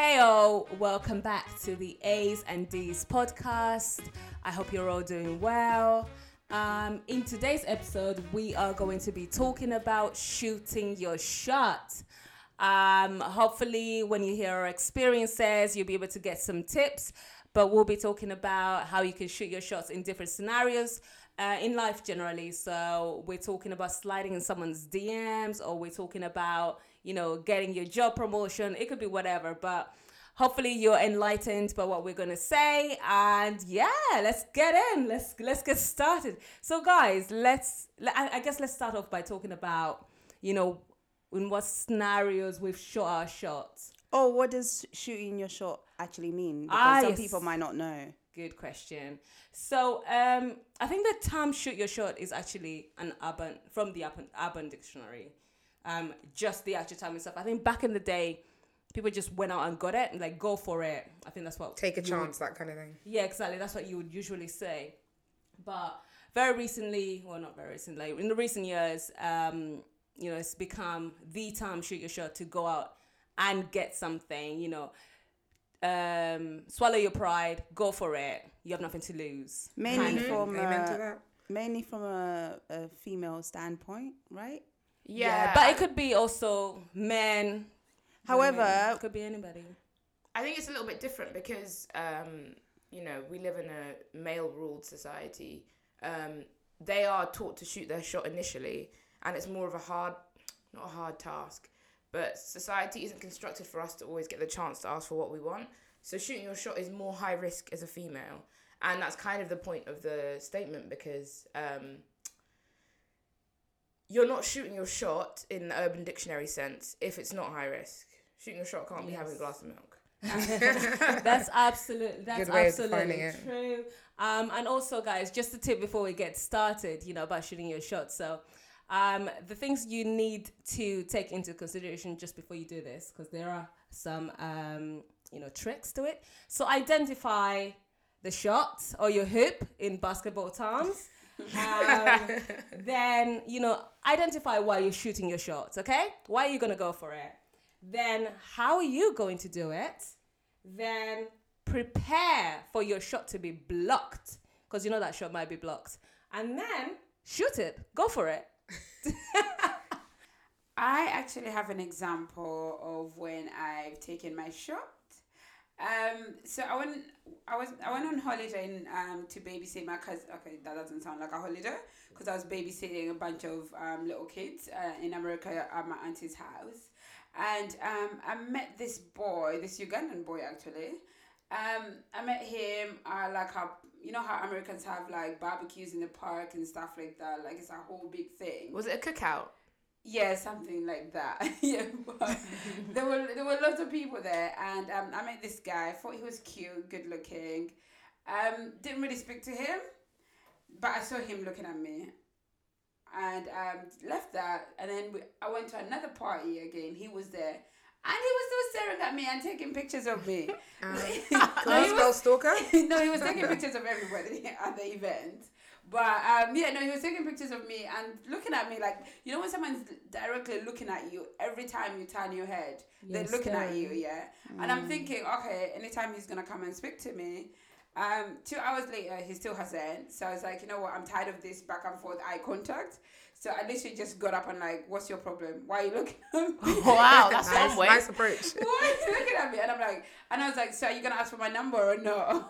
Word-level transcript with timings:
Heyo, 0.00 0.66
welcome 0.78 1.20
back 1.20 1.60
to 1.60 1.76
the 1.76 1.98
A's 2.02 2.42
and 2.48 2.66
D's 2.70 3.04
podcast. 3.04 4.00
I 4.42 4.50
hope 4.50 4.72
you're 4.72 4.88
all 4.88 5.02
doing 5.02 5.38
well. 5.42 6.08
Um, 6.50 7.02
in 7.08 7.22
today's 7.22 7.64
episode, 7.66 8.24
we 8.32 8.54
are 8.54 8.72
going 8.72 8.98
to 9.00 9.12
be 9.12 9.26
talking 9.26 9.74
about 9.74 10.16
shooting 10.16 10.96
your 10.96 11.18
shot. 11.18 12.02
Um, 12.58 13.20
hopefully, 13.20 14.02
when 14.02 14.24
you 14.24 14.34
hear 14.34 14.52
our 14.52 14.68
experiences, 14.68 15.76
you'll 15.76 15.86
be 15.86 15.92
able 15.92 16.08
to 16.08 16.18
get 16.18 16.38
some 16.38 16.62
tips. 16.62 17.12
But 17.52 17.70
we'll 17.70 17.84
be 17.84 17.96
talking 17.96 18.30
about 18.30 18.86
how 18.86 19.02
you 19.02 19.12
can 19.12 19.28
shoot 19.28 19.50
your 19.50 19.60
shots 19.60 19.90
in 19.90 20.02
different 20.02 20.30
scenarios 20.30 21.02
uh, 21.38 21.58
in 21.60 21.76
life 21.76 22.02
generally. 22.02 22.52
So 22.52 23.22
we're 23.26 23.36
talking 23.36 23.72
about 23.72 23.92
sliding 23.92 24.32
in 24.32 24.40
someone's 24.40 24.86
DMs, 24.86 25.60
or 25.60 25.78
we're 25.78 25.90
talking 25.90 26.22
about 26.22 26.78
you 27.02 27.14
know 27.14 27.36
getting 27.38 27.74
your 27.74 27.84
job 27.86 28.16
promotion. 28.16 28.76
It 28.78 28.88
could 28.88 28.98
be 29.00 29.06
whatever, 29.06 29.56
but 29.60 29.92
hopefully 30.34 30.72
you're 30.72 30.98
enlightened 30.98 31.74
by 31.76 31.84
what 31.84 32.04
we're 32.04 32.14
gonna 32.14 32.36
say. 32.36 32.98
And 33.08 33.62
yeah, 33.66 33.88
let's 34.14 34.44
get 34.54 34.74
in. 34.94 35.08
Let's 35.08 35.34
let's 35.40 35.62
get 35.62 35.78
started. 35.78 36.36
So 36.60 36.82
guys, 36.82 37.30
let's 37.30 37.88
I 38.06 38.30
I 38.34 38.40
guess 38.40 38.60
let's 38.60 38.74
start 38.74 38.94
off 38.96 39.10
by 39.10 39.22
talking 39.22 39.52
about 39.52 40.06
you 40.40 40.54
know 40.54 40.80
in 41.32 41.48
what 41.48 41.64
scenarios 41.64 42.60
we've 42.60 42.78
shot 42.78 43.06
our 43.06 43.28
shots. 43.28 43.92
Oh, 44.12 44.28
what 44.30 44.50
does 44.50 44.84
shooting 44.92 45.38
your 45.38 45.48
shot 45.48 45.80
actually 46.00 46.32
mean? 46.32 46.62
Because 46.62 46.78
Ah, 46.80 47.00
some 47.02 47.10
yes. 47.10 47.20
people 47.20 47.40
might 47.40 47.60
not 47.60 47.76
know. 47.76 48.12
Good 48.34 48.56
question. 48.56 49.20
So 49.52 50.02
um, 50.08 50.56
I 50.80 50.86
think 50.88 51.06
the 51.06 51.28
term 51.30 51.52
"shoot 51.52 51.74
your 51.76 51.88
shot" 51.88 52.18
is 52.18 52.32
actually 52.32 52.88
an 52.98 53.12
urban 53.22 53.58
from 53.70 53.92
the 53.92 54.04
urban, 54.06 54.26
urban 54.40 54.68
dictionary. 54.68 55.28
Um, 55.84 56.14
just 56.34 56.64
the 56.64 56.74
actual 56.74 56.96
term 56.98 57.16
itself. 57.16 57.36
I 57.38 57.42
think 57.42 57.64
back 57.64 57.84
in 57.84 57.92
the 57.92 58.00
day, 58.00 58.40
people 58.92 59.10
just 59.10 59.32
went 59.32 59.50
out 59.52 59.66
and 59.66 59.78
got 59.78 59.94
it 59.94 60.10
and 60.12 60.20
like 60.20 60.38
go 60.38 60.56
for 60.56 60.82
it. 60.82 61.10
I 61.26 61.30
think 61.30 61.44
that's 61.44 61.58
what 61.58 61.76
Take 61.76 61.96
a 61.96 62.02
you 62.02 62.14
would- 62.16 62.24
chance, 62.24 62.38
that 62.38 62.54
kind 62.54 62.70
of 62.70 62.76
thing. 62.76 62.96
yeah, 63.04 63.22
exactly. 63.24 63.56
That's 63.58 63.74
what 63.74 63.86
you 63.86 63.96
would 63.96 64.12
usually 64.12 64.48
say. 64.48 64.96
But 65.64 66.00
very 66.34 66.56
recently, 66.56 67.22
well, 67.26 67.40
not 67.40 67.56
very 67.56 67.70
recently, 67.72 68.10
in 68.10 68.28
the 68.28 68.34
recent 68.34 68.66
years, 68.66 69.10
um, 69.20 69.82
you 70.18 70.30
know, 70.30 70.36
it's 70.36 70.54
become 70.54 71.12
the 71.32 71.52
time 71.52 71.80
shoot 71.82 72.00
your 72.00 72.08
shot 72.10 72.34
to 72.36 72.44
go 72.44 72.66
out 72.66 72.92
and 73.38 73.70
get 73.70 73.94
something. 73.96 74.60
You 74.60 74.68
know, 74.68 74.92
um, 75.82 76.62
swallow 76.68 76.96
your 76.96 77.10
pride, 77.10 77.62
go 77.74 77.90
for 77.92 78.14
it. 78.16 78.42
You 78.64 78.72
have 78.72 78.80
nothing 78.82 79.00
to 79.02 79.16
lose. 79.16 79.70
Mainly 79.76 80.04
kind 80.04 80.18
of 80.18 80.26
from 80.26 80.56
Amen 80.56 80.86
to 80.88 80.98
that. 80.98 81.20
mainly 81.48 81.82
from 81.82 82.02
a, 82.02 82.58
a 82.68 82.88
female 82.88 83.42
standpoint, 83.42 84.14
right? 84.30 84.62
Yeah, 85.10 85.52
but 85.54 85.70
it 85.70 85.76
could 85.76 85.96
be 85.96 86.14
also 86.14 86.82
men. 86.94 87.66
However- 88.26 88.58
women, 88.58 88.94
it 88.94 89.00
could 89.00 89.12
be 89.12 89.22
anybody. 89.22 89.64
I 90.34 90.42
think 90.42 90.58
it's 90.58 90.68
a 90.68 90.70
little 90.70 90.86
bit 90.86 91.00
different 91.00 91.32
because, 91.34 91.88
um, 91.94 92.54
you 92.90 93.02
know, 93.02 93.22
we 93.28 93.38
live 93.40 93.58
in 93.58 93.66
a 93.66 94.16
male 94.16 94.48
ruled 94.48 94.84
society. 94.84 95.64
Um, 96.02 96.44
they 96.80 97.04
are 97.04 97.26
taught 97.30 97.56
to 97.58 97.64
shoot 97.64 97.88
their 97.88 98.02
shot 98.02 98.26
initially, 98.26 98.90
and 99.24 99.36
it's 99.36 99.48
more 99.48 99.66
of 99.66 99.74
a 99.74 99.78
hard, 99.78 100.14
not 100.72 100.84
a 100.84 100.88
hard 100.88 101.18
task, 101.18 101.68
but 102.12 102.38
society 102.38 103.04
isn't 103.04 103.20
constructed 103.20 103.66
for 103.66 103.80
us 103.80 103.94
to 103.96 104.04
always 104.04 104.28
get 104.28 104.38
the 104.38 104.46
chance 104.46 104.78
to 104.80 104.88
ask 104.88 105.08
for 105.08 105.16
what 105.16 105.30
we 105.32 105.40
want. 105.40 105.68
So 106.02 106.16
shooting 106.16 106.44
your 106.44 106.54
shot 106.54 106.78
is 106.78 106.88
more 106.88 107.12
high 107.12 107.34
risk 107.34 107.68
as 107.72 107.82
a 107.82 107.86
female, 107.86 108.44
and 108.82 109.02
that's 109.02 109.16
kind 109.16 109.42
of 109.42 109.48
the 109.48 109.56
point 109.56 109.88
of 109.88 110.00
the 110.00 110.36
statement 110.38 110.88
because 110.88 111.46
um, 111.54 111.98
you're 114.10 114.26
not 114.26 114.44
shooting 114.44 114.74
your 114.74 114.86
shot 114.86 115.44
in 115.48 115.68
the 115.68 115.80
Urban 115.80 116.04
Dictionary 116.04 116.48
sense 116.48 116.96
if 117.00 117.16
it's 117.18 117.32
not 117.32 117.46
high 117.50 117.66
risk. 117.66 118.06
Shooting 118.38 118.56
your 118.56 118.66
shot 118.66 118.88
can't 118.88 119.06
be 119.06 119.12
having 119.12 119.34
a 119.34 119.38
glass 119.38 119.62
of 119.62 119.68
milk. 119.68 119.96
that's 120.22 121.48
absolutely 121.54 122.24
that's 122.24 122.50
absolutely 122.50 123.30
true. 123.46 123.84
Um, 124.18 124.50
and 124.54 124.68
also, 124.68 125.00
guys, 125.00 125.30
just 125.30 125.54
a 125.54 125.58
tip 125.58 125.80
before 125.80 126.02
we 126.02 126.12
get 126.12 126.36
started, 126.36 127.04
you 127.04 127.14
know, 127.14 127.22
about 127.22 127.44
shooting 127.44 127.68
your 127.68 127.80
shot. 127.80 128.12
So, 128.12 128.40
um, 128.90 129.30
the 129.48 129.54
things 129.54 129.86
you 129.86 130.04
need 130.04 130.50
to 130.72 131.04
take 131.04 131.32
into 131.32 131.54
consideration 131.54 132.18
just 132.18 132.36
before 132.36 132.56
you 132.56 132.66
do 132.66 132.82
this, 132.82 133.12
because 133.12 133.30
there 133.30 133.48
are 133.48 133.66
some, 133.90 134.30
um, 134.38 135.04
you 135.32 135.40
know, 135.40 135.48
tricks 135.50 135.92
to 135.92 136.04
it. 136.04 136.22
So, 136.48 136.66
identify 136.66 137.70
the 138.22 138.30
shot 138.30 138.82
or 138.98 139.08
your 139.08 139.24
hoop 139.24 139.66
in 139.78 139.96
basketball 139.96 140.50
terms. 140.50 141.08
Um, 141.56 142.20
then 142.84 143.42
you 143.46 143.60
know 143.60 143.82
identify 144.06 144.58
why 144.58 144.78
you're 144.78 144.92
shooting 144.92 145.28
your 145.28 145.38
shots 145.38 145.78
okay? 145.78 146.08
Why 146.26 146.46
are 146.46 146.50
you 146.50 146.58
going 146.58 146.72
to 146.72 146.78
go 146.78 146.92
for 146.92 147.12
it? 147.12 147.32
Then 147.82 148.28
how 148.54 148.76
are 148.76 148.82
you 148.82 149.14
going 149.14 149.38
to 149.38 149.48
do 149.48 149.70
it? 149.70 150.04
Then 150.64 151.28
prepare 151.64 152.62
for 152.72 152.82
your 152.82 153.00
shot 153.00 153.28
to 153.28 153.38
be 153.38 153.52
blocked 153.52 154.38
because 154.68 154.84
you 154.84 154.90
know 154.90 155.00
that 155.00 155.14
shot 155.14 155.32
might 155.32 155.48
be 155.48 155.56
blocked. 155.56 155.98
And 156.32 156.58
then 156.58 156.96
shoot 157.24 157.58
it. 157.58 157.80
Go 157.94 158.08
for 158.08 158.28
it. 158.28 158.46
I 160.76 161.08
actually 161.12 161.50
have 161.50 161.70
an 161.70 161.80
example 161.80 162.78
of 162.82 163.16
when 163.16 163.50
I've 163.58 164.00
taken 164.00 164.34
my 164.34 164.50
shot. 164.50 164.88
Um, 165.80 166.34
so 166.44 166.62
I 166.62 166.76
went, 166.76 166.98
I 167.48 167.56
was, 167.56 167.68
I 167.84 167.92
went 167.92 168.06
on 168.06 168.18
holiday 168.18 168.64
in, 168.64 168.86
um, 168.94 169.26
to 169.30 169.40
babysit 169.40 169.86
my 169.86 169.96
cousin. 169.96 170.26
Okay, 170.36 170.58
that 170.64 170.74
doesn't 170.74 171.02
sound 171.02 171.20
like 171.20 171.32
a 171.32 171.40
holiday 171.40 171.76
because 172.10 172.28
I 172.28 172.34
was 172.34 172.44
babysitting 172.44 173.10
a 173.10 173.14
bunch 173.14 173.44
of 173.44 173.72
um, 173.80 174.06
little 174.06 174.26
kids 174.26 174.68
uh, 174.68 175.04
in 175.04 175.14
America 175.14 175.66
at 175.72 175.88
my 175.88 175.96
auntie's 176.04 176.34
house, 176.34 176.90
and 177.38 177.76
um, 177.82 178.20
I 178.26 178.34
met 178.36 178.76
this 178.76 178.98
boy, 178.98 179.58
this 179.60 179.80
Ugandan 179.80 180.24
boy 180.24 180.40
actually. 180.46 180.98
Um, 181.50 181.94
I 182.14 182.24
met 182.24 182.42
him. 182.42 182.98
Uh, 183.04 183.30
like 183.32 183.52
how 183.52 183.70
you 184.02 184.12
know 184.12 184.22
how 184.22 184.46
Americans 184.46 184.84
have 184.84 185.10
like 185.10 185.40
barbecues 185.40 185.94
in 185.94 186.00
the 186.00 186.06
park 186.06 186.54
and 186.54 186.66
stuff 186.66 186.90
like 186.96 187.18
that. 187.18 187.38
Like 187.44 187.56
it's 187.58 187.70
a 187.70 187.74
whole 187.74 188.08
big 188.12 188.32
thing. 188.38 188.72
Was 188.72 188.86
it 188.86 188.94
a 189.04 189.10
cookout? 189.10 189.48
Yeah, 190.12 190.34
something 190.34 190.86
like 190.86 191.12
that. 191.12 191.38
yeah, 191.62 191.84
but 192.04 192.36
there 192.94 193.06
were 193.06 193.28
there 193.34 193.44
were 193.44 193.58
lots 193.62 193.80
of 193.80 193.90
people 193.90 194.18
there, 194.22 194.52
and 194.58 194.90
um, 194.90 195.06
I 195.14 195.24
met 195.24 195.40
this 195.40 195.60
guy. 195.60 195.92
Thought 195.92 196.14
he 196.16 196.22
was 196.24 196.40
cute, 196.40 196.88
good 196.90 197.06
looking. 197.08 197.70
Um, 198.26 198.72
didn't 198.82 199.02
really 199.02 199.16
speak 199.16 199.44
to 199.44 199.50
him, 199.52 199.78
but 200.80 200.90
I 200.96 201.00
saw 201.00 201.16
him 201.18 201.44
looking 201.44 201.64
at 201.64 201.78
me, 201.78 202.08
and 203.16 203.46
um, 203.48 203.78
left 204.08 204.32
that. 204.32 204.68
And 204.80 204.90
then 204.90 205.04
we, 205.12 205.20
I 205.40 205.50
went 205.52 205.68
to 205.68 205.78
another 205.78 206.08
party 206.08 206.58
again. 206.58 206.94
He 206.96 207.06
was 207.08 207.28
there, 207.28 207.54
and 208.04 208.18
he 208.26 208.30
was 208.36 208.44
still 208.48 208.82
staring 208.82 209.00
at 209.02 209.14
me 209.14 209.28
and 209.30 209.42
taking 209.42 209.72
pictures 209.72 210.06
of 210.06 210.26
me. 210.26 210.50
Um, 210.82 210.94
No, 211.30 211.46
Can 211.64 211.82
he 211.84 211.88
spell 211.90 212.06
was- 212.08 212.16
stalker? 212.16 212.54
no, 212.72 213.02
he 213.02 213.10
was 213.10 213.20
taking 213.20 213.46
pictures 213.46 213.74
of 213.74 213.84
everybody 213.84 214.46
at 214.46 214.76
the 214.76 214.86
event. 214.94 215.44
But 215.90 215.98
um, 216.24 216.54
yeah, 216.54 216.70
no, 216.72 216.80
he 216.80 216.90
was 216.90 217.02
taking 217.02 217.24
pictures 217.24 217.50
of 217.50 217.66
me 217.66 217.84
and 217.84 218.18
looking 218.30 218.54
at 218.54 218.70
me 218.70 218.78
like 218.80 218.98
you 219.24 219.32
know 219.32 219.40
when 219.40 219.50
someone's 219.50 219.84
directly 220.10 220.60
looking 220.64 220.88
at 220.88 221.12
you 221.12 221.26
every 221.40 221.64
time 221.66 221.98
you 221.98 222.06
turn 222.06 222.30
your 222.32 222.46
head, 222.46 222.82
they're 223.02 223.22
Yes, 223.22 223.32
looking 223.32 223.52
at 223.52 223.74
you, 223.74 223.88
yeah. 223.90 224.24
And 224.60 224.70
I'm 224.70 224.86
thinking, 224.86 225.24
okay, 225.38 225.72
anytime 225.74 226.14
he's 226.14 226.26
gonna 226.26 226.44
come 226.44 226.62
and 226.62 226.74
speak 226.74 227.00
to 227.02 227.12
me. 227.12 227.50
Um, 227.96 228.38
two 228.44 228.56
hours 228.56 228.84
later, 228.92 229.16
he 229.16 229.34
still 229.34 229.54
hasn't. 229.54 230.12
So 230.12 230.24
I 230.26 230.32
was 230.32 230.44
like, 230.44 230.62
you 230.62 230.68
know 230.68 230.80
what? 230.80 230.92
I'm 230.94 231.04
tired 231.04 231.26
of 231.34 231.42
this 231.42 231.60
back 231.60 231.82
and 231.84 232.00
forth 232.00 232.18
eye 232.24 232.38
contact. 232.38 232.98
So 233.34 233.50
I 233.50 233.66
literally 233.66 233.96
just 233.96 234.18
got 234.20 234.32
up 234.32 234.48
and 234.48 234.60
like, 234.60 234.84
what's 234.88 235.08
your 235.08 235.18
problem? 235.18 235.62
Why 235.66 235.78
are 235.80 235.86
you 235.86 235.94
looking 235.94 236.14
at 236.32 236.48
me? 236.64 236.80
Wow, 236.86 237.28
that's 237.32 237.48
nice, 237.52 237.68
one 237.70 237.78
way. 237.78 237.86
nice 237.88 238.08
approach. 238.08 238.42
Why 238.60 238.94
are 239.04 239.10
you 239.10 239.18
looking 239.18 239.36
at 239.36 239.52
me? 239.52 239.58
And 239.60 239.70
I'm 239.72 239.80
like, 239.80 240.04
and 240.30 240.40
I 240.40 240.46
was 240.48 240.56
like, 240.56 240.72
so 240.72 240.86
are 240.86 240.92
you 240.92 241.02
gonna 241.02 241.16
ask 241.16 241.32
for 241.32 241.36
my 241.38 241.48
number 241.48 241.78
or 241.78 241.98
no? 241.98 242.44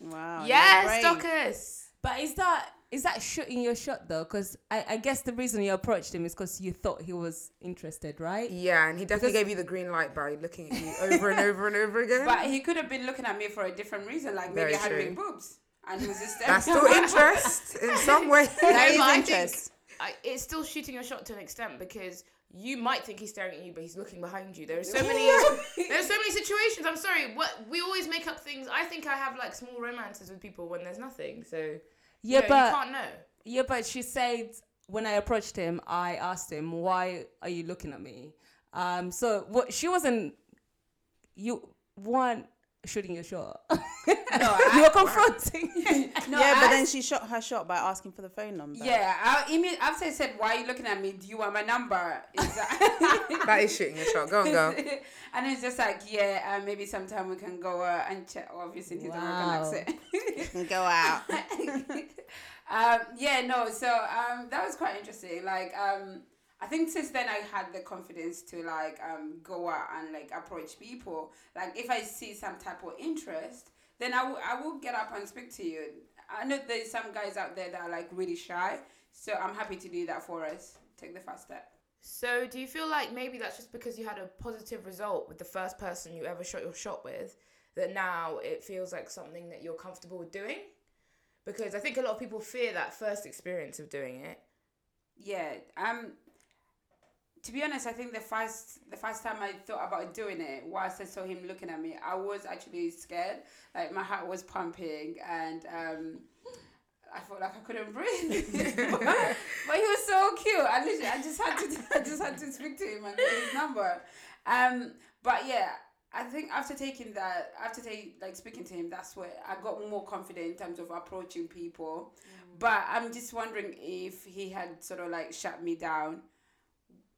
Wow. 0.00 0.44
yes, 0.46 1.02
you're 1.02 1.14
brave. 1.16 1.24
Docus. 1.24 1.86
but 2.02 2.20
is 2.20 2.34
that 2.34 2.68
is 2.94 3.02
that 3.02 3.20
shooting 3.22 3.60
your 3.60 3.74
shot 3.74 4.08
though 4.08 4.24
because 4.24 4.56
I, 4.70 4.84
I 4.90 4.96
guess 5.06 5.22
the 5.22 5.32
reason 5.32 5.62
you 5.62 5.72
approached 5.74 6.14
him 6.14 6.24
is 6.24 6.34
because 6.34 6.60
you 6.60 6.72
thought 6.72 7.02
he 7.02 7.12
was 7.12 7.50
interested 7.60 8.20
right 8.20 8.50
Yeah, 8.50 8.88
and 8.88 8.98
he 8.98 9.04
definitely 9.04 9.32
Because- 9.32 9.40
gave 9.42 9.50
you 9.50 9.56
the 9.56 9.68
green 9.72 9.90
light 9.90 10.14
by 10.14 10.36
looking 10.40 10.70
at 10.70 10.80
you 10.80 10.92
over 11.14 11.30
and 11.30 11.40
over 11.40 11.66
and 11.66 11.76
over 11.76 12.02
again. 12.02 12.24
But 12.24 12.46
he 12.46 12.60
could 12.60 12.76
have 12.76 12.88
been 12.88 13.04
looking 13.06 13.24
at 13.24 13.36
me 13.38 13.48
for 13.48 13.64
a 13.64 13.72
different 13.80 14.06
reason, 14.06 14.34
like 14.34 14.50
maybe 14.54 14.60
Very 14.72 14.74
I 14.76 14.78
had 14.78 14.90
true. 14.90 15.04
big 15.04 15.16
boobs, 15.16 15.58
and 15.88 16.00
he 16.00 16.06
was 16.06 16.18
just 16.20 16.38
That's 16.46 16.64
still 16.64 16.84
interest 17.00 17.76
in 17.82 17.96
some 17.98 18.28
way. 18.28 18.46
That 18.60 18.90
is 18.92 18.98
but 18.98 19.16
interest. 19.18 19.70
I, 20.00 20.12
it's 20.24 20.42
still 20.42 20.64
shooting 20.64 20.94
your 20.94 21.04
shot 21.04 21.26
to 21.26 21.32
an 21.34 21.38
extent 21.40 21.78
because 21.78 22.24
you 22.56 22.76
might 22.76 23.04
think 23.04 23.18
he's 23.18 23.30
staring 23.30 23.58
at 23.58 23.64
you, 23.66 23.72
but 23.72 23.82
he's 23.82 23.96
looking 23.96 24.20
behind 24.20 24.56
you. 24.56 24.64
There 24.66 24.78
are 24.78 24.84
so 24.84 25.02
many, 25.02 25.24
there 25.88 25.98
are 26.00 26.02
so 26.12 26.16
many 26.22 26.30
situations. 26.30 26.86
I'm 26.86 26.96
sorry, 26.96 27.34
what 27.34 27.50
we 27.68 27.80
always 27.80 28.06
make 28.08 28.26
up 28.28 28.38
things. 28.38 28.68
I 28.72 28.84
think 28.84 29.06
I 29.08 29.14
have 29.24 29.36
like 29.38 29.54
small 29.54 29.80
romances 29.80 30.30
with 30.30 30.40
people 30.40 30.68
when 30.68 30.84
there's 30.84 30.98
nothing. 30.98 31.42
So 31.42 31.76
yeah 32.24 32.38
you, 32.38 32.42
know, 32.42 32.48
but 32.48 32.66
you 32.66 32.74
can't 32.74 32.92
know. 32.92 33.08
Yeah, 33.44 33.62
but 33.68 33.86
she 33.86 34.02
said 34.02 34.50
when 34.88 35.06
I 35.06 35.12
approached 35.12 35.54
him, 35.54 35.80
I 35.86 36.16
asked 36.16 36.50
him, 36.50 36.72
"Why 36.72 37.26
are 37.42 37.48
you 37.48 37.64
looking 37.64 37.92
at 37.92 38.00
me?" 38.00 38.34
Um, 38.72 39.12
so 39.12 39.46
what 39.48 39.72
she 39.72 39.88
wasn't. 39.88 40.34
You 41.36 41.68
one 41.94 42.46
shooting 42.86 43.14
your 43.14 43.24
shot. 43.24 43.60
No, 43.70 43.74
you 44.06 44.16
I, 44.32 44.82
were 44.82 44.90
confronting. 44.90 45.70
no, 46.28 46.38
yeah, 46.38 46.54
I- 46.56 46.60
but 46.60 46.68
then 46.70 46.86
she 46.86 47.00
shot 47.02 47.28
her 47.28 47.40
shot 47.40 47.66
by 47.68 47.76
asking 47.76 48.12
for 48.12 48.22
the 48.22 48.28
phone 48.28 48.56
number. 48.56 48.84
Yeah, 48.84 49.14
I, 49.22 49.44
imme- 49.50 49.78
after 49.80 50.06
I 50.06 50.10
said, 50.10 50.34
"Why 50.38 50.54
are 50.56 50.60
you 50.60 50.66
looking 50.66 50.86
at 50.86 51.00
me? 51.00 51.12
Do 51.12 51.26
you 51.26 51.38
want 51.38 51.54
my 51.54 51.62
number?" 51.62 52.22
Is 52.34 52.54
that- 52.54 53.42
That 53.46 53.60
is 53.62 53.74
shooting 53.76 53.96
your 53.96 54.06
shot. 54.06 54.30
Go 54.30 54.40
on, 54.40 54.50
girl. 54.50 54.74
and 55.34 55.46
it's 55.46 55.60
just 55.62 55.78
like, 55.78 56.00
yeah, 56.10 56.56
uh, 56.60 56.64
maybe 56.64 56.86
sometime 56.86 57.28
we 57.28 57.36
can 57.36 57.60
go 57.60 57.82
uh, 57.82 58.04
and 58.08 58.26
chat. 58.28 58.50
Obviously, 58.54 58.98
he's 58.98 59.10
Wow. 59.10 59.62
American 59.62 59.96
accent. 60.46 60.68
Go 60.68 60.82
out. 60.82 61.22
um, 62.70 63.00
yeah, 63.18 63.42
no. 63.46 63.68
So 63.70 63.88
um, 63.88 64.48
that 64.50 64.64
was 64.66 64.76
quite 64.76 64.96
interesting. 64.98 65.44
Like, 65.44 65.72
um, 65.76 66.22
I 66.64 66.66
think 66.66 66.88
since 66.88 67.10
then 67.10 67.28
I 67.28 67.40
had 67.54 67.74
the 67.74 67.80
confidence 67.80 68.40
to 68.44 68.62
like 68.62 68.98
um, 69.06 69.34
go 69.42 69.68
out 69.68 69.88
and 69.98 70.14
like 70.14 70.30
approach 70.34 70.78
people. 70.78 71.30
Like, 71.54 71.76
if 71.76 71.90
I 71.90 72.00
see 72.00 72.32
some 72.32 72.56
type 72.56 72.82
of 72.82 72.94
interest, 72.98 73.68
then 74.00 74.14
I 74.14 74.22
will 74.24 74.38
I 74.42 74.60
will 74.62 74.78
get 74.78 74.94
up 74.94 75.12
and 75.14 75.28
speak 75.28 75.54
to 75.56 75.62
you. 75.62 75.84
I 76.30 76.46
know 76.46 76.58
there's 76.66 76.90
some 76.90 77.12
guys 77.12 77.36
out 77.36 77.54
there 77.54 77.70
that 77.70 77.82
are 77.82 77.90
like 77.90 78.08
really 78.12 78.34
shy, 78.34 78.78
so 79.12 79.34
I'm 79.34 79.54
happy 79.54 79.76
to 79.76 79.88
do 79.90 80.06
that 80.06 80.22
for 80.22 80.46
us. 80.46 80.78
Take 80.96 81.12
the 81.12 81.20
first 81.20 81.42
step. 81.42 81.68
So, 82.00 82.46
do 82.46 82.58
you 82.58 82.66
feel 82.66 82.88
like 82.88 83.12
maybe 83.12 83.36
that's 83.36 83.56
just 83.56 83.70
because 83.70 83.98
you 83.98 84.08
had 84.08 84.16
a 84.16 84.30
positive 84.42 84.86
result 84.86 85.28
with 85.28 85.36
the 85.36 85.44
first 85.44 85.76
person 85.76 86.14
you 86.14 86.24
ever 86.24 86.44
shot 86.44 86.62
your 86.62 86.74
shot 86.74 87.04
with, 87.04 87.36
that 87.76 87.92
now 87.92 88.38
it 88.38 88.64
feels 88.64 88.90
like 88.90 89.10
something 89.10 89.50
that 89.50 89.62
you're 89.62 89.74
comfortable 89.74 90.18
with 90.18 90.32
doing? 90.32 90.60
Because 91.44 91.74
I 91.74 91.78
think 91.78 91.98
a 91.98 92.00
lot 92.00 92.12
of 92.12 92.18
people 92.18 92.40
fear 92.40 92.72
that 92.72 92.94
first 92.94 93.26
experience 93.26 93.78
of 93.80 93.90
doing 93.90 94.24
it. 94.24 94.38
Yeah. 95.18 95.54
Um. 95.76 96.12
To 97.44 97.52
be 97.52 97.62
honest, 97.62 97.86
I 97.86 97.92
think 97.92 98.14
the 98.14 98.20
first 98.20 98.90
the 98.90 98.96
first 98.96 99.22
time 99.22 99.36
I 99.40 99.52
thought 99.52 99.86
about 99.86 100.14
doing 100.14 100.40
it, 100.40 100.64
whilst 100.66 101.00
I 101.02 101.04
saw 101.04 101.24
him 101.24 101.46
looking 101.46 101.68
at 101.68 101.80
me, 101.80 101.96
I 102.02 102.14
was 102.14 102.46
actually 102.46 102.90
scared. 102.90 103.38
Like 103.74 103.92
my 103.92 104.02
heart 104.02 104.26
was 104.26 104.42
pumping, 104.42 105.16
and 105.28 105.66
um, 105.66 106.18
I 107.14 107.20
felt 107.20 107.40
like 107.42 107.54
I 107.54 107.60
couldn't 107.60 107.92
breathe. 107.92 108.46
but, 108.90 109.00
but 109.66 109.76
he 109.76 109.82
was 109.82 110.06
so 110.06 110.34
cute. 110.42 110.58
I 110.58 110.84
literally, 110.84 111.06
I 111.06 111.22
just 111.22 111.40
had 111.40 111.58
to, 111.58 111.78
I 111.94 112.02
just 112.02 112.22
had 112.22 112.38
to 112.38 112.50
speak 112.50 112.78
to 112.78 112.84
him 112.84 113.04
and 113.04 113.16
get 113.16 113.28
his 113.28 113.54
number. 113.54 114.02
Um. 114.46 114.92
But 115.22 115.46
yeah. 115.46 115.68
I 116.16 116.22
think 116.22 116.52
after 116.52 116.74
taking 116.74 117.12
that, 117.14 117.54
after 117.60 117.82
take, 117.82 118.18
like 118.22 118.36
speaking 118.36 118.62
to 118.62 118.74
him, 118.74 118.88
that's 118.88 119.16
where 119.16 119.32
I 119.48 119.56
got 119.60 119.90
more 119.90 120.04
confident 120.04 120.46
in 120.46 120.54
terms 120.54 120.78
of 120.78 120.92
approaching 120.92 121.48
people. 121.48 122.12
But 122.60 122.84
I'm 122.88 123.12
just 123.12 123.32
wondering 123.32 123.74
if 123.76 124.24
he 124.24 124.48
had 124.48 124.84
sort 124.84 125.00
of 125.00 125.10
like 125.10 125.32
shut 125.32 125.60
me 125.60 125.74
down, 125.74 126.20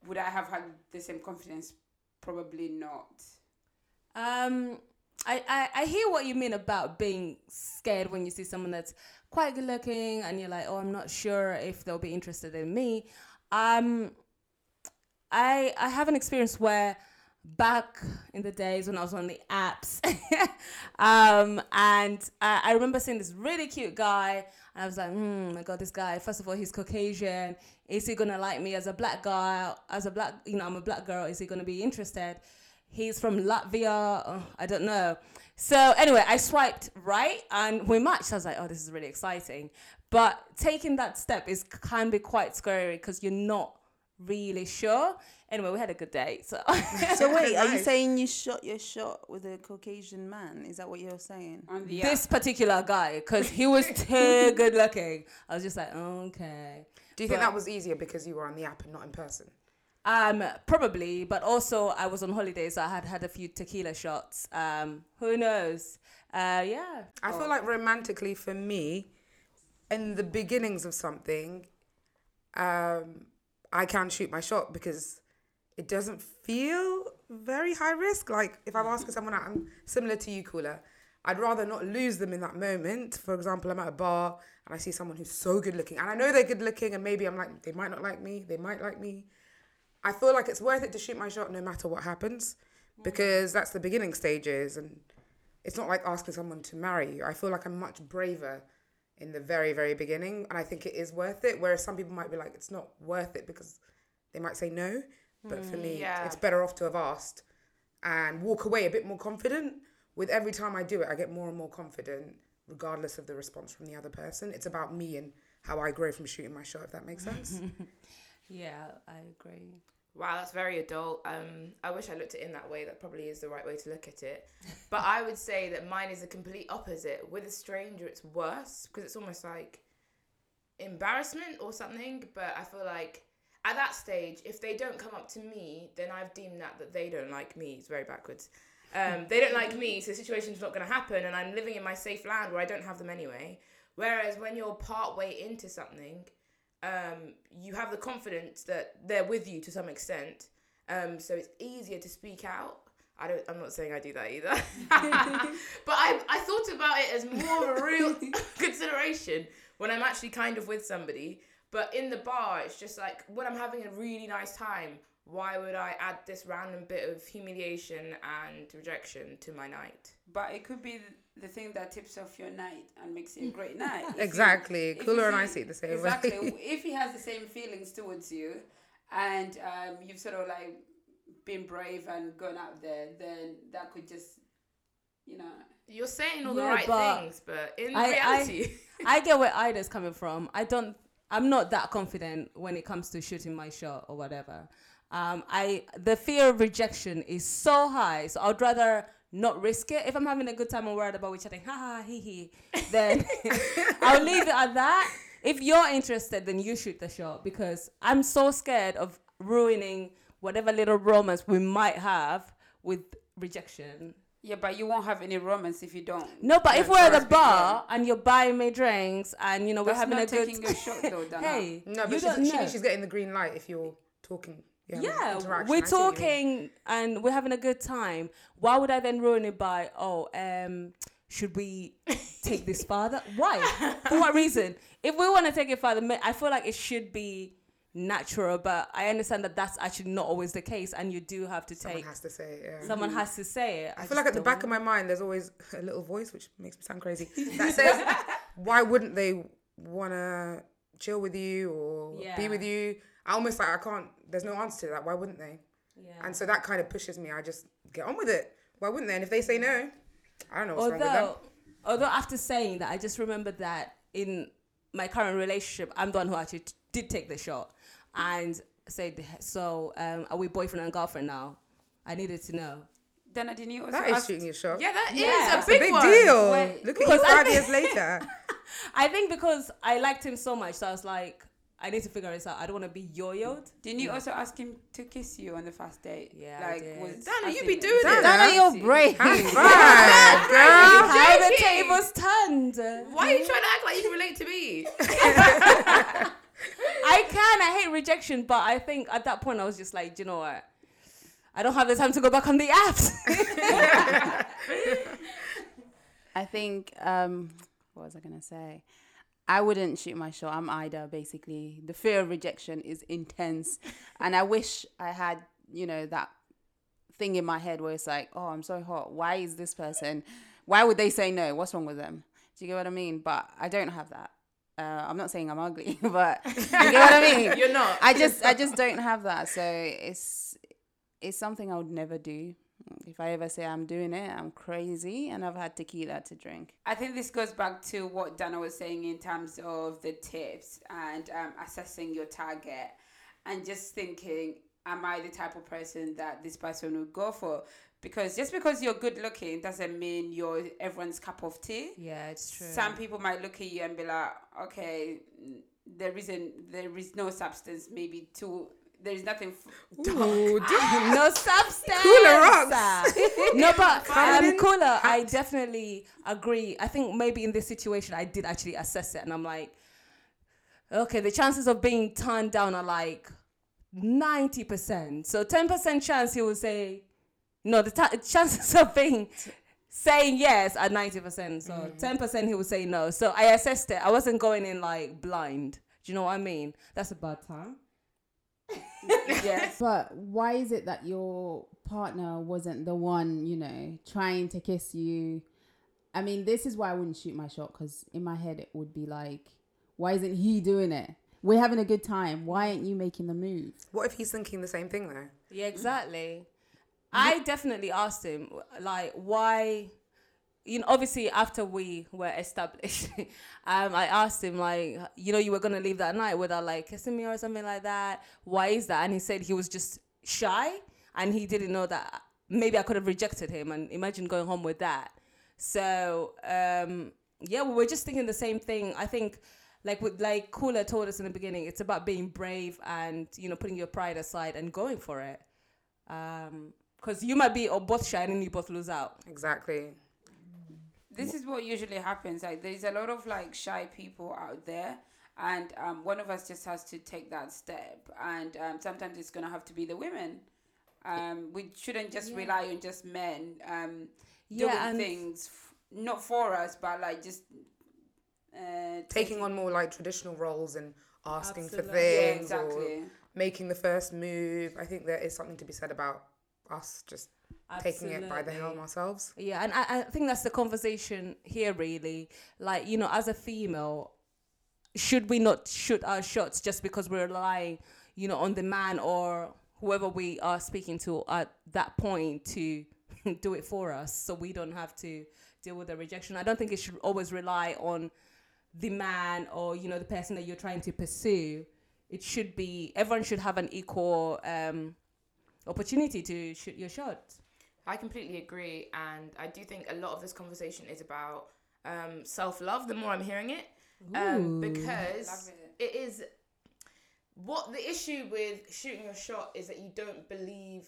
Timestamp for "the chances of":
371.19-371.81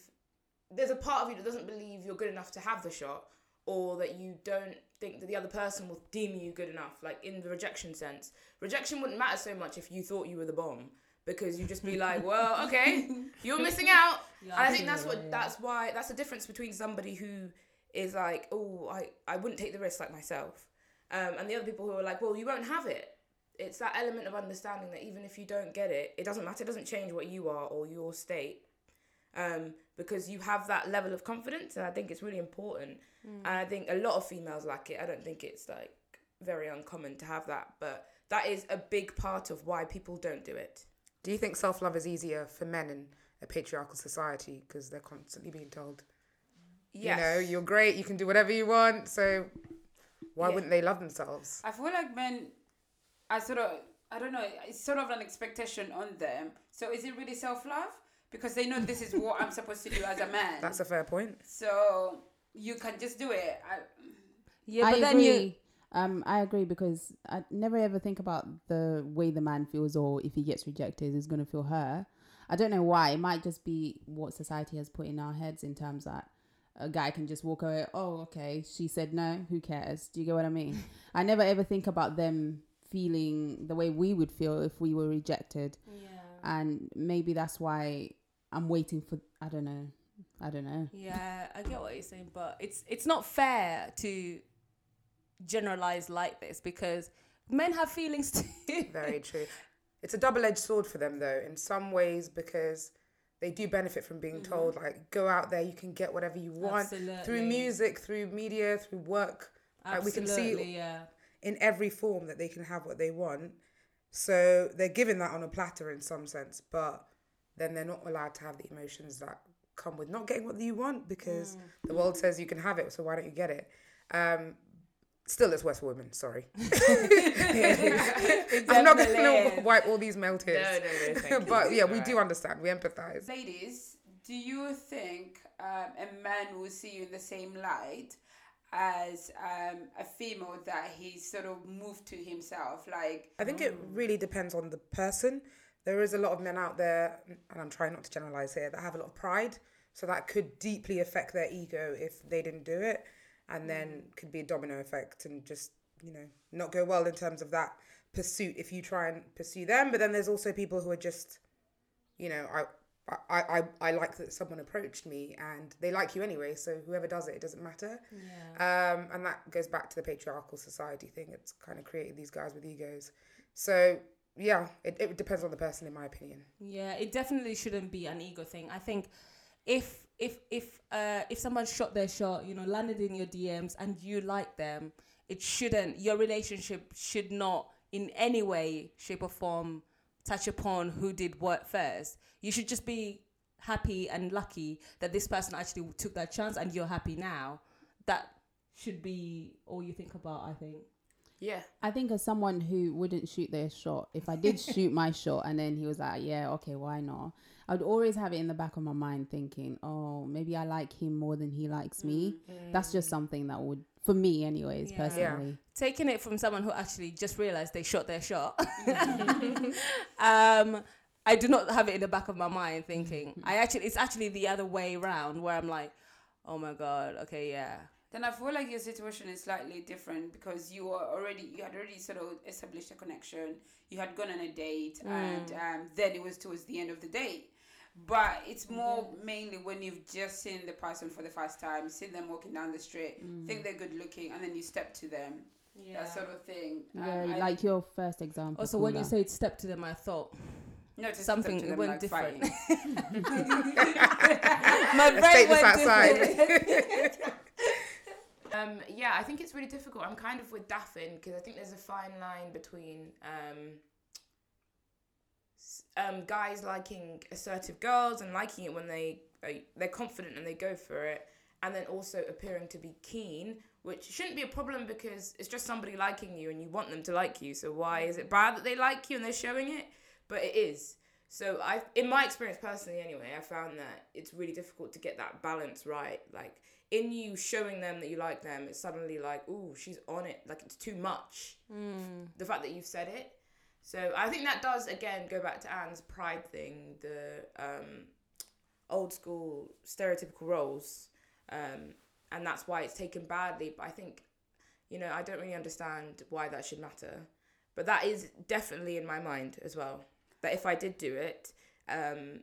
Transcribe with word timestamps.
There's 0.71 0.91
a 0.91 0.95
part 0.95 1.23
of 1.23 1.29
you 1.29 1.35
that 1.35 1.45
doesn't 1.45 1.65
believe 1.67 2.05
you're 2.05 2.15
good 2.15 2.29
enough 2.29 2.51
to 2.51 2.59
have 2.59 2.83
the 2.83 2.91
shot, 2.91 3.25
or 3.65 3.97
that 3.97 4.15
you 4.15 4.35
don't 4.43 4.75
think 4.99 5.19
that 5.21 5.27
the 5.27 5.35
other 5.35 5.47
person 5.47 5.87
will 5.87 6.01
deem 6.11 6.39
you 6.39 6.51
good 6.51 6.69
enough, 6.69 7.01
like 7.01 7.23
in 7.23 7.41
the 7.41 7.49
rejection 7.49 7.93
sense. 7.93 8.31
Rejection 8.59 9.01
wouldn't 9.01 9.17
matter 9.17 9.37
so 9.37 9.55
much 9.55 9.77
if 9.77 9.91
you 9.91 10.03
thought 10.03 10.27
you 10.27 10.37
were 10.37 10.45
the 10.45 10.53
bomb 10.53 10.89
because 11.25 11.59
you'd 11.59 11.69
just 11.69 11.85
be 11.85 11.97
like, 11.97 12.25
well, 12.25 12.65
okay, 12.67 13.09
you're 13.43 13.61
missing 13.61 13.87
out. 13.89 14.19
Yeah, 14.45 14.53
and 14.53 14.61
I 14.61 14.71
think 14.71 14.85
that's 14.85 15.03
what 15.03 15.15
absolutely, 15.15 15.31
yeah. 15.31 15.41
that's 15.41 15.59
why 15.59 15.91
that's 15.93 16.07
the 16.07 16.13
difference 16.13 16.45
between 16.47 16.73
somebody 16.73 17.15
who 17.15 17.49
is 17.93 18.13
like, 18.13 18.47
oh, 18.51 18.89
I, 18.91 19.09
I 19.27 19.37
wouldn't 19.37 19.59
take 19.59 19.73
the 19.73 19.79
risk 19.79 19.99
like 19.99 20.11
myself, 20.11 20.67
um, 21.11 21.35
and 21.39 21.49
the 21.49 21.55
other 21.55 21.65
people 21.65 21.85
who 21.85 21.93
are 21.93 22.03
like, 22.03 22.21
well, 22.21 22.35
you 22.35 22.45
won't 22.45 22.65
have 22.65 22.85
it. 22.85 23.09
It's 23.57 23.79
that 23.79 23.95
element 23.97 24.27
of 24.27 24.35
understanding 24.35 24.89
that 24.91 25.03
even 25.03 25.25
if 25.25 25.37
you 25.37 25.45
don't 25.45 25.73
get 25.73 25.91
it, 25.91 26.13
it 26.17 26.23
doesn't 26.23 26.45
matter. 26.45 26.63
It 26.63 26.67
doesn't 26.67 26.85
change 26.85 27.11
what 27.11 27.27
you 27.27 27.49
are 27.49 27.65
or 27.65 27.85
your 27.85 28.13
state, 28.13 28.61
um, 29.35 29.73
because 29.97 30.29
you 30.29 30.39
have 30.39 30.67
that 30.67 30.89
level 30.89 31.13
of 31.13 31.23
confidence, 31.23 31.75
and 31.75 31.85
I 31.85 31.91
think 31.91 32.09
it's 32.11 32.23
really 32.23 32.37
important. 32.37 32.99
And 33.45 33.57
I 33.57 33.65
think 33.65 33.87
a 33.89 33.95
lot 33.95 34.15
of 34.15 34.25
females 34.25 34.65
lack 34.65 34.89
it. 34.89 34.99
I 35.01 35.05
don't 35.05 35.23
think 35.23 35.43
it's 35.43 35.67
like 35.67 35.91
very 36.41 36.67
uncommon 36.67 37.17
to 37.17 37.25
have 37.25 37.45
that, 37.47 37.73
but 37.79 38.05
that 38.29 38.47
is 38.47 38.65
a 38.69 38.77
big 38.77 39.15
part 39.15 39.49
of 39.49 39.67
why 39.67 39.83
people 39.83 40.15
don't 40.15 40.45
do 40.45 40.55
it. 40.55 40.85
Do 41.23 41.31
you 41.31 41.37
think 41.37 41.55
self 41.55 41.81
love 41.81 41.95
is 41.97 42.07
easier 42.07 42.45
for 42.45 42.65
men 42.65 42.89
in 42.89 43.05
a 43.41 43.47
patriarchal 43.47 43.95
society 43.95 44.61
because 44.67 44.89
they're 44.89 44.99
constantly 44.99 45.51
being 45.51 45.69
told, 45.69 46.03
Yes. 46.93 47.17
you 47.17 47.23
know, 47.23 47.39
you're 47.39 47.61
great, 47.61 47.95
you 47.95 48.03
can 48.03 48.17
do 48.17 48.25
whatever 48.27 48.51
you 48.51 48.65
want, 48.65 49.07
so 49.07 49.45
why 50.35 50.47
Yeah. 50.49 50.53
wouldn't 50.55 50.71
they 50.71 50.81
love 50.81 50.99
themselves? 50.99 51.61
I 51.63 51.71
feel 51.71 51.85
like 51.85 52.15
men 52.15 52.51
are 53.29 53.41
sort 53.41 53.59
of 53.59 53.71
I 54.11 54.17
don't 54.17 54.31
know, 54.31 54.43
it's 54.67 54.83
sort 54.83 54.97
of 54.97 55.11
an 55.11 55.21
expectation 55.21 55.91
on 55.91 56.17
them. 56.17 56.51
So 56.71 56.91
is 56.91 57.03
it 57.03 57.15
really 57.15 57.35
self 57.35 57.63
love? 57.63 57.91
Because 58.31 58.55
they 58.55 58.65
know 58.65 58.79
this 58.79 59.03
is 59.03 59.13
what 59.13 59.39
I'm 59.39 59.51
supposed 59.51 59.83
to 59.83 59.89
do 59.91 60.03
as 60.03 60.19
a 60.19 60.25
man. 60.27 60.61
That's 60.61 60.79
a 60.79 60.85
fair 60.85 61.03
point. 61.03 61.37
so 61.43 62.23
you 62.55 62.73
can 62.75 62.97
just 62.99 63.19
do 63.19 63.31
it. 63.31 63.61
I, 63.71 63.77
Yeah, 64.65 64.85
I 64.87 64.99
then 64.99 65.11
agree. 65.17 65.25
you. 65.25 65.53
Um, 65.91 66.23
I 66.25 66.41
agree 66.41 66.65
because 66.65 67.13
I 67.27 67.43
never 67.51 67.77
ever 67.77 67.99
think 67.99 68.17
about 68.19 68.47
the 68.67 69.03
way 69.05 69.29
the 69.31 69.41
man 69.41 69.67
feels 69.67 69.95
or 69.95 70.21
if 70.23 70.33
he 70.33 70.43
gets 70.43 70.65
rejected, 70.65 71.13
is 71.15 71.27
gonna 71.27 71.45
feel 71.45 71.63
hurt. 71.63 72.05
I 72.49 72.55
don't 72.55 72.71
know 72.71 72.83
why. 72.83 73.11
It 73.11 73.19
might 73.19 73.43
just 73.43 73.63
be 73.63 73.99
what 74.05 74.33
society 74.33 74.77
has 74.77 74.89
put 74.89 75.05
in 75.07 75.19
our 75.19 75.33
heads 75.33 75.63
in 75.63 75.75
terms 75.75 76.05
that 76.05 76.27
a 76.77 76.89
guy 76.89 77.11
can 77.11 77.27
just 77.27 77.43
walk 77.43 77.61
away. 77.61 77.85
Oh, 77.93 78.21
okay, 78.21 78.63
she 78.75 78.87
said 78.87 79.13
no. 79.13 79.45
Who 79.49 79.59
cares? 79.61 80.07
Do 80.07 80.19
you 80.19 80.25
get 80.25 80.35
what 80.35 80.45
I 80.45 80.49
mean? 80.49 80.81
I 81.13 81.23
never 81.23 81.41
ever 81.43 81.63
think 81.63 81.87
about 81.87 82.15
them 82.15 82.61
feeling 82.91 83.67
the 83.67 83.75
way 83.75 83.89
we 83.91 84.13
would 84.13 84.31
feel 84.31 84.61
if 84.61 84.79
we 84.81 84.93
were 84.93 85.07
rejected, 85.07 85.77
Yeah. 85.93 86.07
and 86.43 86.89
maybe 86.95 87.33
that's 87.33 87.59
why 87.59 88.11
I'm 88.51 88.67
waiting 88.67 89.01
for. 89.01 89.19
I 89.41 89.47
don't 89.49 89.65
know. 89.65 89.87
I 90.41 90.49
don't 90.49 90.65
know. 90.65 90.89
Yeah, 90.91 91.47
I 91.53 91.61
get 91.63 91.79
what 91.79 91.93
you're 91.93 92.01
saying, 92.03 92.31
but 92.33 92.57
it's 92.59 92.83
it's 92.87 93.05
not 93.05 93.25
fair 93.25 93.91
to 93.97 94.39
generalize 95.45 96.09
like 96.09 96.39
this 96.39 96.59
because 96.59 97.09
men 97.49 97.73
have 97.73 97.89
feelings 97.89 98.31
too. 98.67 98.85
Very 98.91 99.19
true. 99.19 99.45
It's 100.01 100.13
a 100.13 100.17
double 100.17 100.45
edged 100.45 100.59
sword 100.59 100.87
for 100.87 100.97
them, 100.97 101.19
though, 101.19 101.41
in 101.45 101.57
some 101.57 101.91
ways, 101.91 102.29
because 102.29 102.91
they 103.41 103.51
do 103.51 103.67
benefit 103.67 104.03
from 104.03 104.19
being 104.19 104.41
told, 104.41 104.75
like, 104.75 105.09
go 105.11 105.27
out 105.27 105.49
there, 105.49 105.61
you 105.61 105.73
can 105.73 105.93
get 105.93 106.13
whatever 106.13 106.37
you 106.37 106.51
want 106.51 106.89
through 107.23 107.43
music, 107.43 107.99
through 107.99 108.27
media, 108.27 108.77
through 108.77 108.99
work. 108.99 109.51
Like, 109.85 110.03
we 110.03 110.11
can 110.11 110.27
see 110.27 110.75
yeah. 110.75 111.01
in 111.41 111.57
every 111.61 111.89
form 111.89 112.27
that 112.27 112.37
they 112.37 112.49
can 112.49 112.63
have 112.63 112.85
what 112.85 112.97
they 112.97 113.11
want. 113.11 113.51
So 114.11 114.69
they're 114.75 114.89
given 114.89 115.19
that 115.19 115.31
on 115.31 115.43
a 115.43 115.47
platter 115.47 115.91
in 115.91 116.01
some 116.01 116.27
sense, 116.27 116.61
but 116.71 117.05
then 117.57 117.73
they're 117.73 117.85
not 117.85 118.01
allowed 118.07 118.33
to 118.35 118.43
have 118.43 118.57
the 118.57 118.69
emotions 118.71 119.19
that 119.19 119.41
come 119.75 119.97
with 119.97 120.09
not 120.09 120.27
getting 120.27 120.45
what 120.45 120.59
you 120.59 120.75
want 120.75 121.07
because 121.07 121.57
the 121.85 121.93
world 121.93 122.17
says 122.17 122.39
you 122.39 122.45
can 122.45 122.57
have 122.57 122.77
it, 122.79 122.91
so 122.91 123.03
why 123.03 123.15
don't 123.15 123.25
you 123.25 123.31
get 123.31 123.49
it? 123.49 123.69
Um, 124.11 124.55
still, 125.29 125.53
it's 125.53 125.63
worse 125.63 125.79
for 125.79 125.87
women. 125.87 126.11
Sorry, 126.11 126.45
I'm 128.69 128.83
not 128.83 128.97
going 128.97 129.55
to 129.55 129.61
wipe 129.61 129.87
all 129.87 129.97
these 129.97 130.17
male 130.17 130.37
tears. 130.37 130.65
No, 131.29 131.29
no, 131.29 131.39
no, 131.39 131.45
but 131.47 131.71
yeah, 131.71 131.85
we 131.85 131.91
alright. 131.91 132.05
do 132.05 132.17
understand. 132.17 132.61
We 132.61 132.69
empathize. 132.69 133.27
ladies, 133.27 133.97
do 134.25 134.33
you 134.33 134.73
think 134.73 135.39
um, 135.59 135.91
a 135.97 136.23
man 136.23 136.59
will 136.59 136.69
see 136.69 136.95
you 136.97 137.03
in 137.03 137.11
the 137.11 137.19
same 137.19 137.55
light 137.55 138.15
as 138.71 139.31
um, 139.43 139.87
a 139.99 140.03
female 140.03 140.57
that 140.65 140.91
he's 140.97 141.29
sort 141.31 141.45
of 141.45 141.65
moved 141.65 142.05
to 142.07 142.15
himself? 142.15 142.87
Like, 142.91 143.29
I 143.39 143.43
think 143.43 143.61
it 143.61 143.77
really 143.93 144.17
depends 144.17 144.53
on 144.53 144.69
the 144.69 144.77
person. 144.77 145.41
There 145.85 146.01
is 146.01 146.13
a 146.13 146.17
lot 146.17 146.33
of 146.33 146.41
men 146.41 146.57
out 146.57 146.77
there, 146.77 147.19
and 147.51 147.61
I'm 147.61 147.69
trying 147.69 147.93
not 147.93 148.03
to 148.03 148.11
generalize 148.11 148.53
here, 148.53 148.69
that 148.69 148.79
have 148.79 148.95
a 148.95 148.97
lot 148.97 149.07
of 149.07 149.15
pride. 149.15 149.57
So 149.93 150.05
that 150.05 150.27
could 150.27 150.59
deeply 150.59 150.99
affect 150.99 151.33
their 151.33 151.51
ego 151.51 151.95
if 151.97 152.21
they 152.29 152.41
didn't 152.41 152.63
do 152.63 152.79
it, 152.79 153.03
and 153.49 153.69
then 153.69 154.03
could 154.15 154.31
be 154.31 154.41
a 154.41 154.43
domino 154.43 154.79
effect 154.79 155.25
and 155.25 155.45
just 155.45 155.71
you 156.03 156.11
know 156.11 156.25
not 156.51 156.71
go 156.71 156.85
well 156.85 157.05
in 157.05 157.13
terms 157.13 157.41
of 157.41 157.51
that 157.51 157.73
pursuit 158.13 158.55
if 158.57 158.71
you 158.71 158.81
try 158.81 159.09
and 159.09 159.23
pursue 159.35 159.65
them. 159.65 159.91
But 159.91 159.99
then 159.99 160.11
there's 160.11 160.27
also 160.27 160.51
people 160.51 160.81
who 160.81 160.91
are 160.91 160.95
just, 160.97 161.39
you 162.17 162.29
know, 162.29 162.47
I. 162.53 162.63
I, 163.27 163.41
I, 163.41 163.63
I 163.81 163.91
like 163.93 164.17
that 164.17 164.31
someone 164.31 164.59
approached 164.59 165.07
me 165.07 165.35
and 165.39 165.73
they 165.81 165.91
like 165.91 166.13
you 166.13 166.21
anyway, 166.21 166.53
so 166.53 166.77
whoever 166.85 167.07
does 167.07 167.27
it, 167.27 167.33
it 167.33 167.41
doesn't 167.41 167.63
matter. 167.63 167.99
Yeah. 168.11 168.93
Um, 168.93 169.07
and 169.11 169.25
that 169.25 169.49
goes 169.49 169.65
back 169.65 169.89
to 169.89 169.95
the 169.95 170.03
patriarchal 170.03 170.59
society 170.59 171.07
thing. 171.07 171.29
It's 171.33 171.53
kind 171.53 171.79
of 171.79 171.85
created 171.85 172.15
these 172.15 172.29
guys 172.29 172.53
with 172.53 172.65
egos. 172.65 173.11
So 173.55 173.97
yeah, 174.37 174.67
it, 174.83 174.97
it 174.99 175.17
depends 175.17 175.43
on 175.43 175.49
the 175.49 175.57
person, 175.57 175.87
in 175.87 175.93
my 175.95 176.05
opinion. 176.05 176.43
Yeah, 176.59 176.93
it 176.93 177.11
definitely 177.11 177.55
shouldn't 177.55 177.91
be 177.91 178.05
an 178.05 178.21
ego 178.21 178.43
thing. 178.43 178.69
I 178.69 178.77
think 178.77 179.07
if 179.65 180.05
if 180.19 180.39
if 180.51 180.81
uh 180.91 181.21
if 181.29 181.37
someone 181.37 181.65
shot 181.65 181.93
their 181.93 182.07
shot, 182.07 182.45
you 182.45 182.53
know, 182.53 182.63
landed 182.65 182.99
in 182.99 183.15
your 183.15 183.25
DMs 183.27 183.75
and 183.79 183.97
you 184.01 184.21
like 184.21 184.55
them, 184.57 184.91
it 185.27 185.41
shouldn't 185.41 185.99
your 185.99 186.17
relationship 186.17 186.91
should 186.95 187.31
not 187.31 187.67
in 187.91 188.09
any 188.15 188.43
way, 188.43 188.91
shape 188.97 189.23
or 189.23 189.29
form 189.29 189.81
touch 190.25 190.47
upon 190.47 190.89
who 190.89 191.13
did 191.13 191.39
what 191.41 191.67
first. 191.67 192.17
You 192.41 192.51
should 192.51 192.67
just 192.67 192.85
be 192.85 193.21
happy 193.59 194.09
and 194.09 194.31
lucky 194.31 194.79
that 194.99 195.11
this 195.11 195.27
person 195.27 195.55
actually 195.55 195.89
took 195.97 196.13
that 196.15 196.31
chance 196.31 196.57
and 196.57 196.73
you're 196.73 196.87
happy 196.87 197.15
now. 197.15 197.61
That 198.05 198.31
should 198.75 199.01
be 199.01 199.55
all 199.65 199.81
you 199.83 199.93
think 199.93 200.13
about, 200.15 200.43
I 200.47 200.53
think. 200.53 200.77
Yeah. 201.39 201.61
I 201.81 201.91
think 201.91 202.11
as 202.11 202.23
someone 202.23 202.59
who 202.59 202.93
wouldn't 202.93 203.29
shoot 203.29 203.51
their 203.51 203.69
shot, 203.69 204.09
if 204.13 204.27
I 204.29 204.35
did 204.35 204.59
shoot 204.73 204.91
my 204.91 205.11
shot 205.11 205.43
and 205.45 205.57
then 205.57 205.75
he 205.77 205.85
was 205.85 205.99
like, 205.99 206.21
yeah, 206.23 206.49
okay, 206.51 206.75
why 206.75 206.99
not? 206.99 207.31
I'd 207.67 207.81
always 207.81 208.15
have 208.15 208.33
it 208.33 208.37
in 208.37 208.47
the 208.47 208.53
back 208.53 208.77
of 208.77 208.83
my 208.83 208.93
mind 208.93 209.29
thinking, 209.29 209.77
oh, 209.83 210.25
maybe 210.25 210.55
I 210.55 210.65
like 210.65 210.91
him 210.91 211.17
more 211.17 211.35
than 211.35 211.51
he 211.51 211.67
likes 211.67 212.03
me. 212.03 212.35
That's 212.73 212.91
just 212.91 213.09
something 213.09 213.47
that 213.47 213.59
would, 213.61 213.83
for 214.03 214.13
me, 214.13 214.43
anyways, 214.43 214.91
Yeah. 214.91 214.97
personally. 214.97 215.57
taking 215.75 216.09
it 216.09 216.19
from 216.19 216.37
someone 216.37 216.63
who 216.63 216.71
actually 216.71 217.11
just 217.11 217.37
realized 217.37 217.73
they 217.73 217.83
shot 217.83 218.05
their 218.07 218.21
shot. 218.21 218.59
um, 220.19 220.83
I 221.25 221.35
do 221.35 221.47
not 221.47 221.69
have 221.69 221.87
it 221.89 221.95
in 221.95 222.01
the 222.01 222.07
back 222.07 222.27
of 222.27 222.35
my 222.37 222.47
mind 222.47 222.85
thinking. 222.87 223.39
I 223.43 223.57
actually, 223.57 223.81
it's 223.85 223.97
actually 223.97 224.29
the 224.29 224.47
other 224.47 224.65
way 224.65 224.95
around 224.95 225.41
where 225.41 225.55
I'm 225.55 225.69
like, 225.69 225.91
oh 226.45 226.57
my 226.57 226.73
god, 226.73 227.15
okay, 227.23 227.49
yeah, 227.51 227.77
then 228.11 228.23
I 228.23 228.31
feel 228.31 228.53
like 228.53 228.69
your 228.71 228.79
situation 228.79 229.29
is 229.29 229.43
slightly 229.43 229.81
different 229.81 230.33
because 230.33 230.71
you 230.71 230.85
were 230.85 230.97
already 230.97 231.51
you 231.55 231.63
had 231.63 231.75
already 231.75 231.99
sort 231.99 232.17
of 232.17 232.37
established 232.47 232.91
a 232.91 232.95
connection. 232.95 233.55
You 233.89 233.99
had 233.99 234.15
gone 234.15 234.31
on 234.31 234.39
a 234.39 234.49
date, 234.51 234.99
and 235.05 235.51
um, 235.53 235.89
then 235.95 236.13
it 236.13 236.21
was 236.23 236.37
towards 236.37 236.63
the 236.63 236.79
end 236.79 236.89
of 236.89 236.99
the 237.01 237.07
date. 237.07 237.51
But 238.07 238.41
it's 238.47 238.69
more 238.69 239.09
mainly 239.23 239.57
when 239.57 239.81
you've 239.81 240.09
just 240.11 240.41
seen 240.41 240.61
the 240.65 240.71
person 240.73 241.09
for 241.09 241.21
the 241.21 241.29
first 241.29 241.59
time, 241.59 241.89
seen 241.89 242.13
them 242.13 242.29
walking 242.29 242.53
down 242.53 242.71
the 242.71 242.79
street, 242.79 243.17
think 243.47 243.63
they're 243.63 243.73
good 243.73 243.93
looking, 243.97 244.31
and 244.31 244.41
then 244.43 244.55
you 244.55 244.63
step 244.63 244.93
to 244.95 245.07
them. 245.07 245.33
That 245.93 246.13
sort 246.13 246.29
of 246.29 246.41
thing. 246.43 246.83
Um, 246.97 247.03
Yeah, 247.05 247.35
I- 247.35 247.37
like 247.37 247.63
your 247.63 247.81
first 247.81 248.21
example. 248.21 248.61
Also, 248.61 248.77
when 248.77 248.95
you 248.95 249.01
Kula. 249.01 249.05
said 249.05 249.29
step 249.29 249.57
to 249.59 249.67
them, 249.67 249.83
I 249.83 249.93
thought 249.93 250.35
no, 250.97 251.09
to 251.09 251.15
something 251.15 251.59
to 251.61 251.67
them, 251.67 251.77
went 251.77 251.91
like, 251.91 251.99
different. 252.01 252.41
my 254.95 255.09
brain 255.19 255.49
went 255.49 255.63
outside. 255.63 256.15
different. 256.15 257.33
Um, 258.59 258.79
yeah, 258.87 259.13
I 259.15 259.23
think 259.23 259.41
it's 259.41 259.53
really 259.53 259.67
difficult. 259.67 260.05
I'm 260.05 260.15
kind 260.15 260.39
of 260.39 260.51
with 260.51 260.67
Daphne 260.67 261.11
because 261.15 261.33
I 261.35 261.39
think 261.39 261.55
there's 261.55 261.73
a 261.73 261.77
fine 261.77 262.11
line 262.19 262.51
between 262.51 263.07
um, 263.23 263.71
um, 265.97 266.25
guys 266.25 266.63
liking 266.63 267.21
assertive 267.31 267.79
girls 267.79 268.21
and 268.21 268.33
liking 268.33 268.65
it 268.65 268.73
when 268.73 268.87
they 268.87 269.21
uh, 269.43 269.59
they're 269.77 269.87
confident 269.87 270.37
and 270.37 270.45
they 270.45 270.53
go 270.53 270.75
for 270.75 271.05
it, 271.05 271.27
and 271.63 271.73
then 271.73 271.85
also 271.85 272.23
appearing 272.27 272.67
to 272.69 272.77
be 272.77 272.95
keen, 273.01 273.57
which 273.83 274.03
shouldn't 274.03 274.35
be 274.35 274.41
a 274.41 274.47
problem 274.47 274.85
because 274.85 275.33
it's 275.39 275.47
just 275.47 275.65
somebody 275.65 275.95
liking 275.95 276.35
you 276.35 276.49
and 276.49 276.61
you 276.61 276.69
want 276.69 276.89
them 276.89 277.03
to 277.03 277.13
like 277.13 277.41
you. 277.41 277.53
So 277.53 277.71
why 277.71 278.01
is 278.01 278.17
it 278.17 278.29
bad 278.29 278.57
that 278.57 278.63
they 278.63 278.75
like 278.75 279.09
you 279.09 279.15
and 279.15 279.25
they're 279.25 279.33
showing 279.33 279.69
it? 279.77 279.85
But 280.27 280.43
it 280.43 280.55
is. 280.55 280.95
So 281.29 281.59
I, 281.63 281.81
in 281.95 282.09
my 282.09 282.25
experience 282.25 282.57
personally, 282.59 283.01
anyway, 283.01 283.29
I 283.37 283.41
found 283.41 283.77
that 283.77 284.07
it's 284.15 284.33
really 284.33 284.53
difficult 284.53 284.91
to 284.93 284.99
get 284.99 285.17
that 285.17 285.41
balance 285.43 285.85
right. 285.85 286.19
Like 286.33 286.55
in 286.91 287.11
you 287.11 287.35
showing 287.35 287.81
them 287.81 287.99
that 287.99 288.09
you 288.09 288.17
like 288.17 288.41
them, 288.41 288.67
it's 288.67 288.79
suddenly 288.79 289.19
like, 289.19 289.43
oh, 289.49 289.73
she's 289.77 289.99
on 290.07 290.25
it. 290.25 290.41
Like 290.47 290.61
it's 290.63 290.75
too 290.75 290.95
much. 290.95 291.57
The 292.37 292.45
fact 292.45 292.63
that 292.63 292.71
you've 292.71 292.85
said 292.85 293.07
it. 293.07 293.31
So 293.81 294.11
I 294.15 294.27
think 294.29 294.43
that 294.43 294.61
does 294.61 294.87
again 294.87 295.27
go 295.29 295.41
back 295.41 295.61
to 295.61 295.73
Anne's 295.73 296.01
pride 296.01 296.45
thing, 296.51 296.95
the 297.01 297.45
um, 297.57 298.05
old 298.89 299.13
school 299.13 299.71
stereotypical 299.85 300.41
roles. 300.41 301.09
Um, 301.51 301.93
and 302.31 302.45
that's 302.45 302.67
why 302.67 302.81
it's 302.81 302.93
taken 302.93 303.25
badly. 303.25 303.73
But 303.75 303.85
I 303.87 303.89
think, 303.89 304.23
you 304.89 304.99
know, 304.99 305.11
I 305.13 305.21
don't 305.21 305.39
really 305.39 305.55
understand 305.55 306.23
why 306.29 306.49
that 306.49 306.65
should 306.65 306.79
matter. 306.79 307.21
But 307.75 307.85
that 307.85 308.03
is 308.05 308.29
definitely 308.47 308.97
in 308.97 309.05
my 309.05 309.19
mind 309.19 309.57
as 309.63 309.75
well. 309.75 310.05
That 310.41 310.53
if 310.53 310.65
I 310.65 310.75
did 310.75 310.97
do 310.97 311.15
it, 311.15 311.53
um, 311.87 312.41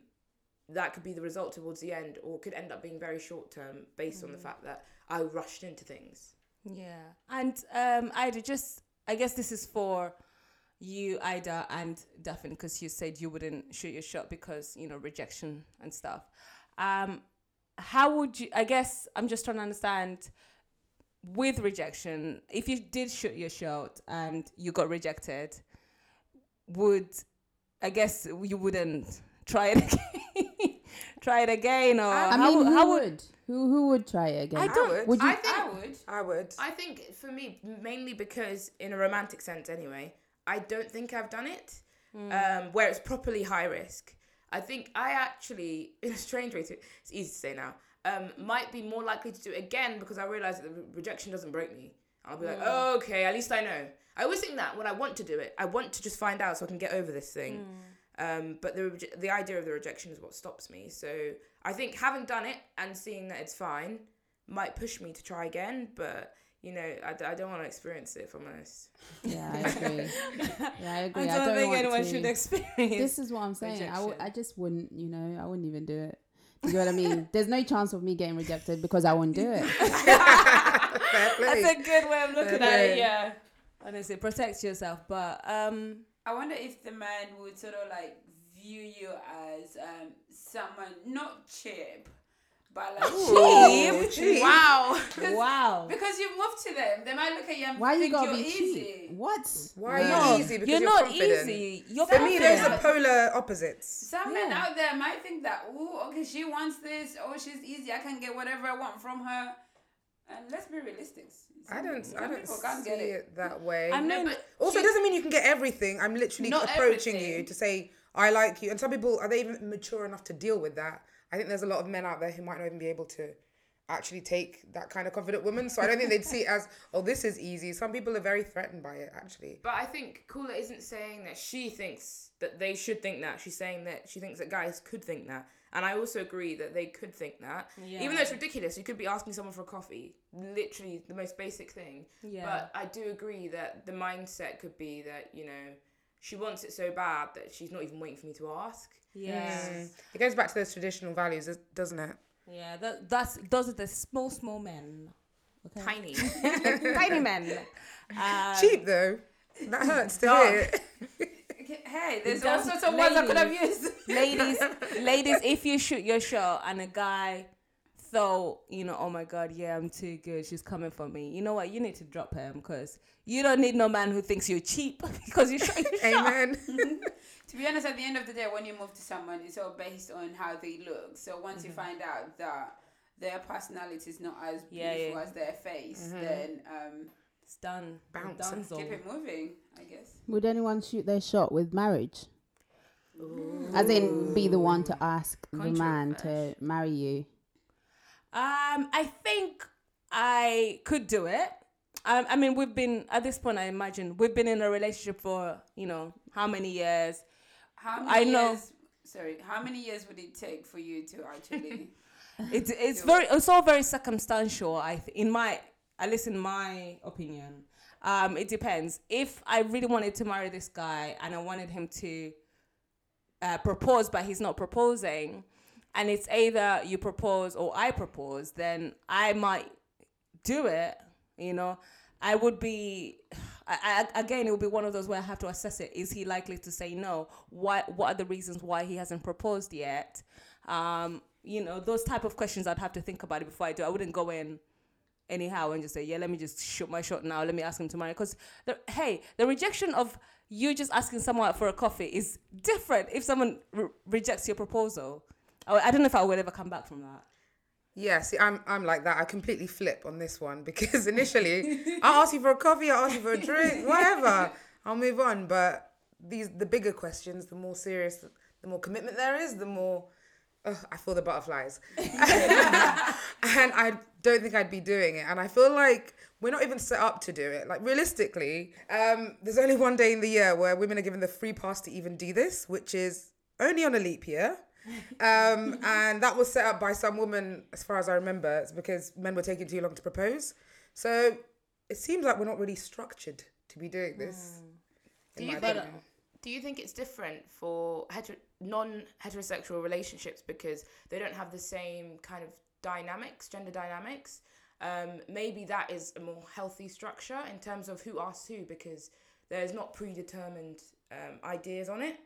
that 0.68 0.94
could 0.94 1.05
be 1.05 1.12
the 1.12 1.20
result 1.20 1.52
towards 1.52 1.81
the 1.81 1.92
end, 1.92 2.18
or 2.22 2.38
could 2.40 2.55
end 2.55 2.72
up 2.72 2.83
being 2.83 2.98
very 2.98 3.20
short 3.20 3.50
term 3.50 3.87
based 3.96 4.24
on 4.24 4.33
the 4.33 4.38
fact 4.38 4.64
that 4.64 4.85
I 5.09 5.22
rushed 5.22 5.62
into 5.62 5.85
things. 5.85 6.35
Yeah, 6.64 7.12
and 7.31 7.55
um, 7.72 8.11
Ida, 8.14 8.42
just 8.42 8.83
I 9.07 9.14
guess 9.14 9.35
this 9.35 9.52
is 9.52 9.66
for 9.66 10.14
you, 10.81 11.18
Ida, 11.22 11.66
and 11.70 11.98
Daphne, 12.22 12.50
because 12.50 12.83
you 12.83 12.88
said 12.88 13.20
you 13.20 13.31
wouldn't 13.31 13.74
shoot 13.74 13.92
your 13.92 14.02
shot 14.02 14.29
because 14.29 14.76
you 14.76 14.88
know 14.88 14.96
rejection 14.96 15.62
and 15.81 15.92
stuff. 15.94 16.22
Um, 16.79 17.22
how 17.79 18.16
would 18.16 18.38
you? 18.38 18.48
I 18.55 18.64
guess 18.64 19.07
I'm 19.14 19.29
just 19.29 19.44
trying 19.44 19.59
to 19.59 19.62
understand 19.62 20.31
with 21.22 21.59
rejection. 21.61 22.42
If 22.50 22.68
you 22.68 22.81
did 22.81 23.11
shoot 23.11 23.37
your 23.37 23.50
shot 23.50 24.00
and 24.09 24.50
you 24.57 24.72
got 24.72 24.88
rejected, 24.88 25.55
would 26.66 27.11
I 27.83 27.90
guess 27.90 28.26
you 28.26 28.57
wouldn't 28.57 29.20
try 29.44 29.68
it 29.68 29.76
again? 29.92 30.15
Try 31.26 31.40
it 31.42 31.48
again, 31.48 31.98
or 31.98 32.12
I 32.12 32.36
how, 32.36 32.50
mean, 32.54 32.66
who 32.66 32.74
how 32.76 32.88
would? 32.94 33.22
Who 33.48 33.58
who 33.72 33.88
would 33.88 34.06
try 34.06 34.28
it 34.28 34.44
again? 34.44 34.60
I 34.60 34.68
don't- 34.68 34.88
would. 34.90 35.08
Would 35.08 35.22
you? 35.22 35.28
I 35.28 35.34
think 35.34 35.58
I 35.58 35.68
would. 35.68 35.96
I 36.08 36.22
would. 36.22 36.54
I 36.58 36.70
think 36.70 36.94
for 37.20 37.30
me, 37.38 37.60
mainly 37.88 38.14
because 38.14 38.70
in 38.78 38.92
a 38.92 38.96
romantic 38.96 39.40
sense, 39.40 39.68
anyway, 39.68 40.14
I 40.46 40.56
don't 40.72 40.90
think 40.90 41.12
I've 41.12 41.30
done 41.38 41.46
it 41.46 41.68
um, 42.38 42.62
where 42.72 42.88
it's 42.88 42.98
properly 42.98 43.42
high 43.42 43.64
risk. 43.80 44.14
I 44.52 44.60
think 44.60 44.90
I 44.94 45.10
actually, 45.10 45.72
in 46.02 46.12
a 46.12 46.16
strange 46.16 46.54
way, 46.54 46.62
to, 46.62 46.74
it's 47.02 47.12
easy 47.12 47.28
to 47.28 47.34
say 47.44 47.54
now, 47.54 47.74
um, 48.10 48.30
might 48.38 48.70
be 48.72 48.80
more 48.80 49.02
likely 49.02 49.32
to 49.32 49.42
do 49.42 49.50
it 49.50 49.58
again 49.58 49.98
because 49.98 50.18
I 50.18 50.24
realize 50.24 50.60
that 50.60 50.74
the 50.74 50.84
rejection 50.94 51.32
doesn't 51.32 51.50
break 51.50 51.76
me. 51.76 51.92
I'll 52.24 52.38
be 52.38 52.46
like, 52.46 52.60
oh, 52.62 52.96
okay, 52.96 53.24
at 53.24 53.34
least 53.34 53.52
I 53.52 53.60
know. 53.60 53.86
I 54.16 54.22
always 54.24 54.40
think 54.40 54.56
that 54.56 54.76
when 54.78 54.86
I 54.86 54.92
want 54.92 55.16
to 55.16 55.24
do 55.24 55.38
it, 55.38 55.54
I 55.58 55.66
want 55.66 55.92
to 55.92 56.02
just 56.02 56.18
find 56.18 56.40
out 56.40 56.56
so 56.56 56.64
I 56.64 56.68
can 56.68 56.78
get 56.78 56.92
over 56.92 57.12
this 57.12 57.32
thing. 57.32 57.66
Um, 58.18 58.59
but 58.62 58.74
the 58.74 58.83
reje- 58.83 59.20
the 59.20 59.31
idea 59.31 59.59
of 59.59 59.64
the 59.66 59.72
rejection 59.72 60.11
is 60.12 60.20
what 60.20 60.35
stops 60.35 60.70
me. 60.70 60.88
So 60.88 61.33
I 61.62 61.72
think 61.72 61.94
having 61.96 62.24
done 62.24 62.46
it 62.46 62.57
and 62.79 62.96
seeing 62.96 63.29
that 63.29 63.40
it's 63.40 63.55
fine 63.55 63.98
might 64.48 64.74
push 64.76 65.00
me 65.00 65.12
to 65.12 65.22
try 65.22 65.44
again. 65.44 65.88
But 65.94 66.33
you 66.62 66.72
know, 66.72 66.81
I, 66.81 67.11
I 67.24 67.35
don't 67.35 67.50
want 67.50 67.62
to 67.62 67.66
experience 67.66 68.16
it. 68.16 68.22
If 68.24 68.35
I'm 68.35 68.46
honest. 68.46 68.88
Yeah, 69.22 69.52
I 69.55 69.59
agree. 69.68 70.09
Yeah, 70.81 70.92
I 70.94 70.98
agree. 71.00 71.29
I 71.29 71.35
I 71.35 71.38
don't, 71.46 71.55
think 71.57 71.68
want 71.68 71.79
anyone 71.81 72.02
to. 72.02 72.09
should 72.11 72.24
experience. 72.24 72.74
This 72.76 73.18
is 73.18 73.31
what 73.33 73.42
I'm 73.42 73.55
saying. 73.55 73.83
I, 73.83 73.87
w- 73.96 74.12
rejection. 74.12 74.26
I 74.26 74.31
just 74.35 74.59
wouldn't, 74.59 74.92
you 74.92 75.09
know, 75.09 75.40
I 75.40 75.46
wouldn't 75.46 75.66
even 75.66 75.85
do 75.85 75.96
it. 75.98 76.18
You 76.66 76.72
know 76.72 76.79
what 76.81 76.88
I 76.88 76.92
mean? 76.92 77.29
There's 77.33 77.46
no 77.48 77.62
chance 77.62 77.92
of 77.92 78.02
me 78.02 78.14
getting 78.16 78.37
rejected 78.37 78.81
because 78.83 79.05
I 79.05 79.12
wouldn't 79.12 79.37
do 79.37 79.52
it. 79.52 79.62
That's 80.37 81.38
a 81.79 81.83
good 81.83 82.11
way 82.11 82.24
of 82.29 82.35
looking 82.35 82.55
at 82.55 82.62
Okay. 82.62 82.92
it. 82.94 82.98
Yeah. 82.98 83.33
Honestly, 83.85 84.16
protect 84.16 84.62
yourself. 84.64 85.00
But 85.07 85.40
um, 85.48 85.98
I 86.26 86.34
wonder 86.34 86.54
if 86.58 86.82
the 86.82 86.92
man 86.92 87.28
would 87.40 87.56
sort 87.58 87.74
of 87.74 87.88
like 87.88 88.16
view 88.60 88.82
you 88.82 89.10
as 89.54 89.76
um, 89.80 90.08
someone 90.30 90.92
not 91.06 91.46
cheap, 91.48 92.08
but 92.74 92.96
like 93.00 93.12
Ooh, 93.12 94.08
cheap. 94.10 94.42
Wow. 94.42 95.00
'Cause- 95.16 95.34
wow. 95.34 95.86
Because 95.88 96.18
you 96.18 96.28
moved 96.36 96.58
to 96.66 96.74
them, 96.74 97.02
they 97.04 97.14
might 97.14 97.30
look 97.32 97.48
at 97.48 97.56
you 97.56 97.66
and 97.66 97.78
Why 97.78 97.94
you 97.94 98.00
think 98.00 98.12
gotta 98.12 98.26
you're 98.32 98.36
be 98.42 98.48
easy. 98.48 98.74
cheap? 98.82 99.10
What? 99.12 99.46
Why 99.76 100.02
are 100.02 100.08
No, 100.08 100.36
you 100.36 100.42
easy? 100.42 100.58
Because 100.58 100.68
you're, 100.68 100.80
you're, 100.80 100.90
not 100.90 101.04
confident. 101.04 101.48
easy. 101.48 101.84
You're 101.90 102.06
For 102.06 102.18
me, 102.18 102.38
there's 102.38 102.60
confident. 102.60 102.80
a 102.80 103.04
polar 103.04 103.30
opposites. 103.36 103.86
Some 104.10 104.34
men 104.34 104.50
out 104.52 104.74
there 104.74 104.96
might 104.96 105.22
think 105.22 105.44
that, 105.44 105.66
oh, 105.72 106.08
okay, 106.10 106.24
she 106.24 106.44
wants 106.44 106.78
this. 106.78 107.16
Oh, 107.24 107.34
she's 107.38 107.62
easy. 107.62 107.92
I 107.92 107.98
can 107.98 108.18
get 108.20 108.34
whatever 108.34 108.66
I 108.66 108.76
want 108.76 109.00
from 109.00 109.24
her. 109.24 109.52
And 110.28 110.50
let's 110.50 110.66
be 110.66 110.80
realistic. 110.80 111.28
I 111.70 111.82
don't. 111.82 112.04
Some 112.04 112.18
I 112.18 112.26
don't 112.28 112.40
people 112.40 112.54
see 112.56 112.62
can't 112.62 112.84
get 112.84 112.98
it. 112.98 113.02
it. 113.02 113.36
that 113.36 113.60
way. 113.60 113.90
I 113.92 114.00
mean, 114.00 114.26
but 114.26 114.44
also, 114.58 114.78
it 114.78 114.82
doesn't 114.82 115.02
mean 115.02 115.14
you 115.14 115.20
can 115.20 115.30
get 115.30 115.44
everything. 115.44 116.00
I'm 116.00 116.14
literally 116.14 116.50
Not 116.50 116.64
approaching 116.64 117.18
you 117.18 117.44
to 117.44 117.54
say 117.54 117.92
I 118.14 118.30
like 118.30 118.62
you, 118.62 118.70
and 118.70 118.80
some 118.80 118.90
people 118.90 119.18
are 119.20 119.28
they 119.28 119.40
even 119.40 119.68
mature 119.68 120.04
enough 120.04 120.24
to 120.24 120.32
deal 120.32 120.58
with 120.58 120.74
that? 120.76 121.02
I 121.32 121.36
think 121.36 121.48
there's 121.48 121.62
a 121.62 121.66
lot 121.66 121.80
of 121.80 121.86
men 121.86 122.06
out 122.06 122.20
there 122.20 122.30
who 122.30 122.42
might 122.42 122.58
not 122.58 122.66
even 122.66 122.78
be 122.78 122.86
able 122.86 123.04
to 123.06 123.30
actually 123.88 124.20
take 124.20 124.72
that 124.72 124.90
kind 124.90 125.06
of 125.06 125.12
confident 125.12 125.44
woman. 125.44 125.70
So 125.70 125.82
I 125.82 125.86
don't 125.86 125.98
think 125.98 126.10
they'd 126.10 126.24
see 126.24 126.40
it 126.40 126.48
as 126.48 126.68
oh 126.94 127.02
this 127.02 127.24
is 127.24 127.38
easy. 127.38 127.72
Some 127.72 127.92
people 127.92 128.16
are 128.16 128.20
very 128.20 128.42
threatened 128.42 128.82
by 128.82 128.94
it 128.94 129.12
actually. 129.14 129.60
But 129.62 129.74
I 129.74 129.84
think 129.84 130.24
Kula 130.28 130.58
isn't 130.58 130.82
saying 130.82 131.24
that 131.24 131.36
she 131.36 131.70
thinks 131.70 132.30
that 132.40 132.58
they 132.58 132.74
should 132.74 133.02
think 133.02 133.20
that. 133.22 133.40
She's 133.40 133.56
saying 133.56 133.84
that 133.84 134.08
she 134.08 134.20
thinks 134.20 134.38
that 134.38 134.50
guys 134.50 134.80
could 134.80 135.04
think 135.04 135.28
that. 135.28 135.48
And 135.76 135.84
I 135.84 135.98
also 135.98 136.22
agree 136.22 136.54
that 136.54 136.72
they 136.72 136.86
could 136.86 137.14
think 137.14 137.38
that. 137.42 137.68
Even 137.86 138.16
though 138.16 138.22
it's 138.22 138.32
ridiculous, 138.32 138.78
you 138.78 138.82
could 138.82 138.96
be 138.96 139.06
asking 139.06 139.34
someone 139.34 139.52
for 139.52 139.60
a 139.60 139.64
coffee, 139.64 140.14
literally 140.32 141.02
the 141.06 141.12
most 141.14 141.36
basic 141.36 141.70
thing. 141.70 142.06
Yeah. 142.22 142.46
But 142.46 142.70
I 142.74 142.86
do 142.86 143.10
agree 143.10 143.48
that 143.48 143.84
the 143.84 143.92
mindset 143.92 144.58
could 144.58 144.78
be 144.78 145.02
that, 145.02 145.28
you 145.34 145.44
know, 145.44 145.74
she 146.18 146.34
wants 146.34 146.64
it 146.64 146.72
so 146.72 146.90
bad 146.90 147.28
that 147.34 147.52
she's 147.52 147.70
not 147.70 147.82
even 147.82 148.00
waiting 148.00 148.16
for 148.16 148.26
me 148.26 148.32
to 148.34 148.50
ask. 148.52 148.90
yeah. 149.12 149.68
Mm. 149.68 149.90
It 150.14 150.18
goes 150.18 150.34
back 150.34 150.48
to 150.48 150.54
those 150.54 150.72
traditional 150.72 151.12
values, 151.12 151.46
doesn't 151.74 151.98
it? 151.98 152.16
Yeah. 152.50 152.78
That, 152.78 153.10
that's 153.10 153.38
those 153.50 153.68
are 153.68 153.74
the 153.74 153.86
small, 153.86 154.30
small 154.30 154.58
men. 154.58 155.10
Okay. 155.66 155.82
Tiny. 155.84 156.14
Tiny 156.94 157.20
men. 157.20 157.58
Um, 158.16 158.56
Cheap 158.60 158.86
though. 158.86 159.18
That 159.68 159.86
hurts 159.86 160.16
to 160.18 160.26
Dog. 160.26 160.48
hear. 160.48 160.70
Okay, 161.96 162.20
there's 162.24 162.44
all 162.44 162.61
sorts 162.62 162.82
of 162.85 162.94
words 162.94 163.16
I 163.16 163.26
could 163.26 163.37
have 163.37 163.48
ladies. 163.50 163.82
used. 163.82 163.92
ladies, 164.09 164.59
ladies, 165.00 165.37
if 165.42 165.64
you 165.64 165.78
shoot 165.78 166.02
your 166.04 166.20
shot 166.20 166.62
and 166.66 166.80
a 166.80 166.87
guy 166.87 167.46
thought, 167.98 168.61
you 168.68 168.85
know, 168.85 168.96
oh 168.98 169.11
my 169.11 169.24
god, 169.24 169.52
yeah, 169.52 169.76
I'm 169.76 169.88
too 169.90 170.18
good, 170.22 170.46
she's 170.46 170.62
coming 170.62 170.90
for 170.90 171.09
me. 171.09 171.30
You 171.30 171.42
know 171.42 171.54
what? 171.54 171.70
You 171.70 171.80
need 171.80 171.96
to 171.96 172.04
drop 172.04 172.35
him 172.35 172.54
because 172.54 172.98
you 173.24 173.42
don't 173.42 173.61
need 173.61 173.74
no 173.74 173.88
man 173.88 174.11
who 174.12 174.20
thinks 174.22 174.48
you're 174.48 174.61
cheap 174.61 175.02
because 175.26 175.50
you 175.50 175.59
shot 175.59 175.76
your 175.78 175.98
shot. 176.00 176.26
Amen. 176.26 177.00
To 177.48 177.56
be 177.56 177.64
honest, 177.64 177.87
at 177.87 177.96
the 177.96 178.02
end 178.04 178.16
of 178.16 178.26
the 178.26 178.32
day, 178.32 178.46
when 178.52 178.66
you 178.66 178.74
move 178.78 178.92
to 178.92 179.00
someone, 179.00 179.38
it's 179.44 179.56
all 179.56 179.70
based 179.78 180.11
on 180.11 180.35
how 180.35 180.56
they 180.61 180.80
look. 180.85 181.16
So 181.16 181.38
once 181.38 181.59
Mm-hmm. 181.59 181.66
you 181.68 181.72
find 181.74 182.02
out 182.02 182.37
that 182.38 182.74
their 183.20 183.38
personality 183.38 184.11
is 184.11 184.20
not 184.20 184.35
as 184.44 184.62
Yeah, 184.68 184.92
beautiful 184.94 185.20
yeah. 185.20 185.26
as 185.26 185.32
their 185.32 185.52
face, 185.52 186.09
Mm-hmm. 186.09 186.20
then 186.20 186.61
um, 186.68 187.06
It's 187.46 187.54
done. 187.56 188.00
Bounce. 188.12 188.50
Done 188.50 188.64
keep 188.76 188.90
it 188.90 189.06
moving, 189.06 189.50
I 189.78 189.85
guess. 189.85 190.09
Would 190.26 190.44
anyone 190.44 190.82
shoot 190.82 191.06
their 191.06 191.20
shot 191.20 191.52
with 191.52 191.72
marriage? 191.72 192.26
As 193.72 193.88
in, 193.88 194.35
be 194.35 194.48
the 194.48 194.59
one 194.59 194.82
to 194.85 194.96
ask 195.00 195.46
the 195.52 195.70
man 195.70 196.16
to 196.16 196.56
marry 196.61 196.90
you. 196.90 197.18
Um, 198.32 198.90
I 198.92 199.09
think 199.22 199.64
I 200.11 200.80
could 200.85 201.06
do 201.06 201.26
it. 201.26 201.48
Um, 202.04 202.26
I 202.28 202.35
mean, 202.35 202.56
we've 202.56 202.74
been 202.74 203.04
at 203.11 203.22
this 203.22 203.38
point. 203.38 203.59
I 203.59 203.64
imagine 203.64 204.16
we've 204.16 204.35
been 204.35 204.48
in 204.48 204.61
a 204.61 204.68
relationship 204.68 205.20
for 205.20 205.62
you 205.76 205.87
know 205.87 206.12
how 206.32 206.48
many 206.48 206.72
years. 206.72 207.22
How 207.76 208.04
I 208.06 208.18
many 208.20 208.32
know. 208.32 208.50
years? 208.50 208.72
Sorry, 209.04 209.37
how 209.46 209.62
many 209.62 209.85
years 209.85 210.06
would 210.09 210.18
it 210.18 210.35
take 210.38 210.66
for 210.66 210.78
you 210.80 211.06
to 211.06 211.24
actually? 211.32 211.90
It's 212.52 212.70
it's 212.70 213.00
Do 213.00 213.06
very 213.06 213.24
it's 213.30 213.48
all 213.48 213.62
very 213.62 213.82
circumstantial. 213.82 214.76
I 214.76 214.96
th- 214.96 215.16
in 215.16 215.30
my 215.30 215.59
at 215.98 216.11
least 216.11 216.26
in 216.26 216.38
my 216.38 216.98
opinion, 217.04 217.64
um, 218.02 218.37
it 218.37 218.48
depends. 218.48 219.00
If 219.09 219.42
I 219.46 219.62
really 219.62 219.87
wanted 219.87 220.14
to 220.16 220.24
marry 220.24 220.48
this 220.48 220.68
guy 220.68 221.16
and 221.22 221.35
I 221.35 221.38
wanted 221.38 221.70
him 221.70 221.88
to 221.88 222.32
uh, 223.42 223.59
propose, 223.59 224.09
but 224.09 224.24
he's 224.24 224.40
not 224.40 224.56
proposing, 224.56 225.44
and 225.94 226.11
it's 226.11 226.28
either 226.28 226.80
you 226.85 226.98
propose 226.98 227.56
or 227.56 227.72
I 227.74 227.90
propose, 227.90 228.52
then 228.52 228.94
I 229.09 229.32
might 229.32 229.70
do 230.44 230.66
it. 230.66 230.96
You 231.37 231.54
know, 231.54 231.78
I 232.20 232.35
would 232.35 232.61
be. 232.61 233.18
I, 233.68 234.06
I, 234.14 234.20
again, 234.20 234.46
it 234.46 234.52
would 234.52 234.61
be 234.61 234.68
one 234.68 234.85
of 234.85 234.92
those 234.92 235.09
where 235.09 235.18
I 235.18 235.22
have 235.22 235.40
to 235.40 235.48
assess 235.48 235.80
it. 235.80 235.90
Is 235.92 236.12
he 236.12 236.24
likely 236.24 236.56
to 236.59 236.70
say 236.70 236.94
no? 236.94 237.26
What 237.48 237.92
What 237.96 238.12
are 238.12 238.14
the 238.14 238.24
reasons 238.24 238.62
why 238.62 238.85
he 238.85 238.94
hasn't 238.94 239.24
proposed 239.24 239.72
yet? 239.72 240.22
Um, 240.68 241.20
you 241.42 241.64
know, 241.64 241.80
those 241.80 242.04
type 242.04 242.22
of 242.22 242.37
questions 242.37 242.68
I'd 242.68 242.78
have 242.78 242.92
to 242.92 243.00
think 243.00 243.24
about 243.24 243.42
it 243.42 243.46
before 243.46 243.66
I 243.66 243.72
do. 243.72 243.82
I 243.82 243.88
wouldn't 243.88 244.12
go 244.12 244.30
in 244.30 244.61
anyhow 245.28 245.72
and 245.72 245.82
just 245.82 245.94
say, 245.94 246.04
yeah, 246.04 246.18
let 246.18 246.30
me 246.30 246.36
just 246.36 246.62
shoot 246.62 246.88
my 246.88 247.02
shot 247.02 247.24
now. 247.24 247.42
Let 247.42 247.54
me 247.54 247.62
ask 247.62 247.80
him 247.80 247.88
to 247.88 247.96
marry. 247.96 248.12
Because 248.12 248.36
hey, 248.88 249.22
the 249.36 249.46
rejection 249.46 249.94
of 249.94 250.18
you 250.48 250.74
just 250.74 250.92
asking 250.92 251.20
someone 251.20 251.52
for 251.54 251.68
a 251.68 251.72
coffee 251.72 252.06
is 252.06 252.38
different. 252.62 253.08
If 253.12 253.24
someone 253.24 253.58
re- 253.72 253.88
rejects 254.06 254.46
your 254.46 254.54
proposal, 254.54 255.24
I, 255.66 255.78
I 255.78 255.90
don't 255.90 256.00
know 256.00 256.06
if 256.06 256.14
I 256.14 256.22
would 256.22 256.38
ever 256.38 256.50
come 256.50 256.68
back 256.68 256.86
from 256.86 257.02
that. 257.02 257.24
Yeah, 257.98 258.20
see, 258.20 258.38
I'm 258.38 258.60
I'm 258.66 258.84
like 258.84 259.04
that. 259.04 259.16
I 259.16 259.24
completely 259.24 259.66
flip 259.66 260.02
on 260.04 260.18
this 260.18 260.40
one 260.40 260.62
because 260.64 261.06
initially 261.14 261.82
I'll 262.02 262.22
ask 262.22 262.34
you 262.34 262.40
for 262.40 262.50
a 262.50 262.56
coffee, 262.56 262.90
I'll 262.90 263.06
ask 263.06 263.14
you 263.14 263.22
for 263.22 263.32
a 263.32 263.40
drink, 263.40 263.88
whatever. 263.88 264.52
I'll 264.84 264.96
move 264.96 265.18
on. 265.18 265.46
But 265.46 265.92
these 266.20 266.50
the 266.50 266.66
bigger 266.66 266.92
questions, 266.92 267.46
the 267.46 267.56
more 267.56 267.74
serious, 267.74 268.24
the 268.62 268.68
more 268.68 268.80
commitment 268.80 269.16
there 269.16 269.40
is, 269.40 269.56
the 269.56 269.66
more 269.66 270.04
ugh, 270.66 270.76
I 270.92 270.96
feel 270.96 271.14
the 271.14 271.22
butterflies. 271.22 271.81
and 271.98 272.11
I 273.42 273.98
don't 274.22 274.42
think 274.42 274.55
I'd 274.55 274.70
be 274.70 274.81
doing 274.81 275.16
it. 275.16 275.26
And 275.29 275.40
I 275.40 275.48
feel 275.48 275.72
like 275.72 276.14
we're 276.40 276.50
not 276.50 276.62
even 276.62 276.79
set 276.79 277.00
up 277.00 277.20
to 277.22 277.33
do 277.33 277.42
it. 277.42 277.68
Like 277.68 277.81
realistically, 277.81 278.74
um, 278.90 279.37
there's 279.42 279.59
only 279.59 279.76
one 279.76 279.96
day 279.96 280.12
in 280.12 280.20
the 280.20 280.29
year 280.29 280.55
where 280.55 280.76
women 280.76 280.98
are 280.98 281.02
given 281.02 281.20
the 281.20 281.29
free 281.29 281.52
pass 281.52 281.81
to 281.83 281.90
even 281.90 282.16
do 282.16 282.33
this, 282.33 282.68
which 282.68 282.94
is 282.94 283.31
only 283.61 283.85
on 283.85 283.94
a 283.94 283.98
leap 283.98 284.26
year. 284.29 284.57
Um, 285.20 285.79
and 285.85 286.22
that 286.22 286.37
was 286.37 286.52
set 286.52 286.66
up 286.66 286.81
by 286.81 286.92
some 286.92 287.16
woman, 287.16 287.64
as 287.72 287.83
far 287.83 287.98
as 287.98 288.09
I 288.09 288.14
remember. 288.14 288.59
It's 288.59 288.72
because 288.72 289.12
men 289.16 289.35
were 289.35 289.42
taking 289.42 289.66
too 289.66 289.81
long 289.81 289.94
to 289.94 290.02
propose. 290.02 290.55
So 290.94 291.37
it 291.88 291.96
seems 291.96 292.24
like 292.24 292.38
we're 292.38 292.46
not 292.46 292.59
really 292.59 292.74
structured 292.74 293.42
to 293.68 293.79
be 293.79 293.88
doing 293.88 294.18
this. 294.18 294.61
Do 295.37 295.44
you 295.44 295.59
think? 295.59 295.83
Do 296.42 296.50
you 296.50 296.61
think 296.61 296.79
it's 296.79 296.92
different 296.92 297.40
for 297.50 298.07
hetero, 298.11 298.37
non-heterosexual 298.60 299.82
relationships 299.82 300.42
because 300.46 300.84
they 301.08 301.18
don't 301.18 301.34
have 301.34 301.50
the 301.52 301.58
same 301.58 302.18
kind 302.22 302.42
of 302.42 302.50
dynamics, 302.82 303.48
gender 303.48 303.70
dynamics? 303.70 304.40
Um, 304.80 305.20
maybe 305.28 305.64
that 305.66 305.90
is 305.90 306.12
a 306.16 306.20
more 306.20 306.44
healthy 306.54 306.88
structure 306.88 307.38
in 307.50 307.58
terms 307.58 307.88
of 307.88 308.02
who 308.02 308.20
asks 308.20 308.46
who 308.46 308.64
because 308.66 309.10
there's 309.48 309.72
not 309.72 309.94
predetermined 309.94 310.80
um, 311.12 311.38
ideas 311.44 311.88
on 311.88 312.02
it. 312.02 312.18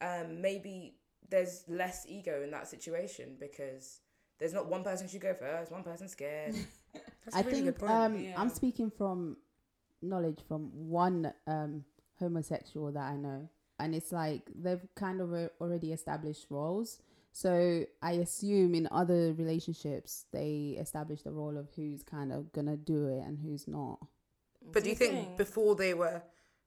Um, 0.00 0.40
maybe 0.40 0.96
there's 1.28 1.64
less 1.68 2.06
ego 2.08 2.42
in 2.42 2.50
that 2.52 2.66
situation 2.68 3.36
because 3.38 4.00
there's 4.38 4.54
not 4.54 4.68
one 4.68 4.82
person 4.82 5.08
should 5.08 5.20
go 5.20 5.34
first, 5.34 5.70
one 5.70 5.82
person 5.82 6.08
scared. 6.08 6.54
That's 6.94 7.36
a 7.36 7.38
I 7.38 7.40
really 7.42 7.52
think 7.52 7.64
good 7.66 7.78
point. 7.78 7.92
um, 7.92 8.18
Yeah. 8.18 8.34
I'm 8.40 8.48
speaking 8.48 8.90
from 8.90 9.36
knowledge 10.00 10.38
from 10.48 10.70
one 10.72 11.32
um, 11.46 11.84
homosexual 12.18 12.90
that 12.92 13.02
I 13.12 13.16
know, 13.16 13.48
and 13.80 13.94
it's 13.94 14.12
like 14.12 14.42
they've 14.54 14.86
kind 14.94 15.20
of 15.20 15.32
already 15.60 15.92
established 15.92 16.46
roles. 16.50 17.00
So 17.32 17.84
I 18.02 18.12
assume 18.12 18.74
in 18.74 18.88
other 18.90 19.32
relationships 19.34 20.26
they 20.32 20.76
establish 20.80 21.22
the 21.22 21.30
role 21.30 21.56
of 21.56 21.68
who's 21.76 22.02
kind 22.02 22.32
of 22.32 22.52
gonna 22.52 22.76
do 22.76 23.06
it 23.06 23.24
and 23.26 23.38
who's 23.38 23.66
not. 23.68 23.98
But 24.72 24.84
do 24.84 24.90
you 24.90 24.94
think, 24.94 25.36
before 25.36 25.74
they 25.74 25.94
were 25.94 26.22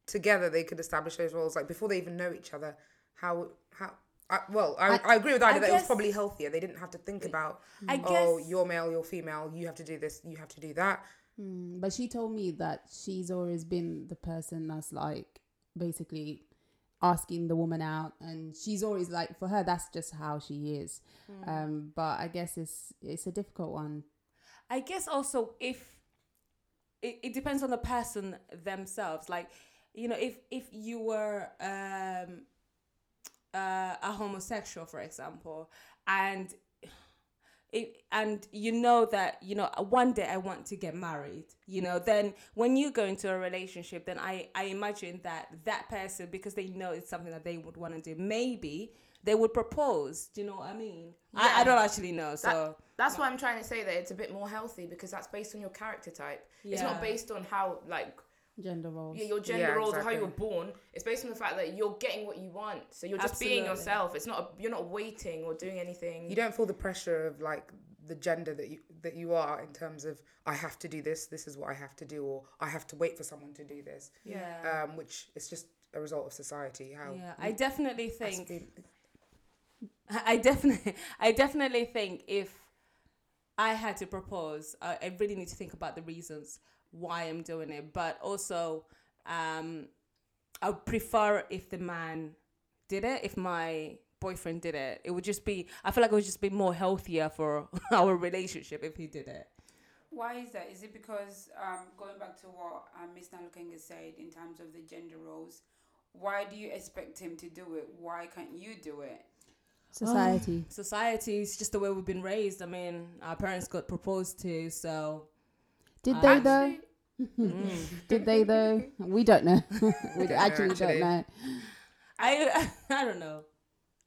together, 0.07 0.49
they 0.49 0.63
could 0.63 0.79
establish 0.79 1.17
those 1.17 1.33
roles? 1.33 1.55
Like 1.55 1.67
before 1.67 1.89
they 1.89 1.97
even 1.97 2.17
know 2.17 2.33
each 2.33 2.53
other, 2.53 2.75
how 3.15 3.47
how? 3.71 3.93
I, 4.29 4.39
well, 4.49 4.75
I, 4.79 4.95
I- 4.95 5.01
I, 5.05 5.15
agree 5.15 5.33
with 5.33 5.43
Ida 5.43 5.57
I 5.57 5.59
that 5.59 5.69
it 5.69 5.73
was 5.73 5.85
probably 5.85 6.09
healthier. 6.09 6.49
They 6.49 6.61
didn't 6.61 6.77
have 6.77 6.89
to 6.91 6.97
think 6.97 7.25
about, 7.25 7.59
I 7.89 8.01
oh, 8.03 8.37
guess- 8.37 8.49
you're 8.49 8.65
male, 8.65 8.89
you're 8.89 9.03
female, 9.03 9.51
you 9.53 9.65
have 9.65 9.75
to 9.75 9.83
do 9.83 9.99
this, 9.99 10.21
you 10.25 10.37
have 10.37 10.47
to 10.47 10.61
do 10.61 10.73
that. 10.75 11.03
Mm, 11.39 11.81
but 11.81 11.91
she 11.93 12.07
told 12.07 12.33
me 12.33 12.51
that 12.51 12.83
she's 12.91 13.29
always 13.31 13.63
been 13.65 14.07
the 14.07 14.15
person 14.15 14.67
that's 14.67 14.93
like 14.93 15.41
basically 15.77 16.43
asking 17.03 17.49
the 17.49 17.55
woman 17.55 17.81
out, 17.81 18.13
and 18.21 18.55
she's 18.55 18.81
always 18.81 19.09
like 19.09 19.37
for 19.37 19.47
her 19.47 19.63
that's 19.63 19.89
just 19.89 20.15
how 20.15 20.39
she 20.39 20.75
is. 20.75 21.01
Um, 21.45 21.91
but 21.95 22.19
I 22.19 22.29
guess 22.33 22.57
it's 22.57 22.93
it's 23.01 23.27
a 23.27 23.31
difficult 23.31 23.71
one. 23.71 24.03
I 24.69 24.79
guess 24.79 25.07
also 25.07 25.55
if 25.59 25.93
it, 27.01 27.19
it 27.21 27.33
depends 27.33 27.61
on 27.61 27.69
the 27.69 27.77
person 27.77 28.37
themselves. 28.63 29.29
Like, 29.29 29.49
you 29.93 30.07
know, 30.07 30.15
if 30.17 30.39
if 30.49 30.63
you 30.71 30.99
were 30.99 31.49
um 31.59 32.45
uh, 33.53 33.95
a 34.01 34.11
homosexual, 34.11 34.87
for 34.87 35.01
example, 35.01 35.69
and 36.07 36.53
it, 37.73 38.03
and 38.11 38.47
you 38.51 38.71
know 38.71 39.05
that 39.11 39.37
you 39.41 39.55
know 39.55 39.69
one 39.89 40.13
day 40.13 40.27
I 40.29 40.37
want 40.37 40.65
to 40.67 40.75
get 40.75 40.95
married, 40.95 41.45
you 41.65 41.81
know, 41.81 41.99
then 41.99 42.33
when 42.53 42.77
you 42.77 42.91
go 42.91 43.05
into 43.05 43.29
a 43.29 43.37
relationship, 43.37 44.05
then 44.05 44.19
I 44.19 44.49
I 44.55 44.65
imagine 44.65 45.19
that 45.23 45.47
that 45.65 45.89
person 45.89 46.29
because 46.31 46.53
they 46.53 46.67
know 46.67 46.91
it's 46.91 47.09
something 47.09 47.31
that 47.31 47.43
they 47.43 47.57
would 47.57 47.75
want 47.75 47.95
to 47.95 48.01
do, 48.01 48.21
maybe 48.21 48.93
they 49.23 49.35
would 49.35 49.53
propose. 49.53 50.27
Do 50.27 50.41
you 50.41 50.47
know 50.47 50.57
what 50.57 50.69
I 50.69 50.73
mean? 50.73 51.13
I, 51.33 51.61
I 51.61 51.63
don't 51.63 51.79
actually 51.79 52.11
know, 52.11 52.35
so. 52.35 52.75
That's 52.95 53.17
why 53.17 53.27
I'm 53.27 53.39
trying 53.39 53.57
to 53.57 53.67
say 53.67 53.83
that 53.83 53.93
it's 53.95 54.11
a 54.11 54.15
bit 54.15 54.31
more 54.31 54.47
healthy 54.47 54.85
because 54.85 55.09
that's 55.09 55.25
based 55.27 55.55
on 55.55 55.61
your 55.61 55.71
character 55.71 56.11
type. 56.11 56.45
yeah. 56.63 56.73
It's 56.73 56.83
not 56.83 57.01
based 57.01 57.31
on 57.31 57.43
how 57.43 57.79
like 57.89 58.15
Gender 58.59 58.91
roles. 58.91 59.17
yeah, 59.17 59.25
your 59.25 59.39
gender 59.39 59.63
Yeah, 59.63 59.73
roles 59.73 59.95
or 59.95 60.03
how 60.03 60.11
you 60.11 60.21
were 60.21 60.27
born. 60.27 60.71
It's 60.93 61.03
based 61.03 61.23
on 61.23 61.31
the 61.31 61.35
fact 61.35 61.55
that 61.57 61.75
you're 61.75 61.97
getting 61.99 62.27
what 62.27 62.37
you 62.37 62.49
want. 62.51 62.81
So 62.91 63.07
you're 63.07 63.17
just 63.17 63.39
being 63.39 63.65
yourself. 63.65 64.15
It's 64.15 64.27
not 64.27 64.39
a, 64.39 64.61
you're 64.61 64.69
not 64.71 64.89
waiting 64.89 65.43
or 65.43 65.55
doing 65.55 65.79
anything. 65.79 66.29
You 66.29 66.35
don't 66.35 66.53
feel 66.53 66.67
the 66.67 66.73
pressure 66.73 67.25
of 67.25 67.41
like 67.41 67.71
the 68.05 68.15
gender 68.15 68.53
that 68.53 68.69
you 68.69 68.79
that 69.01 69.15
you 69.15 69.33
are 69.33 69.61
in 69.61 69.73
terms 69.73 70.05
of 70.05 70.21
I 70.45 70.53
have 70.53 70.77
to 70.79 70.87
do 70.87 71.01
this, 71.01 71.25
this 71.27 71.47
is 71.47 71.57
what 71.57 71.69
I 71.69 71.73
have 71.73 71.95
to 71.95 72.05
do, 72.05 72.23
or 72.25 72.43
I 72.59 72.69
have 72.69 72.85
to 72.87 72.95
wait 72.95 73.17
for 73.17 73.23
someone 73.23 73.53
to 73.53 73.63
do 73.63 73.81
this. 73.81 74.11
Yeah. 74.23 74.83
Um, 74.83 74.97
which 74.97 75.29
is 75.35 75.49
just 75.49 75.67
a 75.95 75.99
result 76.01 76.27
of 76.27 76.33
society. 76.33 76.91
How 76.95 77.13
Yeah, 77.13 77.33
I 77.39 77.53
definitely 77.53 78.09
think 78.09 78.47
been- 78.47 78.67
I 80.25 80.37
definitely 80.37 80.95
I 81.19 81.31
definitely 81.31 81.85
think 81.85 82.23
if 82.27 82.53
I 83.57 83.73
had 83.73 83.97
to 83.97 84.05
propose, 84.05 84.75
I, 84.81 84.97
I 85.01 85.15
really 85.19 85.35
need 85.35 85.47
to 85.47 85.55
think 85.55 85.73
about 85.73 85.95
the 85.95 86.01
reasons 86.03 86.59
why 86.93 87.23
I'm 87.23 87.41
doing 87.41 87.69
it, 87.69 87.93
but 87.93 88.19
also 88.21 88.85
um 89.25 89.87
I 90.61 90.69
would 90.69 90.85
prefer 90.85 91.43
if 91.49 91.69
the 91.69 91.77
man 91.77 92.31
did 92.87 93.03
it, 93.03 93.21
if 93.23 93.35
my 93.35 93.97
boyfriend 94.19 94.61
did 94.61 94.75
it. 94.75 95.01
It 95.03 95.11
would 95.11 95.23
just 95.23 95.43
be 95.43 95.67
I 95.83 95.91
feel 95.91 96.01
like 96.01 96.11
it 96.11 96.15
would 96.15 96.23
just 96.23 96.41
be 96.41 96.49
more 96.49 96.73
healthier 96.73 97.29
for 97.29 97.67
our 97.91 98.15
relationship 98.15 98.83
if 98.83 98.95
he 98.95 99.07
did 99.07 99.27
it. 99.27 99.47
Why 100.09 100.35
is 100.35 100.51
that? 100.51 100.69
Is 100.71 100.83
it 100.83 100.93
because 100.93 101.49
um, 101.59 101.79
going 101.97 102.19
back 102.19 102.39
to 102.41 102.47
what 102.47 102.85
um, 103.01 103.09
Miss 103.15 103.29
Nalukenga 103.29 103.79
said 103.79 104.13
in 104.19 104.29
terms 104.29 104.59
of 104.59 104.71
the 104.71 104.81
gender 104.81 105.15
roles? 105.17 105.63
Why 106.13 106.45
do 106.45 106.55
you 106.55 106.69
expect 106.71 107.17
him 107.17 107.35
to 107.37 107.49
do 107.49 107.73
it? 107.75 107.89
Why 107.99 108.27
can't 108.27 108.55
you 108.55 108.75
do 108.81 109.01
it? 109.01 109.25
Society. 109.89 110.65
Society 110.69 111.39
is 111.39 111.57
just 111.57 111.71
the 111.71 111.79
way 111.79 111.89
we've 111.89 112.05
been 112.05 112.21
raised. 112.21 112.61
I 112.61 112.67
mean, 112.67 113.07
our 113.21 113.35
parents 113.35 113.67
got 113.67 113.87
proposed 113.87 114.39
to, 114.41 114.69
so 114.69 115.27
Did 116.03 116.21
they 116.21 116.39
though? 116.39 116.75
mm. 117.39 118.07
Did 118.07 118.25
they 118.25 118.43
though? 118.43 118.83
We 118.99 119.23
don't 119.23 119.45
know. 119.45 119.63
we 120.17 120.27
actually, 120.27 120.71
actually. 120.71 120.75
don't 120.75 120.99
know. 120.99 121.25
I 122.19 122.69
I 122.89 123.05
don't 123.05 123.19
know. 123.19 123.41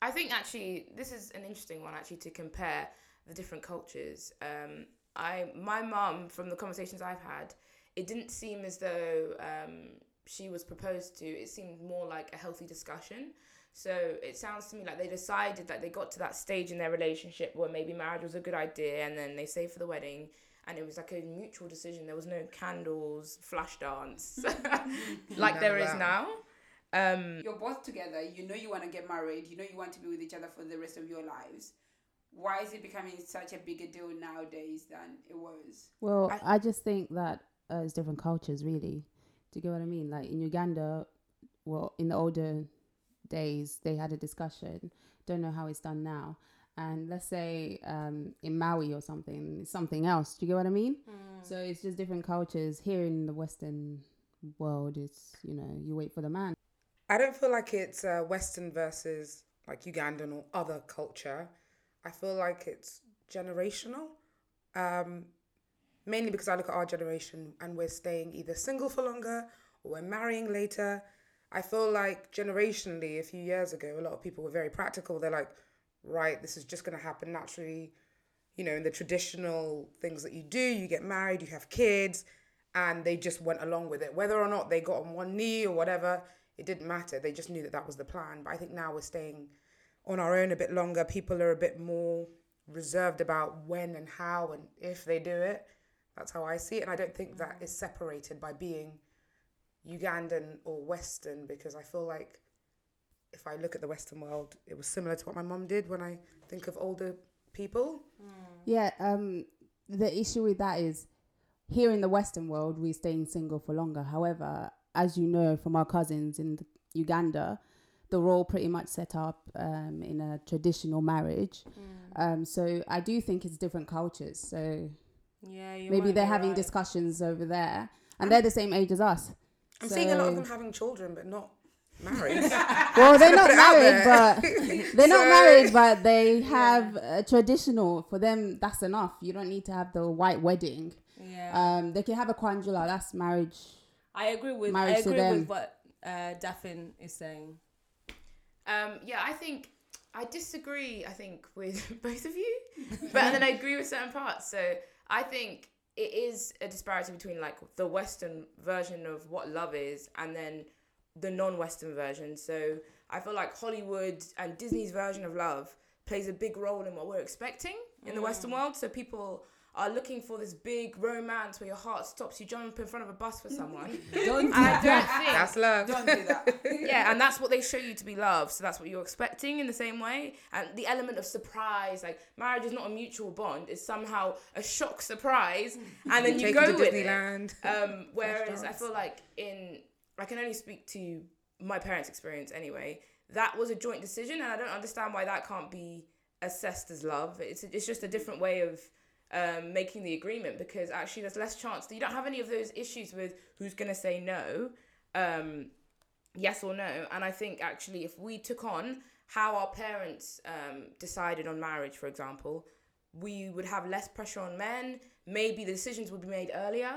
I 0.03 0.11
think 0.11 0.33
actually 0.33 0.89
this 0.97 1.13
is 1.13 1.31
an 1.31 1.43
interesting 1.43 1.83
one 1.83 1.95
actually 1.95 2.19
to 2.19 2.31
compare 2.31 2.89
the 3.27 3.35
different 3.35 3.63
cultures. 3.63 4.33
Um, 4.43 4.87
I 5.17 5.47
my 5.57 5.83
mum 5.83 6.29
from 6.29 6.51
the 6.51 6.57
conversations 6.57 7.01
I've 7.01 7.21
had, 7.21 7.55
it 7.97 8.07
didn't 8.07 8.31
seem 8.31 8.65
as 8.65 8.77
though 8.77 9.35
um, 9.41 9.89
she 10.27 10.51
was 10.51 10.63
proposed 10.63 11.19
to. 11.19 11.27
It 11.27 11.49
seemed 11.49 11.81
more 11.81 12.07
like 12.07 12.31
a 12.35 12.37
healthy 12.37 12.67
discussion. 12.67 13.33
So 13.73 13.91
it 14.23 14.39
sounds 14.39 14.67
to 14.69 14.77
me 14.77 14.85
like 14.87 14.99
they 14.99 15.09
decided 15.09 15.69
that 15.69 15.83
they 15.83 15.91
got 15.91 16.11
to 16.13 16.19
that 16.21 16.35
stage 16.35 16.73
in 16.73 16.79
their 16.79 16.91
relationship 16.91 17.53
where 17.55 17.69
maybe 17.69 17.93
marriage 17.93 18.23
was 18.23 18.35
a 18.35 18.41
good 18.41 18.55
idea, 18.55 19.07
and 19.07 19.17
then 19.17 19.37
they 19.37 19.47
saved 19.47 19.73
for 19.73 19.79
the 19.79 19.87
wedding, 19.87 20.29
and 20.67 20.79
it 20.79 20.85
was 20.87 20.97
like 20.97 21.13
a 21.13 21.23
mutual 21.23 21.69
decision. 21.69 22.07
There 22.07 22.17
was 22.17 22.27
no 22.27 22.43
candles, 22.53 23.39
flash 23.41 23.79
dance, 23.79 24.41
like 25.37 25.55
None 25.55 25.61
there 25.61 25.77
of 25.77 25.89
is 25.89 25.95
now. 25.95 26.27
Um, 26.93 27.41
You're 27.45 27.57
both 27.59 27.83
together. 27.83 28.23
You 28.23 28.47
know 28.47 28.55
you 28.55 28.71
want 28.71 28.83
to 28.85 28.89
get 28.89 29.09
married. 29.09 29.47
You 29.49 29.57
know 29.57 29.65
you 29.71 29.77
want 29.77 29.93
to 29.95 30.01
be 30.01 30.09
with 30.09 30.21
each 30.21 30.35
other 30.35 30.49
for 30.57 30.65
the 30.65 30.79
rest 30.79 30.97
of 30.97 31.09
your 31.09 31.23
lives. 31.25 31.73
Why 32.33 32.61
is 32.63 32.73
it 32.73 32.83
becoming 32.83 33.15
such 33.25 33.53
a 33.53 33.59
bigger 33.59 33.87
deal 33.87 34.11
nowadays 34.19 34.85
than 34.91 35.19
it 35.29 35.37
was? 35.37 35.89
Well, 36.01 36.31
I- 36.31 36.55
I, 36.55 36.59
just 36.59 36.85
think 36.85 37.09
that 37.15 37.41
uh, 37.71 37.79
it's 37.79 37.93
different 37.95 38.19
cultures, 38.19 38.63
really. 38.63 39.05
Do 39.53 39.59
you 39.59 39.63
get 39.63 39.71
what 39.73 39.81
I 39.81 39.87
mean? 39.87 40.11
Like 40.11 40.29
in 40.29 40.41
Uganda, 40.41 41.07
well, 41.65 41.95
in 41.99 42.09
the 42.09 42.15
older 42.15 42.65
days, 43.29 43.79
they 43.83 43.97
had 43.97 44.13
a 44.13 44.17
discussion. 44.17 44.91
Don't 45.27 45.41
know 45.41 45.51
how 45.51 45.67
it's 45.67 45.81
done 45.81 46.03
now. 46.03 46.37
And 46.79 47.09
let's 47.09 47.27
say 47.27 47.81
um, 47.87 48.35
in 48.43 48.59
Maui 48.59 48.93
or 48.93 49.01
something, 49.01 49.65
something 49.65 50.07
else. 50.07 50.35
Do 50.35 50.45
you 50.45 50.51
get 50.51 50.57
what 50.57 50.67
I 50.67 50.71
mean? 50.71 50.97
So 51.43 51.57
it's 51.57 51.81
just 51.81 51.97
different 51.97 52.27
cultures. 52.27 52.79
Here 52.79 53.05
in 53.05 53.27
the 53.27 53.33
Western 53.33 54.01
world, 54.59 54.97
it's, 54.97 55.37
you 55.43 55.55
know, 55.55 55.81
you 55.83 55.95
wait 55.97 56.13
for 56.13 56.21
the 56.21 56.29
man. 56.29 56.55
I 57.09 57.19
don't 57.19 57.37
feel 57.37 57.51
like 57.51 57.73
it's 57.73 58.05
uh, 58.05 58.21
Western 58.29 58.73
versus 58.73 59.45
like 59.69 59.85
Ugandan 59.85 60.33
or 60.35 60.45
other 60.53 60.83
culture. 60.87 61.49
I 62.05 62.11
feel 62.11 62.35
like 62.35 62.65
it's 62.67 63.01
generational. 63.33 64.09
Um, 64.75 65.25
mainly 66.05 66.31
because 66.31 66.49
I 66.49 66.57
look 66.57 66.69
at 66.69 66.75
our 66.75 66.87
generation 66.87 67.55
and 67.61 67.77
we're 67.77 67.89
staying 67.89 68.35
either 68.35 68.55
single 68.55 68.89
for 68.89 69.03
longer 69.03 69.47
or 69.83 69.93
we're 69.93 70.03
marrying 70.03 70.53
later. 70.53 71.03
I 71.53 71.63
feel 71.63 71.91
like 71.91 72.33
generationally, 72.33 73.21
a 73.21 73.23
few 73.23 73.41
years 73.41 73.73
ago, 73.73 73.97
a 73.99 74.03
lot 74.03 74.13
of 74.13 74.23
people 74.23 74.45
were 74.45 74.51
very 74.51 74.71
practical. 74.71 75.19
They're 75.19 75.31
like, 75.31 75.49
right, 76.07 76.41
this 76.41 76.57
is 76.57 76.65
just 76.65 76.85
going 76.85 76.97
to 76.97 77.03
happen 77.03 77.33
naturally. 77.33 77.93
You 78.57 78.65
know, 78.65 78.73
in 78.73 78.83
the 78.83 78.91
traditional 78.91 79.89
things 80.01 80.23
that 80.23 80.33
you 80.33 80.43
do, 80.43 80.59
you 80.59 80.89
get 80.89 81.03
married, 81.03 81.43
you 81.43 81.49
have 81.49 81.69
kids, 81.69 82.25
and 82.75 83.05
they 83.05 83.17
just 83.17 83.43
went 83.43 83.63
along 83.63 83.91
with 83.91 84.03
it. 84.03 84.15
Whether 84.15 84.41
or 84.41 84.49
not 84.49 84.71
they 84.71 84.81
got 84.81 85.03
on 85.03 85.13
one 85.13 85.37
knee 85.37 85.67
or 85.67 85.75
whatever, 85.75 86.23
it 86.57 86.67
didn't 86.67 86.87
matter. 86.87 87.19
They 87.19 87.33
just 87.33 87.51
knew 87.51 87.63
that 87.63 87.73
that 87.73 87.87
was 87.87 87.97
the 87.97 88.05
plan. 88.05 88.43
But 88.45 88.55
I 88.55 88.57
think 88.57 88.73
now 88.73 88.93
we're 88.95 89.03
staying 89.03 89.49
on 90.07 90.21
our 90.21 90.39
own 90.39 90.53
a 90.53 90.57
bit 90.57 90.73
longer. 90.73 91.05
People 91.05 91.43
are 91.43 91.53
a 91.53 91.57
bit 91.57 91.79
more 91.79 92.27
reserved 92.67 93.21
about 93.21 93.67
when 93.67 93.97
and 93.97 94.09
how 94.09 94.53
and 94.53 94.63
if 94.79 95.05
they 95.05 95.19
do 95.19 95.31
it. 95.31 95.67
That's 96.17 96.33
how 96.33 96.45
I 96.45 96.57
see 96.57 96.77
it. 96.77 96.83
And 96.83 96.91
I 96.91 96.97
don't 96.97 97.15
think 97.15 97.37
that 97.37 97.59
is 97.61 97.77
separated 97.77 98.41
by 98.41 98.53
being 98.53 98.93
Ugandan 99.87 100.59
or 100.65 100.83
Western 100.83 101.47
because 101.47 101.75
I 101.75 101.83
feel 101.83 102.07
like 102.07 102.39
if 103.37 103.47
I 103.47 103.55
look 103.57 103.75
at 103.75 103.81
the 103.81 103.89
Western 103.89 104.21
world, 104.21 104.57
it 104.67 104.77
was 104.77 104.87
similar 104.87 105.15
to 105.15 105.27
what 105.27 105.37
my 105.37 105.43
mum 105.43 105.67
did 105.67 105.89
when 105.89 106.03
I 106.03 106.19
think 106.49 106.67
of 106.67 106.77
older 106.81 107.15
people. 107.53 108.03
Yeah, 108.65 108.91
um, 108.99 109.45
the 109.89 110.11
issue 110.19 110.43
with 110.43 110.59
that 110.59 110.81
is 110.81 111.07
here 111.69 111.91
in 111.93 112.01
the 112.01 112.09
Western 112.09 112.49
world, 112.49 112.79
we're 112.79 112.93
staying 112.93 113.27
single 113.27 113.59
for 113.59 113.75
longer. 113.75 114.03
However, 114.03 114.71
as 114.95 115.17
you 115.17 115.27
know 115.27 115.57
from 115.57 115.77
our 115.77 115.85
cousins 115.85 116.39
in 116.39 116.59
Uganda, 116.95 117.61
the 118.11 118.19
role 118.19 118.45
pretty 118.45 118.69
much 118.69 118.89
set 118.89 119.15
up 119.15 119.39
um, 119.57 120.03
in 120.03 120.21
a 120.21 120.41
traditional 120.49 121.03
marriage. 121.03 121.65
Mm. 121.65 122.23
Um, 122.25 122.45
so 122.45 122.83
I 122.89 123.01
do 123.01 123.21
think 123.21 123.45
it's 123.45 123.57
different 123.57 123.89
cultures. 123.89 124.39
So 124.39 124.91
Yeah, 125.43 125.75
you 125.75 125.91
maybe 125.91 126.13
they're 126.13 126.27
having 126.27 126.51
right. 126.51 126.57
discussions 126.57 127.21
over 127.21 127.45
there, 127.45 127.91
and 128.19 128.31
they're 128.31 128.43
the 128.43 128.51
same 128.51 128.73
age 128.73 128.93
as 128.93 129.01
us. 129.01 129.33
I'm 129.81 129.89
seeing 129.89 130.11
a 130.11 130.17
lot 130.17 130.29
of 130.29 130.37
them 130.37 130.47
having 130.47 130.73
children, 130.73 131.15
but 131.15 131.27
not 131.27 131.51
married. 132.03 132.53
Well, 132.97 133.19
they're 133.19 133.37
not 133.37 133.51
put 133.51 133.53
it 133.53 133.59
out 133.59 133.79
married, 133.79 134.05
but 134.05 134.93
they're 134.97 135.09
not 135.09 135.29
married, 135.29 135.71
but 135.73 136.03
they 136.03 136.41
have 136.41 136.97
a 136.97 137.23
traditional. 137.23 138.07
For 138.09 138.19
them, 138.19 138.59
that's 138.59 138.83
enough. 138.83 139.13
You 139.21 139.35
don't 139.35 139.51
need 139.51 139.67
to 139.67 139.73
have 139.73 139.93
the 139.93 140.09
white 140.09 140.41
wedding. 140.41 140.95
Yeah. 141.21 141.51
Um, 141.53 141.93
they 141.93 142.03
can 142.03 142.15
have 142.15 142.31
a 142.31 142.35
kwanjula. 142.35 142.87
That's 142.87 143.13
marriage. 143.13 143.59
I 144.15 144.29
agree 144.29 144.53
with 144.53 144.71
I 144.71 144.73
marriage 144.73 145.03
to 145.03 145.11
agree 145.11 145.21
them. 145.21 145.41
with 145.41 145.49
what 145.49 145.77
uh, 146.05 146.35
Daphne 146.41 146.93
is 146.99 147.13
saying. 147.13 147.57
Um, 148.67 149.01
yeah, 149.05 149.21
I 149.23 149.33
think 149.35 149.69
I 150.15 150.25
disagree. 150.25 151.05
I 151.05 151.13
think 151.13 151.47
with 151.55 151.87
both 152.03 152.25
of 152.25 152.35
you, 152.35 152.59
but 153.13 153.25
and 153.25 153.35
then 153.35 153.43
I 153.43 153.49
agree 153.49 153.77
with 153.77 153.87
certain 153.87 154.11
parts. 154.11 154.51
So 154.51 154.59
I 155.11 155.23
think 155.23 155.69
it 155.97 156.15
is 156.15 156.53
a 156.61 156.69
disparity 156.69 157.13
between 157.13 157.41
like 157.41 157.59
the 157.77 157.87
Western 157.87 158.45
version 158.65 159.07
of 159.07 159.31
what 159.31 159.49
love 159.49 159.75
is 159.75 160.09
and 160.19 160.35
then 160.37 160.65
the 161.21 161.31
non-Western 161.31 161.95
version. 161.95 162.37
So 162.37 162.79
I 163.11 163.21
feel 163.21 163.35
like 163.35 163.57
Hollywood 163.57 164.23
and 164.39 164.57
Disney's 164.59 164.91
version 164.93 165.25
of 165.25 165.35
love 165.35 165.75
plays 166.07 166.29
a 166.29 166.33
big 166.33 166.57
role 166.57 166.83
in 166.85 166.95
what 166.95 167.07
we're 167.07 167.19
expecting 167.21 167.77
in 168.07 168.15
the 168.15 168.23
Western 168.23 168.51
world. 168.53 168.77
So 168.77 168.89
people 168.89 169.45
are 169.75 169.91
looking 169.91 170.23
for 170.23 170.39
this 170.39 170.55
big 170.55 170.97
romance 170.97 171.61
where 171.61 171.67
your 171.67 171.77
heart 171.77 172.07
stops, 172.07 172.41
you 172.41 172.47
jump 172.47 172.79
in 172.79 172.87
front 172.87 173.03
of 173.03 173.11
a 173.11 173.13
bus 173.13 173.43
for 173.43 173.51
someone. 173.51 173.99
Don't 174.15 174.47
And 174.47 174.55
I 174.55 174.83
don't 174.83 175.07
think 175.19 175.31
That's 175.33 175.55
love. 175.57 175.87
Don't 175.87 176.07
do 176.07 176.25
that. 176.25 176.57
yeah, 176.81 177.11
and 177.11 177.21
that's 177.21 177.39
what 177.41 177.51
they 177.51 177.61
show 177.61 177.77
you 177.77 177.93
to 177.95 178.05
be 178.05 178.17
love. 178.17 178.51
So 178.51 178.65
that's 178.65 178.81
what 178.81 178.89
you're 178.89 179.03
expecting 179.03 179.59
in 179.59 179.67
the 179.67 179.75
same 179.75 180.01
way. 180.01 180.37
And 180.55 180.69
the 180.77 180.87
element 180.87 181.19
of 181.19 181.27
surprise, 181.27 182.03
like 182.03 182.21
marriage 182.39 182.65
is 182.65 182.73
not 182.73 182.87
a 182.87 182.89
mutual 182.89 183.31
bond; 183.31 183.69
it's 183.69 183.85
somehow 183.85 184.37
a 184.55 184.63
shock 184.63 185.03
surprise, 185.03 185.77
and 186.11 186.25
then 186.25 186.39
you 186.41 186.47
Take 186.47 186.55
go 186.55 186.73
to 186.73 186.79
with 186.79 186.95
Disneyland. 186.95 187.55
it. 187.63 187.67
Um, 187.69 188.07
whereas 188.15 188.65
I 188.65 188.73
feel 188.73 188.95
like 188.95 189.19
in, 189.37 189.81
I 190.19 190.25
can 190.25 190.39
only 190.39 190.55
speak 190.55 190.87
to 190.89 191.23
my 191.61 191.79
parents' 191.79 192.09
experience 192.09 192.53
anyway. 192.55 193.01
That 193.33 193.57
was 193.59 193.71
a 193.71 193.75
joint 193.75 194.01
decision, 194.01 194.37
and 194.37 194.45
I 194.45 194.57
don't 194.57 194.69
understand 194.69 195.13
why 195.13 195.25
that 195.25 195.47
can't 195.47 195.71
be 195.71 196.07
assessed 196.43 196.91
as 196.91 197.03
love. 197.03 197.41
It's 197.41 197.65
it's 197.65 197.87
just 197.87 198.03
a 198.03 198.09
different 198.09 198.41
way 198.41 198.61
of 198.61 198.81
um, 199.33 199.73
making 199.73 200.05
the 200.05 200.15
agreement 200.15 200.59
because 200.59 200.91
actually 200.91 201.23
there's 201.23 201.37
less 201.37 201.57
chance 201.57 201.87
that 201.87 201.95
you 201.95 202.01
don't 202.01 202.13
have 202.13 202.27
any 202.27 202.41
of 202.41 202.49
those 202.49 202.71
issues 202.77 203.13
with 203.13 203.35
who's 203.59 203.75
gonna 203.75 203.95
say 203.95 204.21
no. 204.21 204.71
Um, 205.15 205.71
yes 206.37 206.63
or 206.63 206.75
no. 206.75 207.07
And 207.11 207.25
I 207.25 207.31
think 207.31 207.61
actually, 207.61 208.05
if 208.05 208.19
we 208.19 208.39
took 208.39 208.65
on 208.65 208.99
how 209.27 209.57
our 209.57 209.69
parents 209.69 210.41
um, 210.45 210.89
decided 211.01 211.47
on 211.47 211.59
marriage, 211.59 211.97
for 211.97 212.07
example, 212.07 212.65
we 213.13 213.49
would 213.49 213.65
have 213.65 213.89
less 213.89 214.09
pressure 214.09 214.41
on 214.41 214.57
men. 214.57 215.01
Maybe 215.27 215.65
the 215.65 215.73
decisions 215.73 216.13
would 216.13 216.21
be 216.21 216.29
made 216.29 216.51
earlier. 216.55 216.93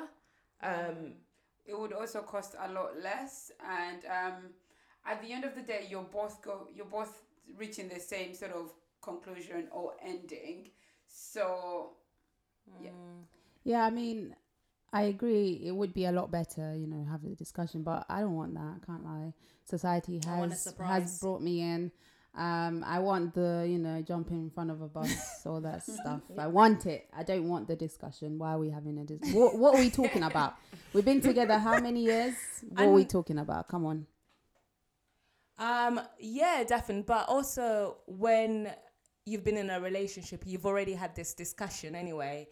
Um, 0.61 1.13
it 1.69 1.79
would 1.79 1.93
also 1.93 2.21
cost 2.21 2.55
a 2.59 2.71
lot 2.71 2.91
less 3.01 3.51
and 3.67 4.05
um, 4.05 4.35
at 5.05 5.21
the 5.21 5.31
end 5.31 5.43
of 5.43 5.55
the 5.55 5.61
day 5.61 5.87
you're 5.89 6.03
both 6.03 6.41
go 6.41 6.67
you're 6.73 6.85
both 6.85 7.23
reaching 7.57 7.87
the 7.89 7.99
same 7.99 8.33
sort 8.33 8.51
of 8.51 8.71
conclusion 9.01 9.67
or 9.71 9.93
ending 10.03 10.69
so 11.07 11.91
yeah 12.81 12.89
Yeah, 13.63 13.83
I 13.85 13.89
mean, 13.91 14.35
I 14.93 15.03
agree. 15.03 15.61
It 15.63 15.71
would 15.71 15.93
be 15.93 16.05
a 16.05 16.11
lot 16.11 16.31
better, 16.31 16.75
you 16.75 16.87
know, 16.87 17.05
have 17.11 17.23
the 17.23 17.35
discussion. 17.35 17.83
But 17.83 18.05
I 18.09 18.21
don't 18.21 18.35
want 18.35 18.53
that. 18.55 18.77
I 18.81 18.85
can't 18.85 19.03
lie. 19.05 19.33
Society 19.65 20.19
I 20.27 20.37
want 20.39 20.53
a 20.53 20.55
has 20.55 20.73
has 20.87 21.19
brought 21.19 21.41
me 21.41 21.61
in. 21.61 21.91
Um, 22.35 22.85
I 22.85 22.99
want 22.99 23.33
the, 23.33 23.65
you 23.67 23.79
know, 23.79 24.01
jump 24.01 24.31
in 24.31 24.49
front 24.49 24.69
of 24.69 24.81
a 24.81 24.87
bus, 24.87 25.41
all 25.45 25.59
that 25.61 25.83
stuff. 25.83 26.21
I 26.37 26.47
want 26.47 26.85
it. 26.85 27.07
I 27.15 27.23
don't 27.23 27.49
want 27.49 27.67
the 27.67 27.75
discussion. 27.75 28.37
Why 28.37 28.53
are 28.53 28.59
we 28.59 28.69
having 28.69 28.99
a 28.99 29.03
dis- 29.03 29.33
what, 29.33 29.55
what 29.55 29.75
are 29.75 29.79
we 29.79 29.89
talking 29.89 30.23
about? 30.23 30.55
We've 30.93 31.03
been 31.03 31.21
together 31.21 31.57
how 31.57 31.79
many 31.79 32.03
years? 32.03 32.35
What 32.69 32.85
are 32.85 32.91
we 32.91 33.05
talking 33.05 33.39
about? 33.39 33.67
Come 33.67 33.85
on. 33.85 34.05
Um, 35.57 35.99
yeah, 36.19 36.63
definitely. 36.65 37.03
But 37.03 37.27
also, 37.27 37.97
when 38.07 38.71
you've 39.25 39.43
been 39.43 39.57
in 39.57 39.69
a 39.69 39.79
relationship, 39.81 40.43
you've 40.45 40.65
already 40.65 40.93
had 40.93 41.15
this 41.15 41.33
discussion 41.33 41.95
anyway. 41.95 42.47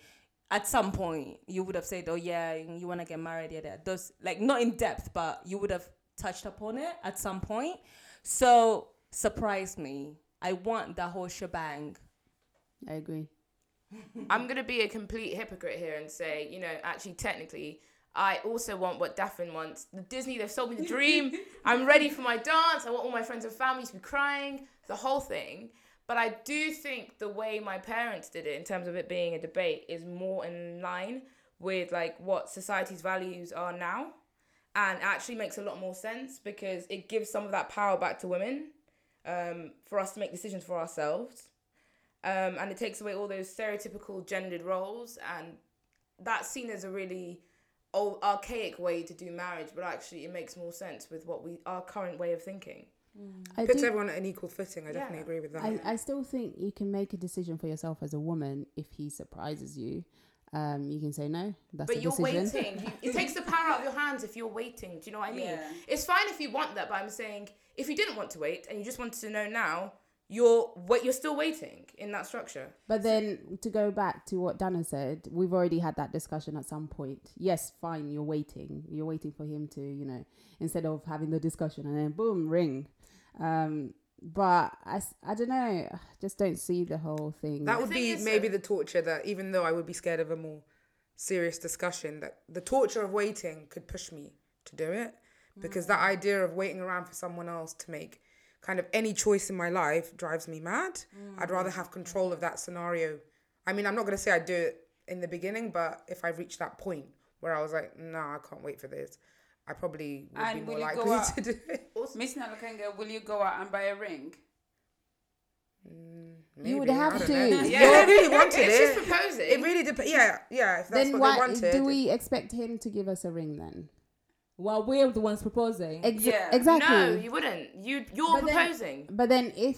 At 0.51 0.67
some 0.67 0.91
point, 0.91 1.37
you 1.47 1.63
would 1.63 1.75
have 1.75 1.85
said, 1.85 2.07
"Oh 2.07 2.15
yeah, 2.15 2.55
you 2.55 2.87
want 2.87 3.01
to 3.01 3.05
get 3.05 3.19
married." 3.19 3.51
Yeah, 3.51 3.61
that 3.61 3.85
those 3.85 4.11
like 4.21 4.39
not 4.39 4.61
in 4.61 4.71
depth, 4.71 5.11
but 5.13 5.41
you 5.45 5.57
would 5.57 5.71
have 5.71 5.87
touched 6.17 6.45
upon 6.45 6.77
it 6.77 6.95
at 7.03 7.19
some 7.19 7.39
point. 7.41 7.77
So 8.23 8.89
surprise 9.11 9.77
me. 9.77 10.17
I 10.41 10.53
want 10.53 10.95
the 10.95 11.07
whole 11.07 11.27
shebang. 11.27 11.97
I 12.87 12.93
agree. 12.93 13.27
I'm 14.29 14.47
gonna 14.47 14.63
be 14.63 14.81
a 14.81 14.87
complete 14.87 15.33
hypocrite 15.33 15.79
here 15.79 15.95
and 15.95 16.09
say, 16.09 16.47
you 16.51 16.59
know, 16.59 16.75
actually, 16.83 17.13
technically, 17.13 17.81
I 18.15 18.39
also 18.43 18.75
want 18.75 18.99
what 18.99 19.15
Daphne 19.15 19.51
wants. 19.51 19.85
The 19.93 20.01
Disney, 20.01 20.37
they've 20.37 20.51
sold 20.51 20.71
me 20.71 20.75
the 20.75 20.85
dream. 20.85 21.33
I'm 21.65 21.85
ready 21.85 22.09
for 22.09 22.21
my 22.21 22.37
dance. 22.37 22.85
I 22.85 22.89
want 22.89 23.05
all 23.05 23.11
my 23.11 23.21
friends 23.21 23.45
and 23.45 23.53
family 23.53 23.85
to 23.85 23.93
be 23.93 23.99
crying, 23.99 24.67
the 24.87 24.95
whole 24.95 25.19
thing. 25.19 25.69
But 26.07 26.17
I 26.17 26.29
do 26.43 26.71
think 26.71 27.19
the 27.19 27.29
way 27.29 27.59
my 27.59 27.77
parents 27.77 28.29
did 28.29 28.47
it, 28.47 28.57
in 28.57 28.63
terms 28.63 28.87
of 28.87 28.95
it 28.95 29.09
being 29.09 29.35
a 29.35 29.41
debate, 29.41 29.85
is 29.87 30.05
more 30.05 30.45
in 30.45 30.81
line 30.81 31.23
with 31.59 31.91
like 31.91 32.17
what 32.19 32.49
society's 32.49 33.01
values 33.01 33.51
are 33.51 33.73
now, 33.73 34.07
and 34.75 34.99
actually 35.01 35.35
makes 35.35 35.57
a 35.57 35.61
lot 35.61 35.79
more 35.79 35.93
sense 35.93 36.39
because 36.39 36.85
it 36.89 37.09
gives 37.09 37.29
some 37.29 37.45
of 37.45 37.51
that 37.51 37.69
power 37.69 37.97
back 37.97 38.19
to 38.19 38.27
women, 38.27 38.69
um, 39.25 39.71
for 39.85 39.99
us 39.99 40.13
to 40.13 40.19
make 40.19 40.31
decisions 40.31 40.63
for 40.63 40.77
ourselves 40.79 41.49
um, 42.23 42.57
and 42.59 42.71
it 42.71 42.77
takes 42.77 43.01
away 43.01 43.13
all 43.13 43.27
those 43.27 43.53
stereotypical 43.53 44.25
gendered 44.25 44.61
roles 44.61 45.17
and 45.37 45.53
that's 46.19 46.49
seen 46.49 46.69
as 46.69 46.83
a 46.83 46.89
really 46.89 47.39
old 47.93 48.19
archaic 48.23 48.77
way 48.79 49.03
to 49.03 49.13
do 49.13 49.31
marriage 49.31 49.69
but 49.75 49.83
actually 49.83 50.25
it 50.25 50.31
makes 50.33 50.57
more 50.57 50.73
sense 50.73 51.09
with 51.09 51.25
what 51.25 51.43
we 51.43 51.59
our 51.65 51.81
current 51.81 52.19
way 52.19 52.33
of 52.33 52.41
thinking 52.41 52.85
I 53.57 53.65
Puts 53.65 53.81
do- 53.81 53.87
everyone 53.87 54.09
at 54.09 54.17
an 54.17 54.25
equal 54.25 54.49
footing. 54.49 54.87
I 54.87 54.91
definitely 54.91 55.21
agree 55.23 55.39
with 55.39 55.53
that. 55.53 55.63
I, 55.63 55.79
I 55.83 55.95
still 55.95 56.23
think 56.23 56.55
you 56.57 56.71
can 56.71 56.91
make 56.91 57.13
a 57.13 57.17
decision 57.17 57.57
for 57.57 57.67
yourself 57.67 58.03
as 58.03 58.13
a 58.13 58.19
woman 58.19 58.67
if 58.75 58.91
he 58.93 59.09
surprises 59.09 59.77
you. 59.77 60.03
Um, 60.53 60.89
you 60.89 60.99
can 61.01 61.11
say 61.11 61.27
no. 61.27 61.53
That's 61.73 61.87
but 61.87 61.97
a 61.97 61.99
you're 61.99 62.11
decision. 62.15 62.43
waiting 62.79 62.91
you, 63.01 63.09
it 63.11 63.13
takes 63.13 63.33
the 63.33 63.41
power 63.41 63.67
out 63.71 63.79
of 63.79 63.83
your 63.83 63.93
hands 63.93 64.23
if 64.23 64.35
you're 64.37 64.47
waiting 64.47 64.91
do 64.99 65.01
you 65.05 65.11
know 65.11 65.19
what 65.19 65.29
i 65.29 65.33
mean 65.33 65.41
Yeah. 65.45 65.61
it's 65.89 66.05
fine 66.05 66.27
if 66.29 66.39
you 66.39 66.51
want 66.51 66.73
that 66.75 66.87
but 66.87 66.95
i'm 67.01 67.09
saying 67.09 67.49
if 67.75 67.89
you 67.89 67.95
didn't 67.97 68.15
want 68.15 68.29
to 68.31 68.39
wait 68.39 68.65
and 68.69 68.79
you 68.79 68.85
just 68.85 68.97
wanted 68.97 69.19
to 69.19 69.29
know 69.29 69.45
now 69.47 69.91
you're 70.29 70.71
wait 70.87 71.03
you're 71.03 71.11
still 71.13 71.35
waiting 71.35 71.85
in 71.97 72.11
that 72.13 72.25
structure 72.27 72.67
But 72.87 73.03
then 73.03 73.57
to 73.61 73.69
go 73.69 73.91
back 73.91 74.25
to 74.27 74.39
what 74.39 74.57
Dana 74.59 74.83
said, 74.85 75.27
we've 75.31 75.53
already 75.53 75.79
had 75.79 75.95
that 75.97 76.11
discussion 76.11 76.55
at 76.57 76.65
some 76.65 76.87
point. 76.87 77.31
Yes, 77.37 77.71
fine, 77.81 78.09
you're 78.09 78.23
waiting. 78.35 78.83
You're 78.89 79.05
waiting 79.05 79.31
for 79.31 79.45
him 79.45 79.67
to, 79.75 79.81
you 79.81 80.05
know, 80.05 80.25
instead 80.59 80.85
of 80.85 81.03
having 81.05 81.29
the 81.29 81.39
discussion 81.39 81.85
and 81.87 81.97
then 81.97 82.11
boom, 82.11 82.49
ring. 82.49 82.87
Um, 83.39 83.93
but 84.21 84.77
I, 84.85 85.01
I 85.25 85.35
don't 85.35 85.49
know. 85.49 85.87
I 85.91 85.99
just 86.19 86.37
don't 86.37 86.57
see 86.57 86.83
the 86.83 86.97
whole 86.97 87.33
thing. 87.41 87.65
That 87.65 87.79
would 87.79 87.89
be 87.89 88.15
maybe 88.17 88.47
the 88.47 88.59
torture 88.59 89.01
that, 89.01 89.25
even 89.25 89.51
though 89.51 89.63
I 89.63 89.71
would 89.71 89.85
be 89.85 89.93
scared 89.93 90.19
of 90.19 90.31
a 90.31 90.35
more 90.35 90.61
serious 91.15 91.57
discussion, 91.57 92.19
that 92.21 92.39
the 92.47 92.61
torture 92.61 93.01
of 93.01 93.11
waiting 93.11 93.67
could 93.69 93.87
push 93.87 94.11
me 94.11 94.33
to 94.65 94.75
do 94.75 94.91
it. 94.91 95.13
Because 95.59 95.87
that 95.87 96.01
idea 96.01 96.45
of 96.45 96.53
waiting 96.53 96.81
around 96.81 97.05
for 97.05 97.15
someone 97.15 97.49
else 97.49 97.73
to 97.73 97.89
make 97.89 98.21
kind 98.61 98.77
of 98.77 98.85
any 98.93 99.11
choice 99.11 99.49
in 99.49 99.55
my 99.55 99.69
life 99.69 100.15
drives 100.15 100.47
me 100.47 100.59
mad. 100.59 101.01
I'd 101.39 101.49
rather 101.49 101.71
have 101.71 101.89
control 101.89 102.31
of 102.31 102.41
that 102.41 102.59
scenario. 102.59 103.17
I 103.65 103.73
mean, 103.73 103.87
I'm 103.87 103.95
not 103.95 104.03
going 104.03 104.11
to 104.11 104.19
say 104.19 104.31
I'd 104.31 104.45
do 104.45 104.53
it 104.53 104.81
in 105.07 105.19
the 105.19 105.27
beginning, 105.27 105.71
but 105.71 106.03
if 106.07 106.23
I 106.23 106.27
reached 106.29 106.59
that 106.59 106.77
point 106.77 107.05
where 107.39 107.55
I 107.55 107.61
was 107.63 107.73
like, 107.73 107.97
no, 107.97 108.19
I 108.19 108.37
can't 108.47 108.63
wait 108.63 108.79
for 108.79 108.87
this, 108.87 109.17
I 109.67 109.73
probably 109.73 110.27
would 110.33 110.41
And 110.41 110.59
be 110.59 110.65
will 110.65 110.67
more 110.67 110.79
you 110.79 110.85
likely 110.85 111.11
out- 111.11 111.35
to 111.35 111.41
do 111.41 111.53
it. 111.69 111.91
miss 112.15 112.35
nalakanga 112.35 112.95
will 112.97 113.07
you 113.07 113.19
go 113.19 113.41
out 113.41 113.59
and 113.61 113.71
buy 113.71 113.83
a 113.83 113.95
ring 113.95 114.33
mm, 115.89 116.33
You 116.63 116.77
would 116.79 116.89
have 116.89 117.25
to. 117.25 117.31
know. 117.31 117.61
Yeah. 117.63 117.79
Yeah, 117.81 118.05
they 118.05 118.11
really 118.13 118.29
wanted 118.29 118.59
it's 118.59 118.75
it. 118.75 118.95
just 118.95 118.97
eh? 118.97 119.01
proposing 119.11 119.45
It 119.49 119.61
really 119.61 119.83
depends. 119.83 120.11
Yeah, 120.11 120.37
yeah. 120.49 120.79
If 120.81 120.87
that's 120.89 121.09
then 121.11 121.19
what 121.19 121.37
why 121.39 121.47
they 121.47 121.53
wanted. 121.53 121.71
do 121.73 121.83
we 121.83 122.09
expect 122.09 122.51
him 122.51 122.77
to 122.79 122.89
give 122.89 123.07
us 123.07 123.25
a 123.25 123.31
ring 123.31 123.57
then? 123.57 123.89
Well, 124.57 124.83
we're 124.85 125.11
the 125.11 125.19
ones 125.19 125.41
proposing. 125.41 126.01
Exa- 126.01 126.25
Yeah. 126.25 126.49
Exactly. 126.51 126.95
no 126.95 127.11
you 127.15 127.31
wouldn't 127.31 127.75
you 127.75 128.05
you're 128.13 128.39
But 128.41 128.45
then- 128.47 128.55
proposing 128.55 129.07
But 129.11 129.29
then 129.29 129.53
if 129.55 129.77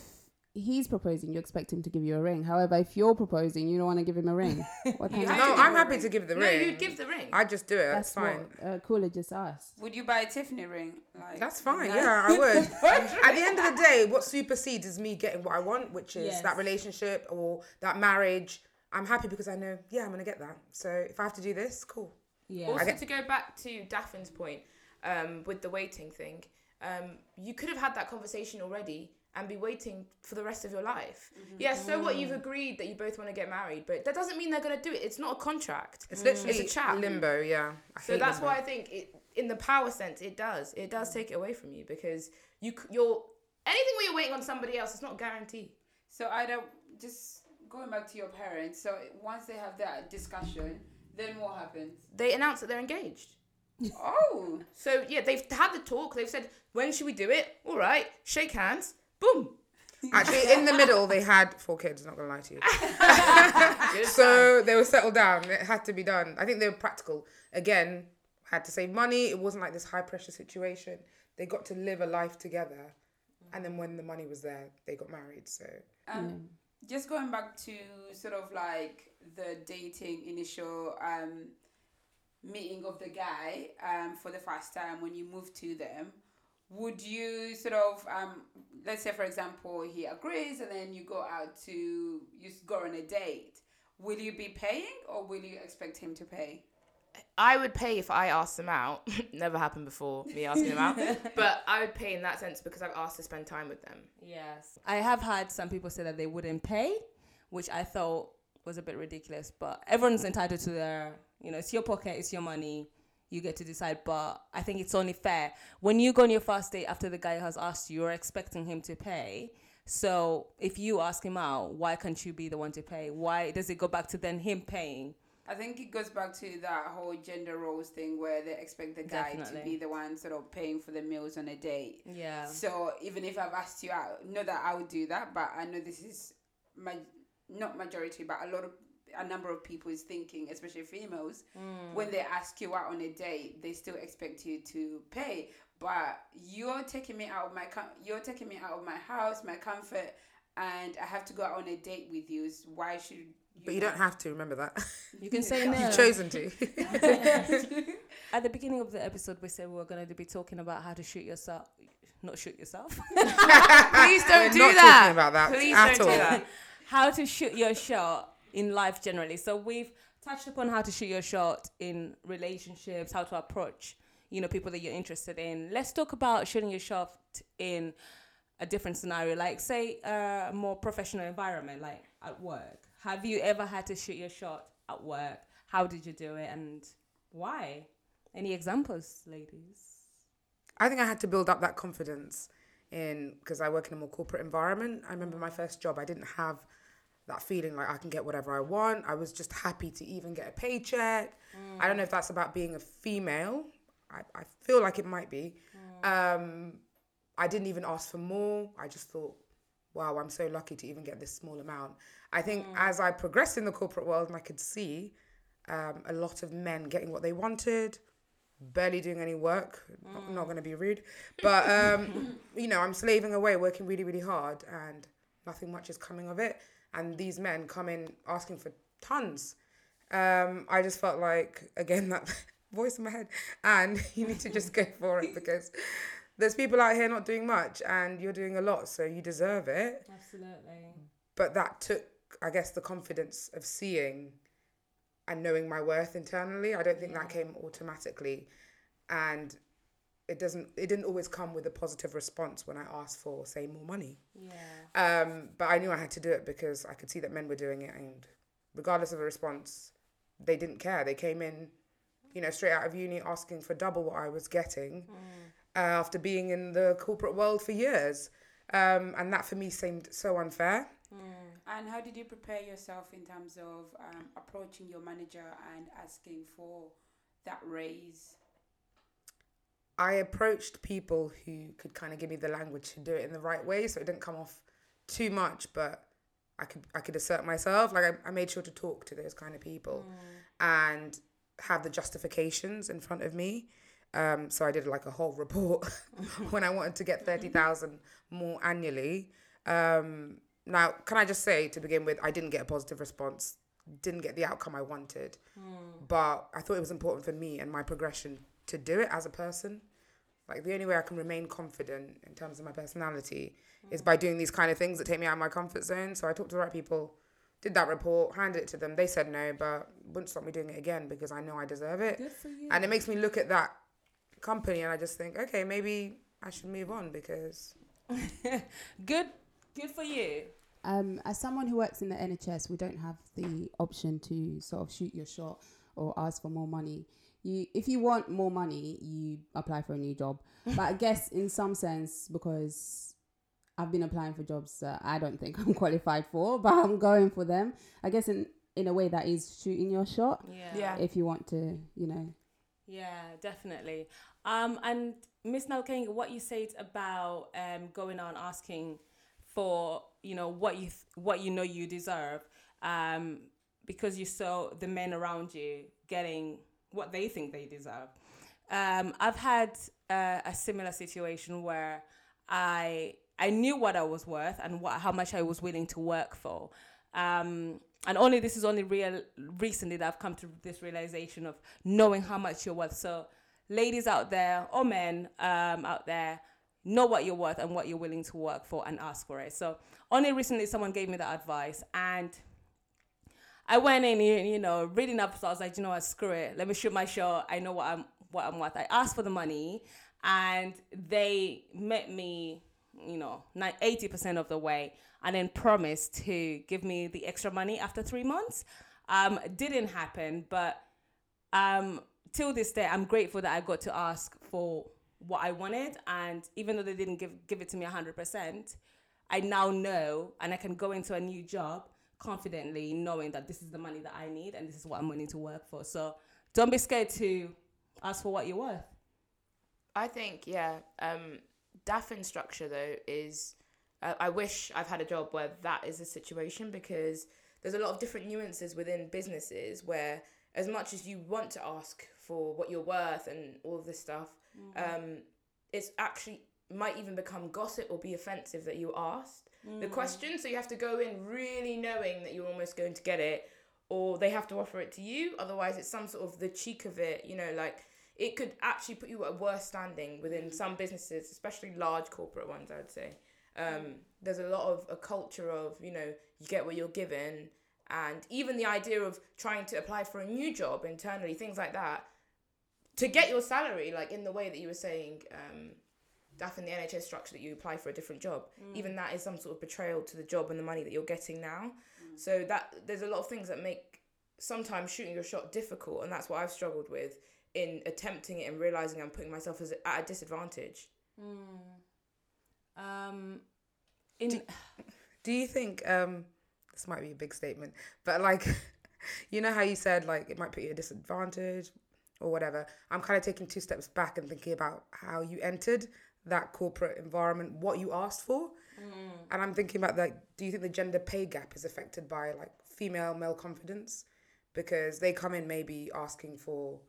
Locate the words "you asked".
448.77-449.48, 507.79-508.25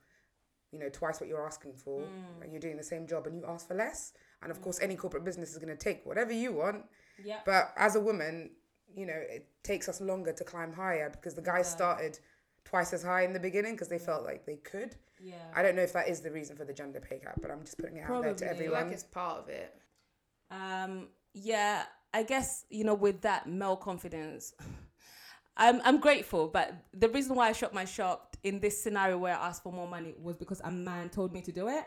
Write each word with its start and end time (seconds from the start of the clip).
you 0.73 0.79
know 0.79 0.89
twice 0.89 1.21
what 1.21 1.29
you're 1.29 1.45
asking 1.45 1.75
for 1.75 2.01
mm. 2.01 2.43
and 2.43 2.53
you're 2.53 2.61
doing 2.61 2.77
the 2.77 2.83
same 2.83 3.07
job 3.07 3.27
and 3.27 3.37
you 3.37 3.45
ask 3.47 3.67
for 3.67 3.75
less. 3.75 4.13
And 4.43 4.51
of 4.51 4.61
mm. 4.61 4.63
course 4.63 4.79
any 4.81 4.97
corporate 4.97 5.25
business 5.25 5.51
is 5.51 5.59
going 5.59 5.77
to 5.77 5.77
take 5.77 6.07
whatever 6.07 6.33
you 6.33 6.53
want. 6.53 6.85
Yeah, 7.23 7.41
but 7.45 7.73
as 7.77 7.97
a 7.97 8.01
woman, 8.01 8.51
you 8.95 9.07
know, 9.07 9.21
it 9.29 9.47
takes 9.63 9.89
us 9.89 10.01
longer 10.01 10.33
to 10.33 10.45
climb 10.45 10.73
higher 10.73 11.11
because 11.11 11.35
the 11.35 11.43
guys 11.43 11.71
started 11.71 12.19
twice 12.65 12.93
as 12.93 13.03
high 13.03 13.25
in 13.25 13.33
the 13.33 13.41
beginning 13.41 13.75
because 13.75 13.89
they 13.89 13.99
felt 13.99 14.25
like 14.25 14.47
they 14.47 14.57
could. 14.57 14.97
Yeah. 15.23 15.35
I 15.55 15.63
don't 15.63 15.77
know 15.77 15.83
if 15.83 15.93
that 15.93 16.09
is 16.09 16.21
the 16.21 16.31
reason 16.31 16.57
for 16.57 16.65
the 16.65 16.73
gender 16.73 17.01
pay 17.01 17.19
gap, 17.19 17.41
but 17.41 17.51
I'm 17.51 17.61
just 17.61 17.79
putting 17.79 17.97
it 17.99 18.01
out 18.01 18.23
there 18.23 18.35
to 18.35 18.45
Probably. 18.45 18.47
Everyone. 18.47 18.85
like 18.85 18.93
it's 18.93 19.03
part 19.03 19.39
of 19.39 19.49
it. 19.49 19.75
Um, 20.51 21.09
yeah, 21.35 21.85
I 22.13 22.23
guess 22.23 22.65
you 22.71 22.85
know 22.85 22.95
with 22.95 23.21
that 23.23 23.49
male 23.49 23.77
confidence, 23.77 24.55
I'm 25.57 25.81
I'm 25.85 26.01
grateful. 26.01 26.49
But 26.49 26.75
the 26.95 27.09
reason 27.09 27.37
why 27.37 27.49
I 27.49 27.53
shot 27.53 27.75
my 27.75 27.85
shop 27.85 28.37
in 28.43 28.61
this 28.61 28.83
scenario 28.83 29.19
where 29.19 29.37
I 29.37 29.49
asked 29.49 29.63
for 29.63 29.73
more 29.73 29.89
money 29.89 30.15
was 30.19 30.37
because 30.37 30.61
a 30.65 30.71
man 30.71 31.09
told 31.11 31.33
me 31.33 31.43
to 31.43 31.53
do 31.53 31.69
it, 31.69 31.85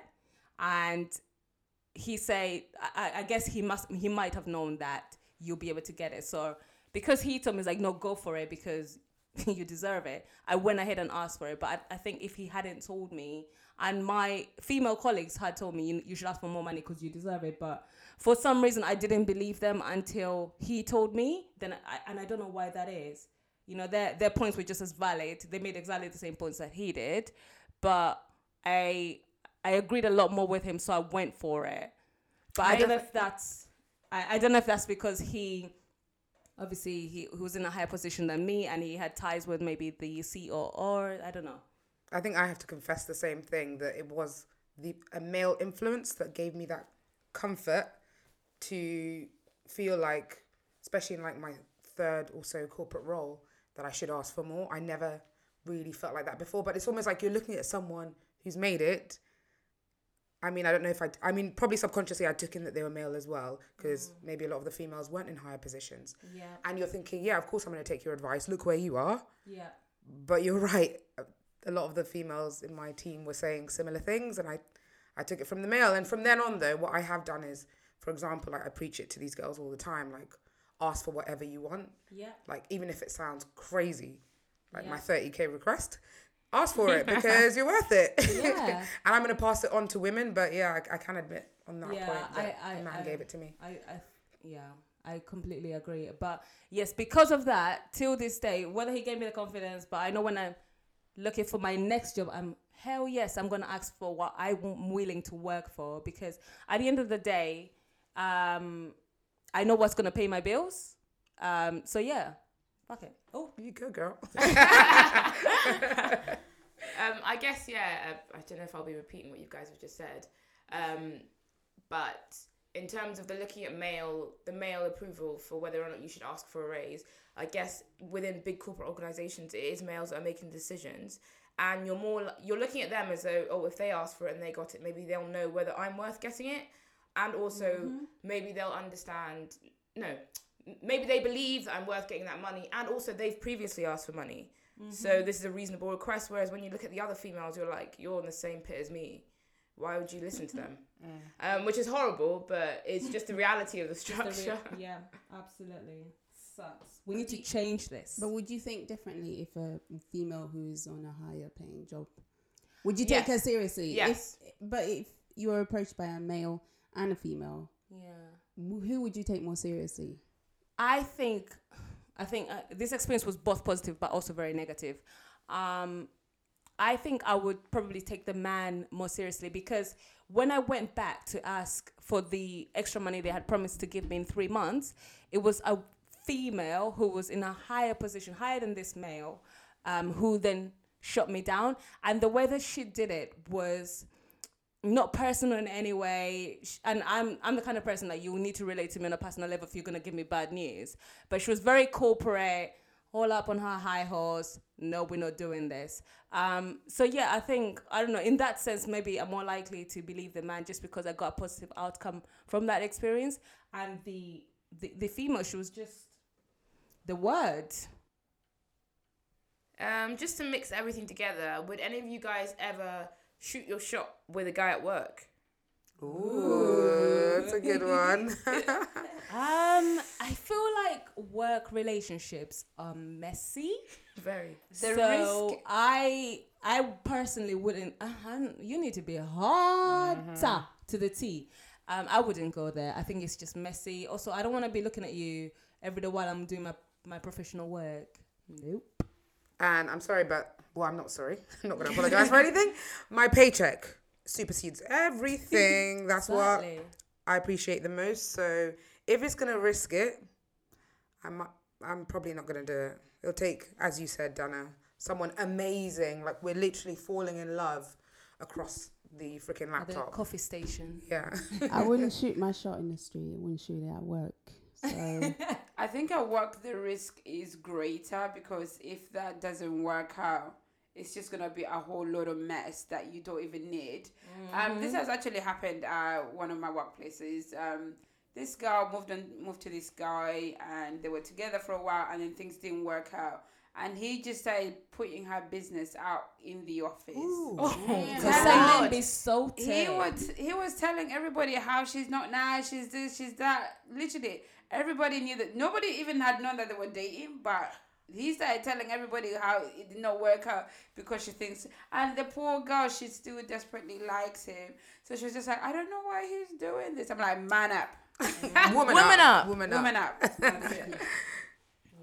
and 0.60 1.08
he 1.96 2.18
said, 2.18 2.64
I, 2.96 3.12
I 3.18 3.24
guess 3.24 3.46
he 3.46 3.62
must 3.62 3.92
he 3.92 4.10
might 4.10 4.34
have 4.34 4.48
known 4.48 4.78
that 4.78 5.16
you'll 5.40 5.58
be 5.58 5.70
able 5.70 5.82
to 5.82 5.92
get 5.92 6.14
it. 6.14 6.24
So 6.24 6.56
because 6.94 7.22
he 7.22 7.40
told 7.40 7.56
me, 7.56 7.60
he's 7.60 7.68
like, 7.68 7.80
no, 7.80 7.94
go 7.94 8.16
for 8.16 8.38
it 8.38 8.50
because 8.50 9.00
you 9.48 9.66
deserve 9.66 10.06
it. 10.06 10.26
I 10.48 10.56
went 10.56 10.80
ahead 10.80 11.00
and 11.00 11.10
asked 11.12 11.40
for 11.40 11.48
it. 11.48 11.60
But 11.60 11.68
I, 11.92 11.96
I 11.96 11.98
think 11.98 12.22
if 12.22 12.36
he 12.36 12.48
hadn't 12.48 12.86
told 12.86 13.12
me, 13.12 13.46
and 13.80 14.06
my 14.06 14.48
female 14.62 14.96
colleagues 14.96 15.36
had 15.36 15.58
told 15.58 15.76
me, 15.76 15.88
you, 15.88 16.02
you 16.06 16.16
should 16.16 16.28
ask 16.28 16.40
for 16.40 16.48
more 16.48 16.64
money 16.64 16.82
because 16.82 17.02
you 17.02 17.10
deserve 17.10 17.44
it. 17.44 17.60
But 17.60 17.86
for 18.18 18.36
some 18.36 18.62
reason, 18.64 18.84
I 18.84 18.96
didn't 18.96 19.26
believe 19.26 19.60
them 19.60 19.82
until 19.86 20.54
he 20.60 20.84
told 20.84 21.16
me. 21.16 21.48
Then 21.60 21.74
I, 21.74 22.10
and 22.10 22.20
I 22.20 22.26
don't 22.26 22.40
know 22.40 22.50
why 22.52 22.70
that 22.70 22.90
is. 22.90 23.28
You 23.66 23.78
know, 23.78 23.88
their 23.88 24.14
their 24.20 24.30
points 24.30 24.58
were 24.58 24.64
just 24.64 24.82
as 24.82 24.92
valid. 24.92 25.46
They 25.50 25.60
made 25.60 25.78
exactly 25.78 26.10
the 26.10 26.18
same 26.18 26.36
points 26.36 26.58
that 26.58 26.74
he 26.74 26.92
did, 26.92 27.32
but 27.80 28.22
I 28.66 29.20
I 29.64 29.72
agreed 29.72 30.04
a 30.04 30.10
lot 30.10 30.34
more 30.34 30.46
with 30.46 30.64
him, 30.64 30.78
so 30.80 30.94
I 30.94 31.00
went 31.00 31.34
for 31.34 31.66
it. 31.66 31.90
But 32.56 32.66
I, 32.66 32.74
I 32.74 32.76
don't 32.76 32.90
know 32.90 32.96
if 32.96 33.14
that's 33.14 33.68
I, 34.12 34.36
I 34.36 34.38
don't 34.38 34.52
know 34.52 34.58
if 34.58 34.66
that's 34.66 34.86
because 34.86 35.20
he 35.20 35.74
obviously 36.60 37.08
he, 37.08 37.28
he 37.32 37.41
was 37.41 37.56
in 37.56 37.66
a 37.66 37.70
higher 37.70 37.88
position 37.88 38.28
than 38.28 38.45
me 38.45 38.68
and 38.68 38.84
he 38.84 38.95
had 38.95 39.16
ties 39.16 39.47
with 39.47 39.62
maybe 39.62 39.91
the 39.91 40.20
CEO 40.20 40.72
or 40.78 41.20
I 41.26 41.32
don't 41.32 41.45
know. 41.45 41.62
I 42.12 42.22
think 42.22 42.36
I 42.36 42.47
have 42.47 42.60
to 42.60 42.68
confess 42.68 43.06
the 43.06 43.16
same 43.16 43.41
thing 43.41 43.78
that 43.80 43.97
it 43.97 44.08
was 44.10 44.45
the 44.78 44.95
a 45.14 45.20
male 45.20 45.58
influence 45.60 46.14
that 46.16 46.34
gave 46.36 46.56
me 46.56 46.66
that 46.68 46.88
comfort 47.34 47.91
to 48.62 49.26
feel 49.68 49.97
like, 49.97 50.43
especially 50.82 51.16
in 51.16 51.24
like 51.24 51.39
my 51.39 51.54
third 51.95 52.32
or 52.34 52.43
so 52.43 52.66
corporate 52.68 53.04
role, 53.04 53.43
that 53.76 53.86
I 53.86 53.91
should 53.91 54.10
ask 54.10 54.34
for 54.34 54.43
more. 54.43 54.72
I 54.72 54.80
never 54.80 55.22
really 55.66 55.91
felt 55.91 56.14
like 56.14 56.26
that 56.26 56.39
before, 56.39 56.64
but 56.64 56.76
it's 56.76 56.88
almost 56.88 57.08
like 57.08 57.22
you're 57.22 57.32
looking 57.32 57.56
at 57.56 57.66
someone 57.66 58.14
who's 58.43 58.58
made 58.58 58.82
it. 58.82 59.20
I 60.44 60.50
mean, 60.50 60.66
I 60.66 60.74
don't 60.74 60.84
know 60.84 60.89
if 60.89 61.02
I, 61.02 61.10
I 61.24 61.32
mean, 61.32 61.52
probably 61.52 61.78
subconsciously 61.78 62.28
I 62.28 62.34
took 62.34 62.58
in 62.58 62.66
that 62.66 62.74
they 62.74 62.84
were 62.84 62.89
male 62.89 63.16
as 63.16 63.28
well, 63.28 63.62
because 63.78 64.10
mm. 64.10 64.26
maybe 64.26 64.44
a 64.44 64.50
lot 64.50 64.58
of 64.58 64.66
the 64.66 64.72
females 64.72 65.10
weren't 65.10 65.30
in 65.30 65.38
higher 65.38 65.58
positions. 65.58 66.16
Yeah. 66.36 66.44
And 66.66 66.78
you're 66.78 66.88
thinking, 66.88 67.24
yeah, 67.24 67.38
of 67.38 67.48
course 67.48 67.66
I'm 67.66 67.72
going 67.72 67.84
to 67.84 67.89
take 67.89 68.04
your 68.04 68.14
advice. 68.14 68.50
Look 68.50 68.66
where 68.66 68.76
you 68.76 68.98
are. 68.98 69.24
Yeah. 69.46 69.70
But 70.28 70.44
you're 70.44 70.60
right. 70.60 70.98
A 71.66 71.72
lot 71.72 71.86
of 71.86 71.96
the 71.96 72.04
females 72.04 72.62
in 72.62 72.76
my 72.76 72.91
team 72.91 73.24
were 73.24 73.34
saying 73.34 73.70
similar 73.70 74.00
things, 74.00 74.38
and 74.38 74.50
I, 74.50 74.60
I 75.16 75.24
took 75.24 75.39
it 75.39 75.48
from 75.48 75.62
the 75.62 75.68
male. 75.70 75.94
And 75.94 76.06
from 76.06 76.24
then 76.24 76.41
on, 76.41 76.60
though, 76.60 76.76
what 76.76 76.94
I 76.94 77.00
have 77.00 77.24
done 77.24 77.46
is, 77.46 77.66
for 78.00 78.12
example, 78.12 78.52
like 78.52 78.66
I 78.66 78.70
preach 78.70 79.00
it 79.00 79.10
to 79.12 79.20
these 79.20 79.36
girls 79.36 79.60
all 79.60 79.72
the 79.72 79.78
time, 79.78 80.12
like 80.12 80.34
ask 80.82 81.06
for 81.06 81.12
whatever 81.12 81.46
you 81.46 81.62
want. 81.62 81.89
Yeah. 82.12 82.34
Like 82.50 82.66
even 82.70 82.89
if 82.89 83.02
it 83.02 83.12
sounds 83.12 83.46
crazy, 83.56 84.20
like 84.74 84.89
my 84.89 84.98
30k 84.98 85.54
request, 85.54 86.00
ask 86.54 86.76
for 86.76 86.89
it 86.95 87.06
because 87.16 87.58
you're 87.58 87.66
worth 87.66 87.91
it. 87.91 88.14
Yeah. 88.41 88.78
and 89.06 89.16
I'm 89.16 89.22
gonna 89.22 89.36
pass 89.36 89.64
it 89.64 89.72
on 89.72 89.88
to 89.89 89.99
women, 89.99 90.34
but 90.34 90.54
yeah, 90.54 90.80
I, 90.91 90.95
I 90.95 90.97
can 90.97 91.18
admit 91.18 91.47
on 91.68 91.80
that 91.82 91.93
Yeah, 91.93 92.06
point 92.08 92.36
that 92.36 92.58
I- 92.64 92.72
I- 92.72 92.74
a 92.76 92.84
man 92.84 92.93
I- 92.99 93.04
gave 93.04 93.22
it 93.22 93.30
to 93.30 93.38
me. 93.38 93.56
I, 93.62 93.68
I 93.70 94.01
yeah, 94.43 94.60
I 95.06 95.22
completely 95.26 95.74
agree. 95.74 96.10
But 96.20 96.43
yes, 96.70 96.93
because 96.93 97.32
of 97.32 97.45
that, 97.45 97.91
till 97.93 98.16
this 98.18 98.39
day, 98.39 98.66
whether 98.66 98.91
he 98.91 99.01
gave 99.01 99.20
me 99.20 99.26
the 99.26 99.32
confidence, 99.32 99.86
but 99.89 99.97
I 99.97 100.12
know 100.12 100.22
when 100.22 100.38
I'm 100.38 100.56
looking 101.18 101.45
for 101.45 101.58
my 101.60 101.76
next 101.76 102.16
job, 102.16 102.30
I'm 102.34 102.56
hell 102.72 103.08
yes, 103.08 103.38
I'm 103.38 103.47
gonna 103.47 103.68
ask 103.70 103.97
for 103.97 104.14
what 104.16 104.34
I'm 104.38 104.89
willing 104.89 105.22
to 105.24 105.36
work 105.36 105.70
for 105.74 106.01
because 106.01 106.38
at 106.68 106.80
the 106.80 106.88
end 106.88 106.99
of 106.99 107.08
the 107.10 107.18
day, 107.18 107.72
um, 108.16 108.93
I 109.54 109.64
know 109.64 109.76
what's 109.76 109.93
gonna 109.93 110.12
pay 110.12 110.28
my 110.28 110.41
bills. 110.41 110.95
Um, 111.41 111.82
so 111.86 111.99
yeah, 111.99 112.34
fuck 112.88 113.04
it. 113.04 113.16
Oh, 113.34 113.52
You 113.58 113.72
go, 113.72 113.90
girl. 113.90 114.18
Um, 117.00 117.20
I 117.24 117.38
guess 117.38 117.66
yeah. 117.68 117.98
Uh, 118.10 118.38
I 118.38 118.42
don't 118.48 118.58
know 118.58 118.66
if 118.66 118.76
I'll 118.76 118.86
be 118.86 118.94
repeating 118.94 119.32
what 119.32 119.40
you 119.40 119.48
guys 119.50 119.70
have 119.70 119.80
just 119.80 119.98
said, 119.98 120.28
um, 120.72 121.14
but 121.90 122.36
in 122.76 122.88
terms 122.88 123.20
of 123.20 123.28
the 123.28 123.36
looking 123.36 123.66
at 123.66 123.78
male, 123.78 124.30
the 124.46 124.52
male 124.52 124.86
approval 124.86 125.38
for 125.38 125.60
whether 125.60 125.84
or 125.84 125.90
not 125.90 126.02
you 126.02 126.10
should 126.10 126.24
ask 126.24 126.48
for 126.50 126.66
a 126.66 126.70
raise, 126.70 127.04
I 127.38 127.46
guess 127.46 127.84
within 128.00 128.42
big 128.44 128.60
corporate 128.60 128.90
organisations, 128.90 129.54
it 129.54 129.60
is 129.60 129.82
males 129.82 130.10
that 130.10 130.20
are 130.20 130.24
making 130.24 130.52
decisions, 130.52 131.20
and 131.60 131.86
you're 131.86 131.98
more 131.98 132.32
you're 132.44 132.60
looking 132.60 132.82
at 132.82 132.90
them 132.90 133.10
as 133.12 133.24
though 133.24 133.46
oh, 133.50 133.66
if 133.66 133.78
they 133.78 133.92
ask 133.92 134.18
for 134.18 134.28
it 134.28 134.36
and 134.36 134.44
they 134.44 134.52
got 134.52 134.76
it, 134.76 134.84
maybe 134.84 135.06
they'll 135.06 135.28
know 135.28 135.50
whether 135.50 135.78
I'm 135.78 135.98
worth 135.98 136.22
getting 136.22 136.48
it, 136.48 136.64
and 137.16 137.34
also 137.36 137.92
maybe 138.24 138.52
they'll 138.52 138.70
understand. 138.70 139.56
No, 139.96 140.16
maybe 140.82 141.05
they 141.05 141.20
believe 141.20 141.66
that 141.66 141.76
I'm 141.76 141.86
worth 141.86 142.07
getting 142.07 142.26
that 142.26 142.41
money, 142.41 142.70
and 142.74 142.88
also 142.88 143.14
they've 143.14 143.39
previously 143.39 143.86
asked 143.86 144.05
for 144.05 144.14
money. 144.14 144.51
So 144.89 145.22
this 145.22 145.39
is 145.39 145.45
a 145.45 145.51
reasonable 145.51 145.89
request. 145.91 146.30
Whereas 146.30 146.51
when 146.51 146.64
you 146.64 146.70
look 146.70 146.84
at 146.84 146.91
the 146.91 146.99
other 146.99 147.16
females, 147.16 147.55
you're 147.55 147.70
like, 147.70 147.95
you're 147.97 148.20
in 148.20 148.26
the 148.26 148.32
same 148.32 148.59
pit 148.59 148.78
as 148.82 148.89
me. 148.91 149.24
Why 149.76 149.97
would 149.97 150.11
you 150.11 150.20
listen 150.22 150.47
to 150.47 150.55
them? 150.55 150.78
Um, 151.41 151.66
which 151.66 151.78
is 151.78 151.86
horrible, 151.86 152.45
but 152.47 152.82
it's 152.86 153.09
just 153.09 153.28
the 153.28 153.36
reality 153.36 153.82
of 153.82 153.89
the 153.89 153.93
Just 153.93 154.07
the 154.07 154.32
structure. 154.32 154.57
re- 154.72 154.84
yeah, 154.84 154.99
absolutely 155.38 156.14
sucks. 156.55 157.01
We 157.05 157.16
need 157.16 157.28
to 157.28 157.41
change 157.41 157.89
this. 157.89 158.18
But 158.18 158.30
would 158.30 158.49
you 158.49 158.57
think 158.57 158.88
differently 158.88 159.41
if 159.41 159.53
a 159.57 159.82
female 160.14 160.49
who's 160.49 160.88
on 160.88 161.05
a 161.05 161.26
higher 161.26 161.49
paying 161.57 161.86
job? 161.89 162.07
Would 162.86 162.97
you 162.99 163.05
take 163.05 163.26
her 163.26 163.38
seriously? 163.38 163.93
Yes. 163.93 164.38
If, 164.41 164.53
but 164.61 164.86
if 164.88 165.07
you 165.36 165.49
were 165.49 165.59
approached 165.59 165.97
by 165.97 166.05
a 166.05 166.22
male 166.22 166.64
and 166.95 167.11
a 167.11 167.16
female, 167.16 167.70
yeah. 167.91 168.07
who 168.55 169.01
would 169.01 169.18
you 169.18 169.24
take 169.24 169.41
more 169.41 169.57
seriously? 169.57 170.20
I 170.78 171.04
think, 171.04 171.56
I 172.18 172.26
think 172.26 172.50
uh, 172.50 172.62
this 172.72 172.92
experience 172.92 173.26
was 173.26 173.38
both 173.38 173.64
positive 173.64 174.00
but 174.00 174.12
also 174.12 174.34
very 174.34 174.54
negative. 174.54 174.98
Um, 175.50 176.08
I 176.80 176.96
think 176.96 177.22
I 177.26 177.36
would 177.36 177.60
probably 177.72 178.02
take 178.02 178.26
the 178.26 178.34
man 178.34 178.88
more 178.90 179.10
seriously 179.10 179.50
because 179.50 179.96
when 180.28 180.52
I 180.52 180.60
went 180.60 180.96
back 180.96 181.26
to 181.28 181.46
ask 181.48 181.92
for 182.02 182.22
the 182.22 182.68
extra 182.74 183.00
money 183.00 183.22
they 183.22 183.30
had 183.30 183.48
promised 183.48 183.80
to 183.82 183.86
give 183.86 184.10
me 184.10 184.16
in 184.16 184.26
three 184.26 184.48
months, 184.48 184.96
it 185.32 185.38
was 185.38 185.62
a 185.66 185.78
female 186.26 186.92
who 186.92 187.10
was 187.10 187.30
in 187.30 187.44
a 187.44 187.54
higher 187.54 187.94
position, 187.94 188.34
higher 188.34 188.60
than 188.60 188.74
this 188.74 188.96
male, 188.96 189.42
um, 189.86 190.14
who 190.14 190.38
then 190.38 190.72
shut 191.02 191.30
me 191.30 191.42
down. 191.42 191.76
And 192.04 192.22
the 192.22 192.30
way 192.30 192.48
that 192.48 192.62
she 192.62 192.84
did 192.84 193.12
it 193.12 193.34
was 193.50 194.06
not 194.84 195.14
personal 195.14 195.58
in 195.58 195.68
any 195.68 195.94
way. 195.94 196.60
And 196.84 197.04
i'm 197.08 197.38
i'm 197.42 197.56
the 197.56 197.62
kind 197.62 197.78
of 197.78 197.84
person 197.84 198.08
that 198.10 198.22
you 198.22 198.38
need 198.38 198.56
to 198.56 198.66
relate 198.66 198.92
to 198.92 199.00
me 199.00 199.06
on 199.06 199.14
a 199.14 199.18
personal 199.18 199.50
level 199.50 199.68
if 199.68 199.74
you're 199.76 199.84
going 199.84 199.98
to 199.98 200.04
give 200.04 200.14
me 200.14 200.24
bad 200.24 200.52
news. 200.52 200.98
But 201.30 201.42
she 201.42 201.50
was 201.50 201.60
very 201.60 201.86
corporate 201.86 202.74
all 203.14 203.32
up 203.32 203.48
on 203.48 203.60
her 203.60 203.78
high 203.78 204.04
horse. 204.04 204.60
No 204.78 205.04
we're 205.04 205.18
not 205.18 205.38
doing 205.38 205.70
this. 205.70 206.02
Um 206.32 206.80
so 206.88 207.04
yeah 207.04 207.30
i 207.32 207.40
think 207.40 207.82
i 207.92 208.02
don't 208.02 208.12
know 208.12 208.20
in 208.20 208.38
that 208.38 208.60
sense 208.60 208.88
maybe 208.88 209.20
i'm 209.20 209.30
more 209.30 209.44
likely 209.44 209.86
to 209.86 210.02
believe 210.02 210.34
the 210.34 210.42
man 210.42 210.66
just 210.66 210.82
because 210.82 211.06
i 211.06 211.14
got 211.14 211.38
a 211.38 211.42
positive 211.42 211.72
outcome 211.78 212.22
from 212.48 212.66
that 212.68 212.84
experience. 212.84 213.40
And 213.74 214.00
the 214.04 214.44
the, 214.80 214.94
the 214.98 215.08
female 215.08 215.44
she 215.44 215.58
was 215.58 215.70
just 215.70 216.10
the 217.06 217.16
word. 217.16 217.74
Um, 219.80 220.18
just 220.18 220.38
to 220.38 220.44
mix 220.44 220.72
everything 220.72 221.08
together, 221.08 221.62
would 221.68 221.80
any 221.80 222.00
of 222.00 222.06
you 222.06 222.20
guys 222.20 222.56
ever 222.60 223.10
shoot 223.44 223.68
your 223.68 223.80
shot 223.80 224.10
with 224.30 224.48
a 224.48 224.52
guy 224.52 224.70
at 224.72 224.84
work? 224.84 225.28
Ooh, 226.02 227.39
that's 227.41 227.54
a 227.54 227.60
good 227.60 227.82
one. 228.04 228.30
um 229.34 230.00
i 230.22 230.30
feel 230.36 230.66
like 230.86 231.06
work 231.32 231.72
relationships 231.72 232.66
are 232.78 232.94
messy 232.94 233.72
Very. 234.18 234.58
The 234.70 234.76
so 234.96 235.48
risk- 235.50 235.64
I 235.66 236.41
I 236.64 236.84
personally 237.04 237.56
wouldn't. 237.56 237.94
Uh, 238.00 238.10
I'm- 238.28 238.56
you 238.60 238.80
need 238.80 238.94
to 238.94 239.02
be 239.02 239.18
hard 239.18 240.20
to 240.88 240.98
the 240.98 241.10
T. 241.10 241.50
Um, 241.89 242.06
I 242.10 242.22
wouldn't 242.22 242.54
go 242.56 242.72
there. 242.72 242.94
I 242.96 243.04
think 243.04 243.22
it's 243.24 243.36
just 243.36 243.56
messy. 243.58 244.08
Also, 244.08 244.32
I 244.32 244.41
don't 244.44 244.54
want 244.54 244.64
to 244.66 244.72
be 244.72 244.82
looking 244.82 245.04
at 245.04 245.14
you 245.14 245.52
every 245.82 246.02
day 246.02 246.08
while 246.08 246.30
I'm 246.30 246.46
doing 246.46 246.64
my 246.64 246.74
my 247.06 247.20
professional 247.20 247.68
work. 247.68 248.08
Nope. 248.48 248.86
and 249.60 249.89
I'm 249.89 250.00
sorry, 250.00 250.24
but 250.24 250.56
well, 250.76 250.88
I'm 250.88 250.98
not 250.98 251.12
sorry. 251.12 251.38
I'm 251.64 251.70
not 251.70 251.80
gonna 251.80 251.92
apologize 251.92 252.30
for 252.30 252.40
anything. 252.40 252.74
My 253.10 253.28
paycheck 253.28 253.86
supersedes 254.26 254.82
everything. 254.90 256.08
That's 256.12 256.30
what 256.30 256.64
I 257.28 257.38
appreciate 257.38 257.84
the 257.84 257.90
most. 257.90 258.34
So 258.34 258.72
if 259.08 259.24
it's 259.24 259.36
gonna 259.36 259.60
risk 259.60 259.94
it, 259.94 260.24
I'm 261.24 261.44
I'm 261.86 262.06
probably 262.06 262.34
not 262.34 262.46
gonna 262.46 262.64
do 262.66 262.78
it. 262.78 262.98
It'll 263.22 263.34
take, 263.34 263.66
as 263.80 264.00
you 264.02 264.08
said, 264.08 264.34
Dana, 264.36 264.68
someone 264.98 265.32
amazing. 265.38 266.24
Like 266.24 266.42
we're 266.44 266.56
literally 266.56 266.96
falling 266.96 267.38
in 267.38 267.56
love 267.56 267.96
across 268.40 268.90
the 269.18 269.40
freaking 269.40 269.72
At 269.74 269.88
the 269.88 269.94
laptop. 269.94 270.12
coffee 270.12 270.38
station. 270.40 271.02
yeah. 271.10 271.30
I 271.72 271.84
wouldn't 271.84 272.12
shoot 272.20 272.38
my 272.38 272.52
shot 272.52 272.80
in 272.80 272.90
the 272.90 272.98
street. 272.98 273.34
I 273.36 273.40
wouldn't 273.40 273.62
shoot 273.62 273.84
it 273.84 273.96
at 273.96 274.02
work. 274.04 274.34
So 274.76 275.34
I 275.78 275.88
think 275.88 276.12
at 276.12 276.28
work 276.28 276.62
the 276.62 276.76
risk 276.76 277.22
is 277.24 277.56
greater 277.56 278.30
because 278.34 278.80
if 278.82 279.12
that 279.14 279.40
doesn't 279.40 279.82
work 279.84 280.16
out, 280.18 280.56
it's 280.96 281.14
just 281.14 281.32
gonna 281.32 281.50
be 281.50 281.64
a 281.64 281.70
whole 281.70 282.06
lot 282.08 282.28
of 282.28 282.38
mess 282.38 282.84
that 282.84 283.12
you 283.14 283.22
don't 283.22 283.44
even 283.44 283.70
need. 283.70 284.10
Um, 284.54 284.80
this 284.82 284.94
has 284.94 285.10
actually 285.10 285.39
happened 285.39 285.84
at 285.86 286.34
one 286.34 286.52
of 286.52 286.60
my 286.60 286.70
workplaces. 286.70 287.54
Um, 287.58 287.94
this 288.36 288.56
girl 288.56 288.89
moved 288.91 289.12
on, 289.12 289.24
moved 289.44 289.62
to 289.62 289.70
this 289.70 289.89
guy, 289.89 290.56
and 290.72 291.02
they 291.02 291.10
were 291.10 291.22
together 291.22 291.60
for 291.60 291.74
a 291.74 291.84
while, 291.84 292.08
and 292.12 292.22
then 292.22 292.34
things 292.34 292.58
didn't 292.58 292.84
work 292.84 293.12
out. 293.14 293.44
And 293.76 293.98
he 293.98 294.22
just 294.22 294.41
started 294.41 294.76
putting 294.91 295.26
her 295.26 295.44
business 295.50 295.96
out 295.96 296.26
in 296.44 296.64
the 296.66 296.82
office. 296.84 297.16
Because 297.16 298.24
Yeah. 298.24 298.80
some 298.80 298.89
be 298.89 299.02
so 299.02 299.52
He 299.58 299.89
was 299.89 300.32
he 300.38 300.54
was 300.54 300.76
telling 300.76 301.12
everybody 301.12 301.56
how 301.56 301.84
she's 301.86 302.08
not 302.10 302.30
nice, 302.32 302.70
she's 302.70 302.89
this, 302.91 303.18
she's 303.18 303.34
that. 303.38 303.80
Literally, 303.91 304.44
everybody 304.70 305.20
knew 305.22 305.38
that. 305.38 305.56
Nobody 305.56 305.88
even 305.88 306.20
had 306.20 306.39
known 306.39 306.58
that 306.58 306.70
they 306.70 306.76
were 306.76 306.86
dating, 306.91 307.39
but 307.44 307.74
he 308.08 308.34
started 308.34 308.64
telling 308.64 308.91
everybody 308.91 309.30
how 309.39 309.62
it 309.78 309.89
did 309.89 309.99
not 309.99 310.22
work 310.22 310.45
out 310.47 310.68
because 310.95 311.24
she 311.24 311.32
thinks. 311.32 311.68
And 311.91 312.18
the 312.18 312.26
poor 312.26 312.62
girl, 312.62 312.89
she 312.89 313.08
still 313.08 313.41
desperately 313.47 313.99
likes 314.08 314.45
him. 314.45 314.74
So 315.04 315.16
she 315.16 315.26
was 315.26 315.34
just 315.34 315.47
like, 315.47 315.64
I 315.64 315.72
don't 315.72 315.89
know 315.89 316.01
why 316.04 316.28
he's 316.28 316.60
doing 316.60 316.95
this. 316.95 317.10
I'm 317.10 317.18
like, 317.18 317.41
man 317.41 317.72
up, 317.72 317.89
Woman, 318.74 318.95
Woman 318.95 319.20
up. 319.20 319.47
Woman 319.47 319.74
up. 319.74 319.80
woman 319.80 319.95
up. 319.95 320.24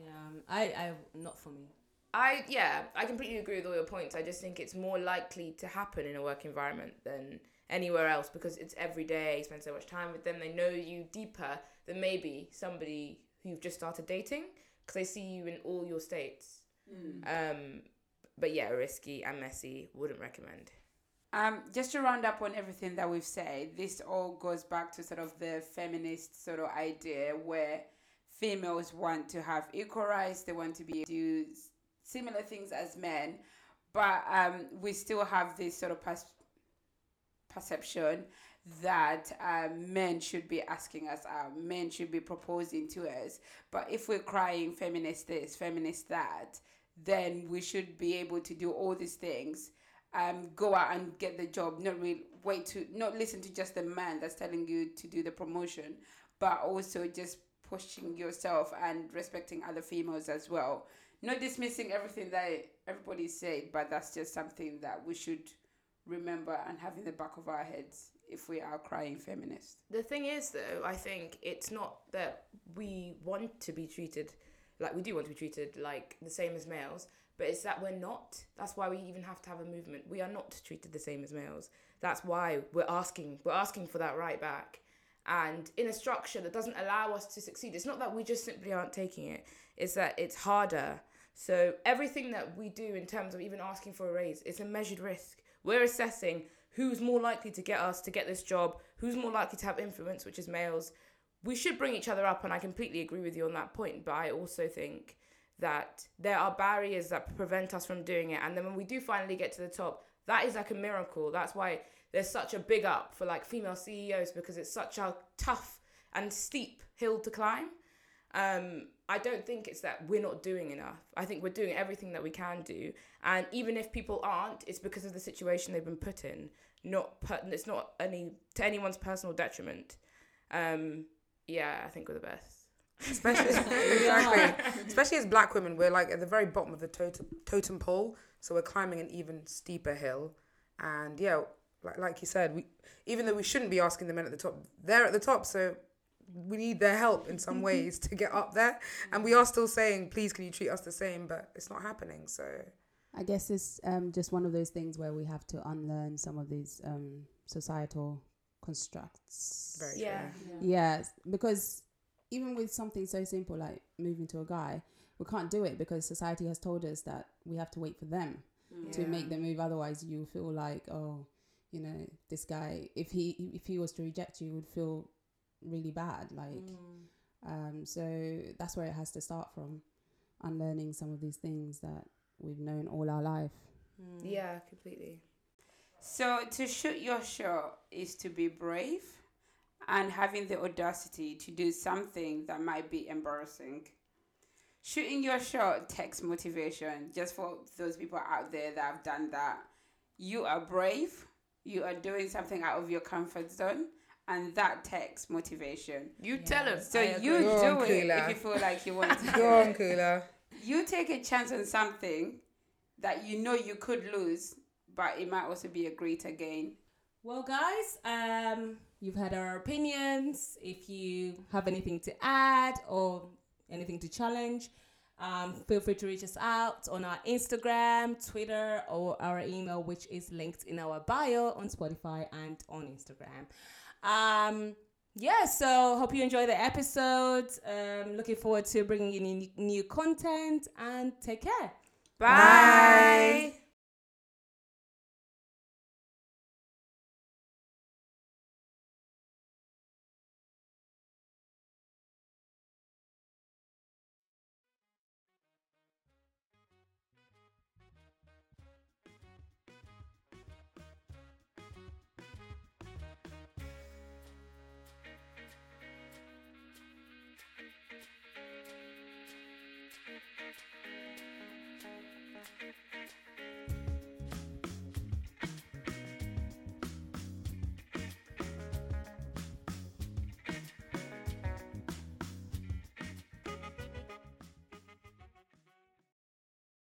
Yeah, 0.03 0.11
um, 0.26 0.42
I 0.48 0.62
I 0.62 0.92
not 1.14 1.38
for 1.38 1.51
me. 1.51 1.68
I 2.12 2.44
yeah, 2.48 2.82
I 2.96 3.05
completely 3.05 3.38
agree 3.38 3.57
with 3.57 3.66
all 3.66 3.74
your 3.74 3.84
points. 3.84 4.14
I 4.14 4.22
just 4.22 4.40
think 4.40 4.59
it's 4.59 4.74
more 4.74 4.98
likely 4.98 5.55
to 5.59 5.66
happen 5.68 6.07
in 6.07 6.16
a 6.16 6.22
work 6.22 6.44
environment 6.44 6.94
than 7.05 7.38
anywhere 7.68 8.09
else 8.09 8.28
because 8.28 8.57
it's 8.57 8.74
every 8.76 9.05
day. 9.05 9.38
You 9.38 9.44
spend 9.44 9.62
so 9.62 9.72
much 9.72 9.86
time 9.86 10.11
with 10.11 10.24
them. 10.24 10.36
They 10.40 10.53
know 10.53 10.68
you 10.68 11.05
deeper 11.12 11.59
than 11.86 12.01
maybe 12.01 12.48
somebody 12.51 13.20
who 13.42 13.51
you've 13.51 13.61
just 13.61 13.76
started 13.76 14.07
dating 14.07 14.44
because 14.91 15.09
they 15.09 15.12
see 15.12 15.26
you 15.26 15.47
in 15.47 15.59
all 15.64 15.86
your 15.86 16.01
states. 16.01 16.62
Um, 17.26 17.82
but 18.38 18.53
yeah, 18.53 18.70
risky 18.70 19.22
and 19.22 19.41
messy. 19.41 19.91
Wouldn't 19.95 20.20
recommend. 20.20 20.72
Um, 21.32 21.61
just 21.72 21.93
to 21.93 22.01
round 22.01 22.24
up 22.24 22.43
on 22.43 22.55
everything 22.57 22.97
that 22.97 23.09
we've 23.09 23.22
said, 23.22 23.76
this 23.76 24.01
all 24.01 24.36
goes 24.41 24.64
back 24.64 24.91
to 24.97 25.05
sort 25.05 25.20
of 25.20 25.38
the 25.38 25.62
feminist 25.74 26.45
sort 26.45 26.59
of 26.59 26.70
idea 26.70 27.34
where 27.45 27.82
females 28.28 28.93
want 28.93 29.28
to 29.28 29.43
have 29.43 29.68
equal 29.72 30.07
rights, 30.07 30.43
they 30.43 30.53
want 30.53 30.74
to 30.76 30.84
be 30.84 31.05
do 31.05 31.47
similar 32.03 32.43
things 32.43 32.72
as 32.72 32.97
men, 32.97 33.38
but 33.93 34.24
um, 34.28 34.66
we 34.80 34.93
still 34.93 35.24
have 35.24 35.57
this 35.57 35.78
sort 35.78 35.93
of 35.93 36.03
pers- 36.03 36.24
perception 37.49 38.24
that 38.82 39.32
um, 39.40 39.92
men 39.92 40.20
should 40.20 40.48
be 40.48 40.62
asking 40.62 41.08
us 41.08 41.22
out, 41.28 41.56
men 41.56 41.90
should 41.90 42.11
be 42.11 42.20
proposing 42.20 42.88
to 42.88 43.08
us. 43.08 43.40
But 43.70 43.86
if 43.90 44.08
we're 44.08 44.18
crying 44.18 44.72
feminist 44.72 45.28
this, 45.28 45.56
feminist 45.56 46.08
that, 46.11 46.58
then 47.02 47.46
we 47.48 47.61
should 47.61 47.98
be 47.98 48.16
able 48.16 48.40
to 48.40 48.54
do 48.54 48.70
all 48.70 48.94
these 48.94 49.14
things 49.14 49.70
um, 50.14 50.48
go 50.56 50.74
out 50.74 50.94
and 50.94 51.16
get 51.18 51.38
the 51.38 51.46
job, 51.46 51.78
not 51.78 52.00
really 52.00 52.24
wait 52.42 52.66
to 52.66 52.86
not 52.92 53.16
listen 53.16 53.40
to 53.42 53.54
just 53.54 53.74
the 53.74 53.82
man 53.82 54.18
that's 54.20 54.34
telling 54.34 54.66
you 54.66 54.90
to 54.96 55.06
do 55.06 55.22
the 55.22 55.30
promotion, 55.30 55.94
but 56.38 56.61
also 56.62 57.06
just 57.06 57.38
pushing 57.62 58.16
yourself 58.16 58.72
and 58.82 59.12
respecting 59.12 59.62
other 59.68 59.82
females 59.82 60.28
as 60.28 60.50
well. 60.50 60.86
Not 61.22 61.38
dismissing 61.38 61.92
everything 61.92 62.30
that 62.30 62.66
everybody 62.88 63.28
said, 63.28 63.64
but 63.72 63.90
that's 63.90 64.14
just 64.14 64.32
something 64.32 64.78
that 64.80 65.02
we 65.06 65.14
should 65.14 65.48
remember 66.06 66.58
and 66.68 66.78
have 66.78 66.96
in 66.96 67.04
the 67.04 67.12
back 67.12 67.36
of 67.36 67.46
our 67.46 67.62
heads 67.62 68.11
if 68.31 68.49
we 68.49 68.61
are 68.61 68.78
crying 68.78 69.16
feminists. 69.16 69.76
The 69.91 70.03
thing 70.03 70.26
is, 70.26 70.51
though, 70.51 70.83
I 70.85 70.95
think 70.95 71.39
it's 71.43 71.70
not 71.70 71.99
that 72.12 72.45
we 72.74 73.16
want 73.24 73.61
to 73.61 73.72
be 73.72 73.87
treated 73.87 74.33
like 74.81 74.95
we 74.97 75.03
do 75.03 75.14
want 75.14 75.26
to 75.26 75.33
be 75.33 75.39
treated 75.39 75.76
like 75.76 76.16
the 76.22 76.31
same 76.31 76.57
as 76.57 76.66
males, 76.66 77.07
but 77.39 77.47
it's 77.47 77.62
that 77.62 77.81
we're 77.81 77.97
not. 77.97 78.43
That's 78.57 78.76
why 78.76 78.89
we 78.89 78.99
even 78.99 79.22
have 79.22 79.41
to 79.43 79.51
have 79.51 79.61
a 79.61 79.64
movement. 79.64 80.05
We 80.09 80.20
are 80.20 80.33
not 80.33 80.61
treated 80.64 80.93
the 80.93 80.99
same 80.99 81.22
as 81.22 81.33
males. 81.33 81.68
That's 82.01 82.24
why 82.24 82.61
we're 82.72 82.87
asking. 82.89 83.39
We're 83.45 83.53
asking 83.53 83.89
for 83.89 83.99
that 83.99 84.16
right 84.16 84.41
back. 84.41 84.81
And 85.26 85.70
in 85.76 85.89
a 85.89 85.93
structure 85.93 86.41
that 86.41 86.53
doesn't 86.53 86.76
allow 86.78 87.12
us 87.12 87.26
to 87.35 87.41
succeed, 87.41 87.74
it's 87.74 87.87
not 87.87 87.99
that 87.99 88.14
we 88.14 88.24
just 88.24 88.45
simply 88.45 88.72
aren't 88.72 88.93
taking 88.93 89.26
it. 89.26 89.47
It's 89.76 89.95
that 89.95 90.18
it's 90.18 90.35
harder. 90.35 91.01
So 91.35 91.74
everything 91.85 92.33
that 92.33 92.57
we 92.57 92.68
do 92.70 92.95
in 92.95 93.07
terms 93.07 93.35
of 93.35 93.41
even 93.41 93.61
asking 93.61 93.93
for 93.93 94.09
a 94.09 94.12
raise, 94.12 94.43
it's 94.45 94.61
a 94.61 94.64
measured 94.64 94.99
risk. 94.99 95.39
We're 95.62 95.85
assessing 95.85 96.45
who's 96.73 97.01
more 97.01 97.21
likely 97.21 97.51
to 97.51 97.62
get 97.62 97.81
us 97.81 98.01
to 98.03 98.11
get 98.11 98.27
this 98.27 98.43
job, 98.43 98.81
who's 98.97 99.16
more 99.16 99.31
likely 99.31 99.59
to 99.59 99.66
have 99.66 99.79
influence, 99.79 100.25
which 100.25 100.39
is 100.39 100.49
males. 100.49 100.93
We 101.43 101.57
should 101.57 101.79
bring 101.79 101.95
each 101.95 102.09
other 102.09 102.27
up, 102.27 102.45
and 102.45 102.53
I 102.53 102.59
completely 102.59 103.01
agree 103.01 103.21
with 103.21 103.37
you 103.37 103.47
on 103.47 103.55
that 103.55 103.73
point. 103.75 104.05
But 104.05 104.12
I 104.12 104.31
also 104.31 104.68
think 104.68 105.16
that 105.59 106.07
there 106.18 106.39
are 106.39 106.53
barriers 106.53 107.09
that 107.09 107.37
prevent 107.37 107.75
us 107.75 107.87
from 107.87 108.03
doing 108.03 108.31
it. 108.31 108.41
And 108.43 108.57
then 108.57 108.64
when 108.64 108.75
we 108.75 108.85
do 108.85 109.01
finally 109.01 109.37
get 109.37 109.53
to 109.53 109.62
the 109.62 109.68
top, 109.68 110.05
that 110.27 110.45
is 110.45 110.55
like 110.55 110.71
a 110.71 110.75
miracle. 110.75 111.31
That's 111.31 111.55
why 111.55 111.81
there's 112.12 112.29
such 112.29 112.55
a 112.55 112.59
big 112.59 112.85
up 112.85 113.14
for 113.14 113.27
like 113.27 113.45
female 113.45 113.77
CEOs 113.77 114.33
because 114.33 114.57
it's 114.57 114.73
such 114.73 114.99
a 114.99 115.14
tough 115.37 115.81
and 116.12 116.33
steep 116.33 116.83
hill 116.95 117.21
to 117.21 117.31
climb. 117.31 117.68
Um, 118.35 118.89
I 119.11 119.18
don't 119.18 119.44
think 119.44 119.66
it's 119.66 119.80
that 119.80 120.08
we're 120.08 120.22
not 120.22 120.40
doing 120.40 120.70
enough. 120.70 121.00
I 121.16 121.24
think 121.24 121.42
we're 121.42 121.48
doing 121.50 121.72
everything 121.72 122.12
that 122.12 122.22
we 122.22 122.30
can 122.30 122.62
do, 122.62 122.92
and 123.24 123.44
even 123.50 123.76
if 123.76 123.90
people 123.92 124.20
aren't, 124.22 124.62
it's 124.68 124.78
because 124.78 125.04
of 125.04 125.12
the 125.12 125.18
situation 125.18 125.72
they've 125.72 125.84
been 125.84 125.96
put 125.96 126.24
in. 126.24 126.48
Not 126.84 127.20
per- 127.20 127.40
it's 127.46 127.66
not 127.66 127.90
any 127.98 128.34
to 128.54 128.64
anyone's 128.64 128.96
personal 128.96 129.34
detriment. 129.34 129.96
Um, 130.52 131.06
yeah, 131.48 131.82
I 131.84 131.88
think 131.88 132.08
we're 132.08 132.14
the 132.14 132.20
best. 132.20 132.61
especially 133.11 133.48
exactly 133.96 134.72
especially 134.86 135.16
as 135.16 135.24
black 135.24 135.54
women 135.54 135.74
we're 135.74 135.90
like 135.90 136.11
at 136.11 136.20
the 136.20 136.26
very 136.26 136.44
bottom 136.44 136.72
of 136.72 136.80
the 136.80 136.86
totem, 136.86 137.26
totem 137.46 137.78
pole 137.78 138.14
so 138.40 138.54
we're 138.54 138.61
climbing 138.62 139.00
an 139.00 139.11
even 139.11 139.40
steeper 139.46 139.94
hill 139.94 140.32
and 140.80 141.18
yeah 141.18 141.40
like, 141.82 141.98
like 141.98 142.20
you 142.20 142.26
said 142.26 142.54
we 142.54 142.66
even 143.06 143.24
though 143.24 143.32
we 143.34 143.42
shouldn't 143.42 143.70
be 143.70 143.80
asking 143.80 144.06
the 144.06 144.12
men 144.12 144.26
at 144.26 144.30
the 144.30 144.36
top 144.36 144.54
they're 144.84 145.06
at 145.06 145.14
the 145.14 145.18
top 145.18 145.46
so 145.46 145.74
we 146.35 146.57
need 146.57 146.81
their 146.81 146.97
help 146.97 147.28
in 147.28 147.39
some 147.39 147.62
ways 147.62 147.99
to 147.99 148.14
get 148.14 148.33
up 148.33 148.55
there 148.55 148.78
and 149.12 149.24
we 149.24 149.35
are 149.35 149.47
still 149.47 149.68
saying 149.68 150.09
please 150.11 150.33
can 150.33 150.45
you 150.45 150.51
treat 150.51 150.68
us 150.68 150.81
the 150.81 150.93
same 150.93 151.26
but 151.26 151.51
it's 151.55 151.70
not 151.70 151.83
happening 151.83 152.26
so 152.26 152.45
I 153.16 153.24
guess 153.24 153.51
it's 153.51 153.81
um, 153.85 154.12
just 154.12 154.31
one 154.33 154.47
of 154.47 154.53
those 154.53 154.70
things 154.70 154.97
where 154.99 155.12
we 155.12 155.24
have 155.24 155.45
to 155.49 155.68
unlearn 155.68 156.16
some 156.16 156.39
of 156.39 156.49
these 156.49 156.81
um, 156.85 157.22
societal 157.47 158.22
constructs. 158.62 159.76
very 159.81 160.01
Yeah. 160.01 160.28
true 160.31 160.59
Yes, 160.61 161.11
because 161.28 161.83
even 162.31 162.55
with 162.55 162.72
something 162.72 163.07
so 163.07 163.24
simple 163.24 163.57
like 163.57 163.83
moving 163.99 164.26
to 164.28 164.41
a 164.41 164.45
guy, 164.45 164.83
we 165.18 165.26
can't 165.26 165.51
do 165.51 165.64
it 165.64 165.76
because 165.76 166.07
society 166.07 166.47
has 166.47 166.59
told 166.59 166.85
us 166.85 167.03
that 167.03 167.26
we 167.45 167.57
have 167.57 167.70
to 167.72 167.81
wait 167.81 167.99
for 167.99 168.05
them 168.05 168.43
to 168.93 169.07
make 169.07 169.28
the 169.28 169.37
move. 169.37 169.59
Otherwise, 169.59 170.05
you 170.05 170.24
feel 170.33 170.51
like, 170.51 170.89
oh, 170.89 171.26
you 171.72 171.81
know, 171.81 172.07
this 172.28 172.45
guy. 172.45 172.89
If 172.95 173.11
he 173.11 173.37
if 173.53 173.66
he 173.66 173.78
was 173.78 173.93
to 173.95 174.03
reject 174.03 174.41
you, 174.41 174.47
you 174.49 174.55
would 174.55 174.68
feel 174.68 175.11
really 175.62 175.90
bad. 175.90 176.32
Like, 176.32 176.68
um, 177.46 177.84
so 177.84 178.40
that's 178.58 178.76
where 178.76 178.86
it 178.86 178.94
has 178.94 179.11
to 179.12 179.20
start 179.20 179.52
from, 179.54 179.80
unlearning 180.42 180.92
some 180.92 181.12
of 181.12 181.20
these 181.20 181.36
things 181.36 181.80
that 181.80 182.04
we've 182.38 182.58
known 182.58 182.86
all 182.86 183.08
our 183.11 183.22
life. 183.22 183.52
Yeah, 184.22 184.58
completely. 184.68 185.18
So 186.00 186.40
to 186.50 186.66
shoot 186.66 187.00
your 187.00 187.22
shot 187.22 187.78
is 187.90 188.14
to 188.16 188.30
be 188.30 188.48
brave 188.48 189.02
and 189.88 190.11
having 190.11 190.48
the 190.48 190.61
audacity 190.61 191.34
to 191.34 191.50
do 191.50 191.72
something 191.72 192.46
that 192.46 192.62
might 192.62 192.90
be 192.90 193.08
embarrassing. 193.08 193.86
Shooting 194.82 195.22
your 195.22 195.38
shot 195.40 195.88
takes 195.88 196.22
motivation. 196.22 197.11
Just 197.14 197.34
for 197.34 197.58
those 197.76 197.96
people 197.96 198.18
out 198.18 198.50
there 198.50 198.72
that 198.74 198.84
have 198.84 199.02
done 199.02 199.30
that, 199.30 199.58
you 200.16 200.44
are 200.44 200.61
brave. 200.61 201.26
You 201.64 201.84
are 201.84 201.94
doing 201.94 202.30
something 202.30 202.62
out 202.62 202.82
of 202.82 202.90
your 202.90 203.00
comfort 203.00 203.52
zone, 203.52 203.86
and 204.29 204.55
that 204.55 204.85
takes 204.85 205.29
motivation. 205.31 206.11
You 206.21 206.39
tell 206.39 206.64
them. 206.64 206.81
So 206.81 207.01
you 207.01 207.41
Go 207.41 207.61
do 207.61 207.81
on, 207.81 207.83
it 207.85 207.89
Kayla. 208.07 208.23
if 208.23 208.29
you 208.29 208.35
feel 208.53 208.61
like 208.61 208.87
you 208.87 208.95
want 208.95 209.18
to. 209.25 209.33
go 209.33 209.61
on 209.61 209.75
Kula. 209.75 210.23
You 210.62 210.85
take 210.87 211.11
a 211.11 211.23
chance 211.23 211.53
on 211.53 211.64
something 211.64 212.35
that 213.01 213.25
you 213.27 213.39
know 213.39 213.55
you 213.55 213.75
could 213.77 214.05
lose, 214.12 214.55
but 214.95 215.12
it 215.18 215.31
might 215.31 215.45
also 215.47 215.68
be 215.68 215.87
a 215.87 215.95
greater 215.95 216.31
gain. 216.31 216.75
Well, 217.23 217.43
guys, 217.43 217.99
um, 218.05 218.77
you've 219.01 219.14
had 219.16 219.35
our 219.35 219.57
opinions. 219.57 220.57
If 220.62 220.89
you 220.89 221.45
have 221.53 221.66
anything 221.66 222.01
to 222.01 222.12
add 222.25 222.75
or 222.89 223.29
anything 223.71 223.99
to 224.01 224.09
challenge, 224.09 224.68
um, 225.18 225.53
feel 225.68 225.81
free 225.81 225.95
to 225.97 226.07
reach 226.07 226.25
us 226.25 226.37
out 226.41 226.89
on 226.89 227.05
our 227.05 227.18
Instagram, 227.27 228.16
Twitter, 228.31 228.83
or 228.91 229.21
our 229.21 229.41
email, 229.41 229.83
which 229.83 230.07
is 230.11 230.33
linked 230.33 230.64
in 230.64 230.79
our 230.79 231.01
bio 231.01 231.53
on 231.53 231.68
Spotify 231.68 232.27
and 232.33 232.57
on 232.71 232.83
Instagram. 232.85 233.47
Um, 234.03 234.74
yeah, 235.16 235.44
so 235.44 235.96
hope 235.98 236.14
you 236.14 236.22
enjoy 236.22 236.46
the 236.46 236.59
episode. 236.59 237.48
Um, 237.66 238.16
looking 238.16 238.36
forward 238.36 238.66
to 238.66 238.84
bringing 238.84 239.12
you 239.12 239.20
new, 239.20 239.48
new 239.57 239.84
content 239.84 240.68
and 240.78 241.12
take 241.20 241.42
care. 241.42 241.72
Bye. 242.18 243.59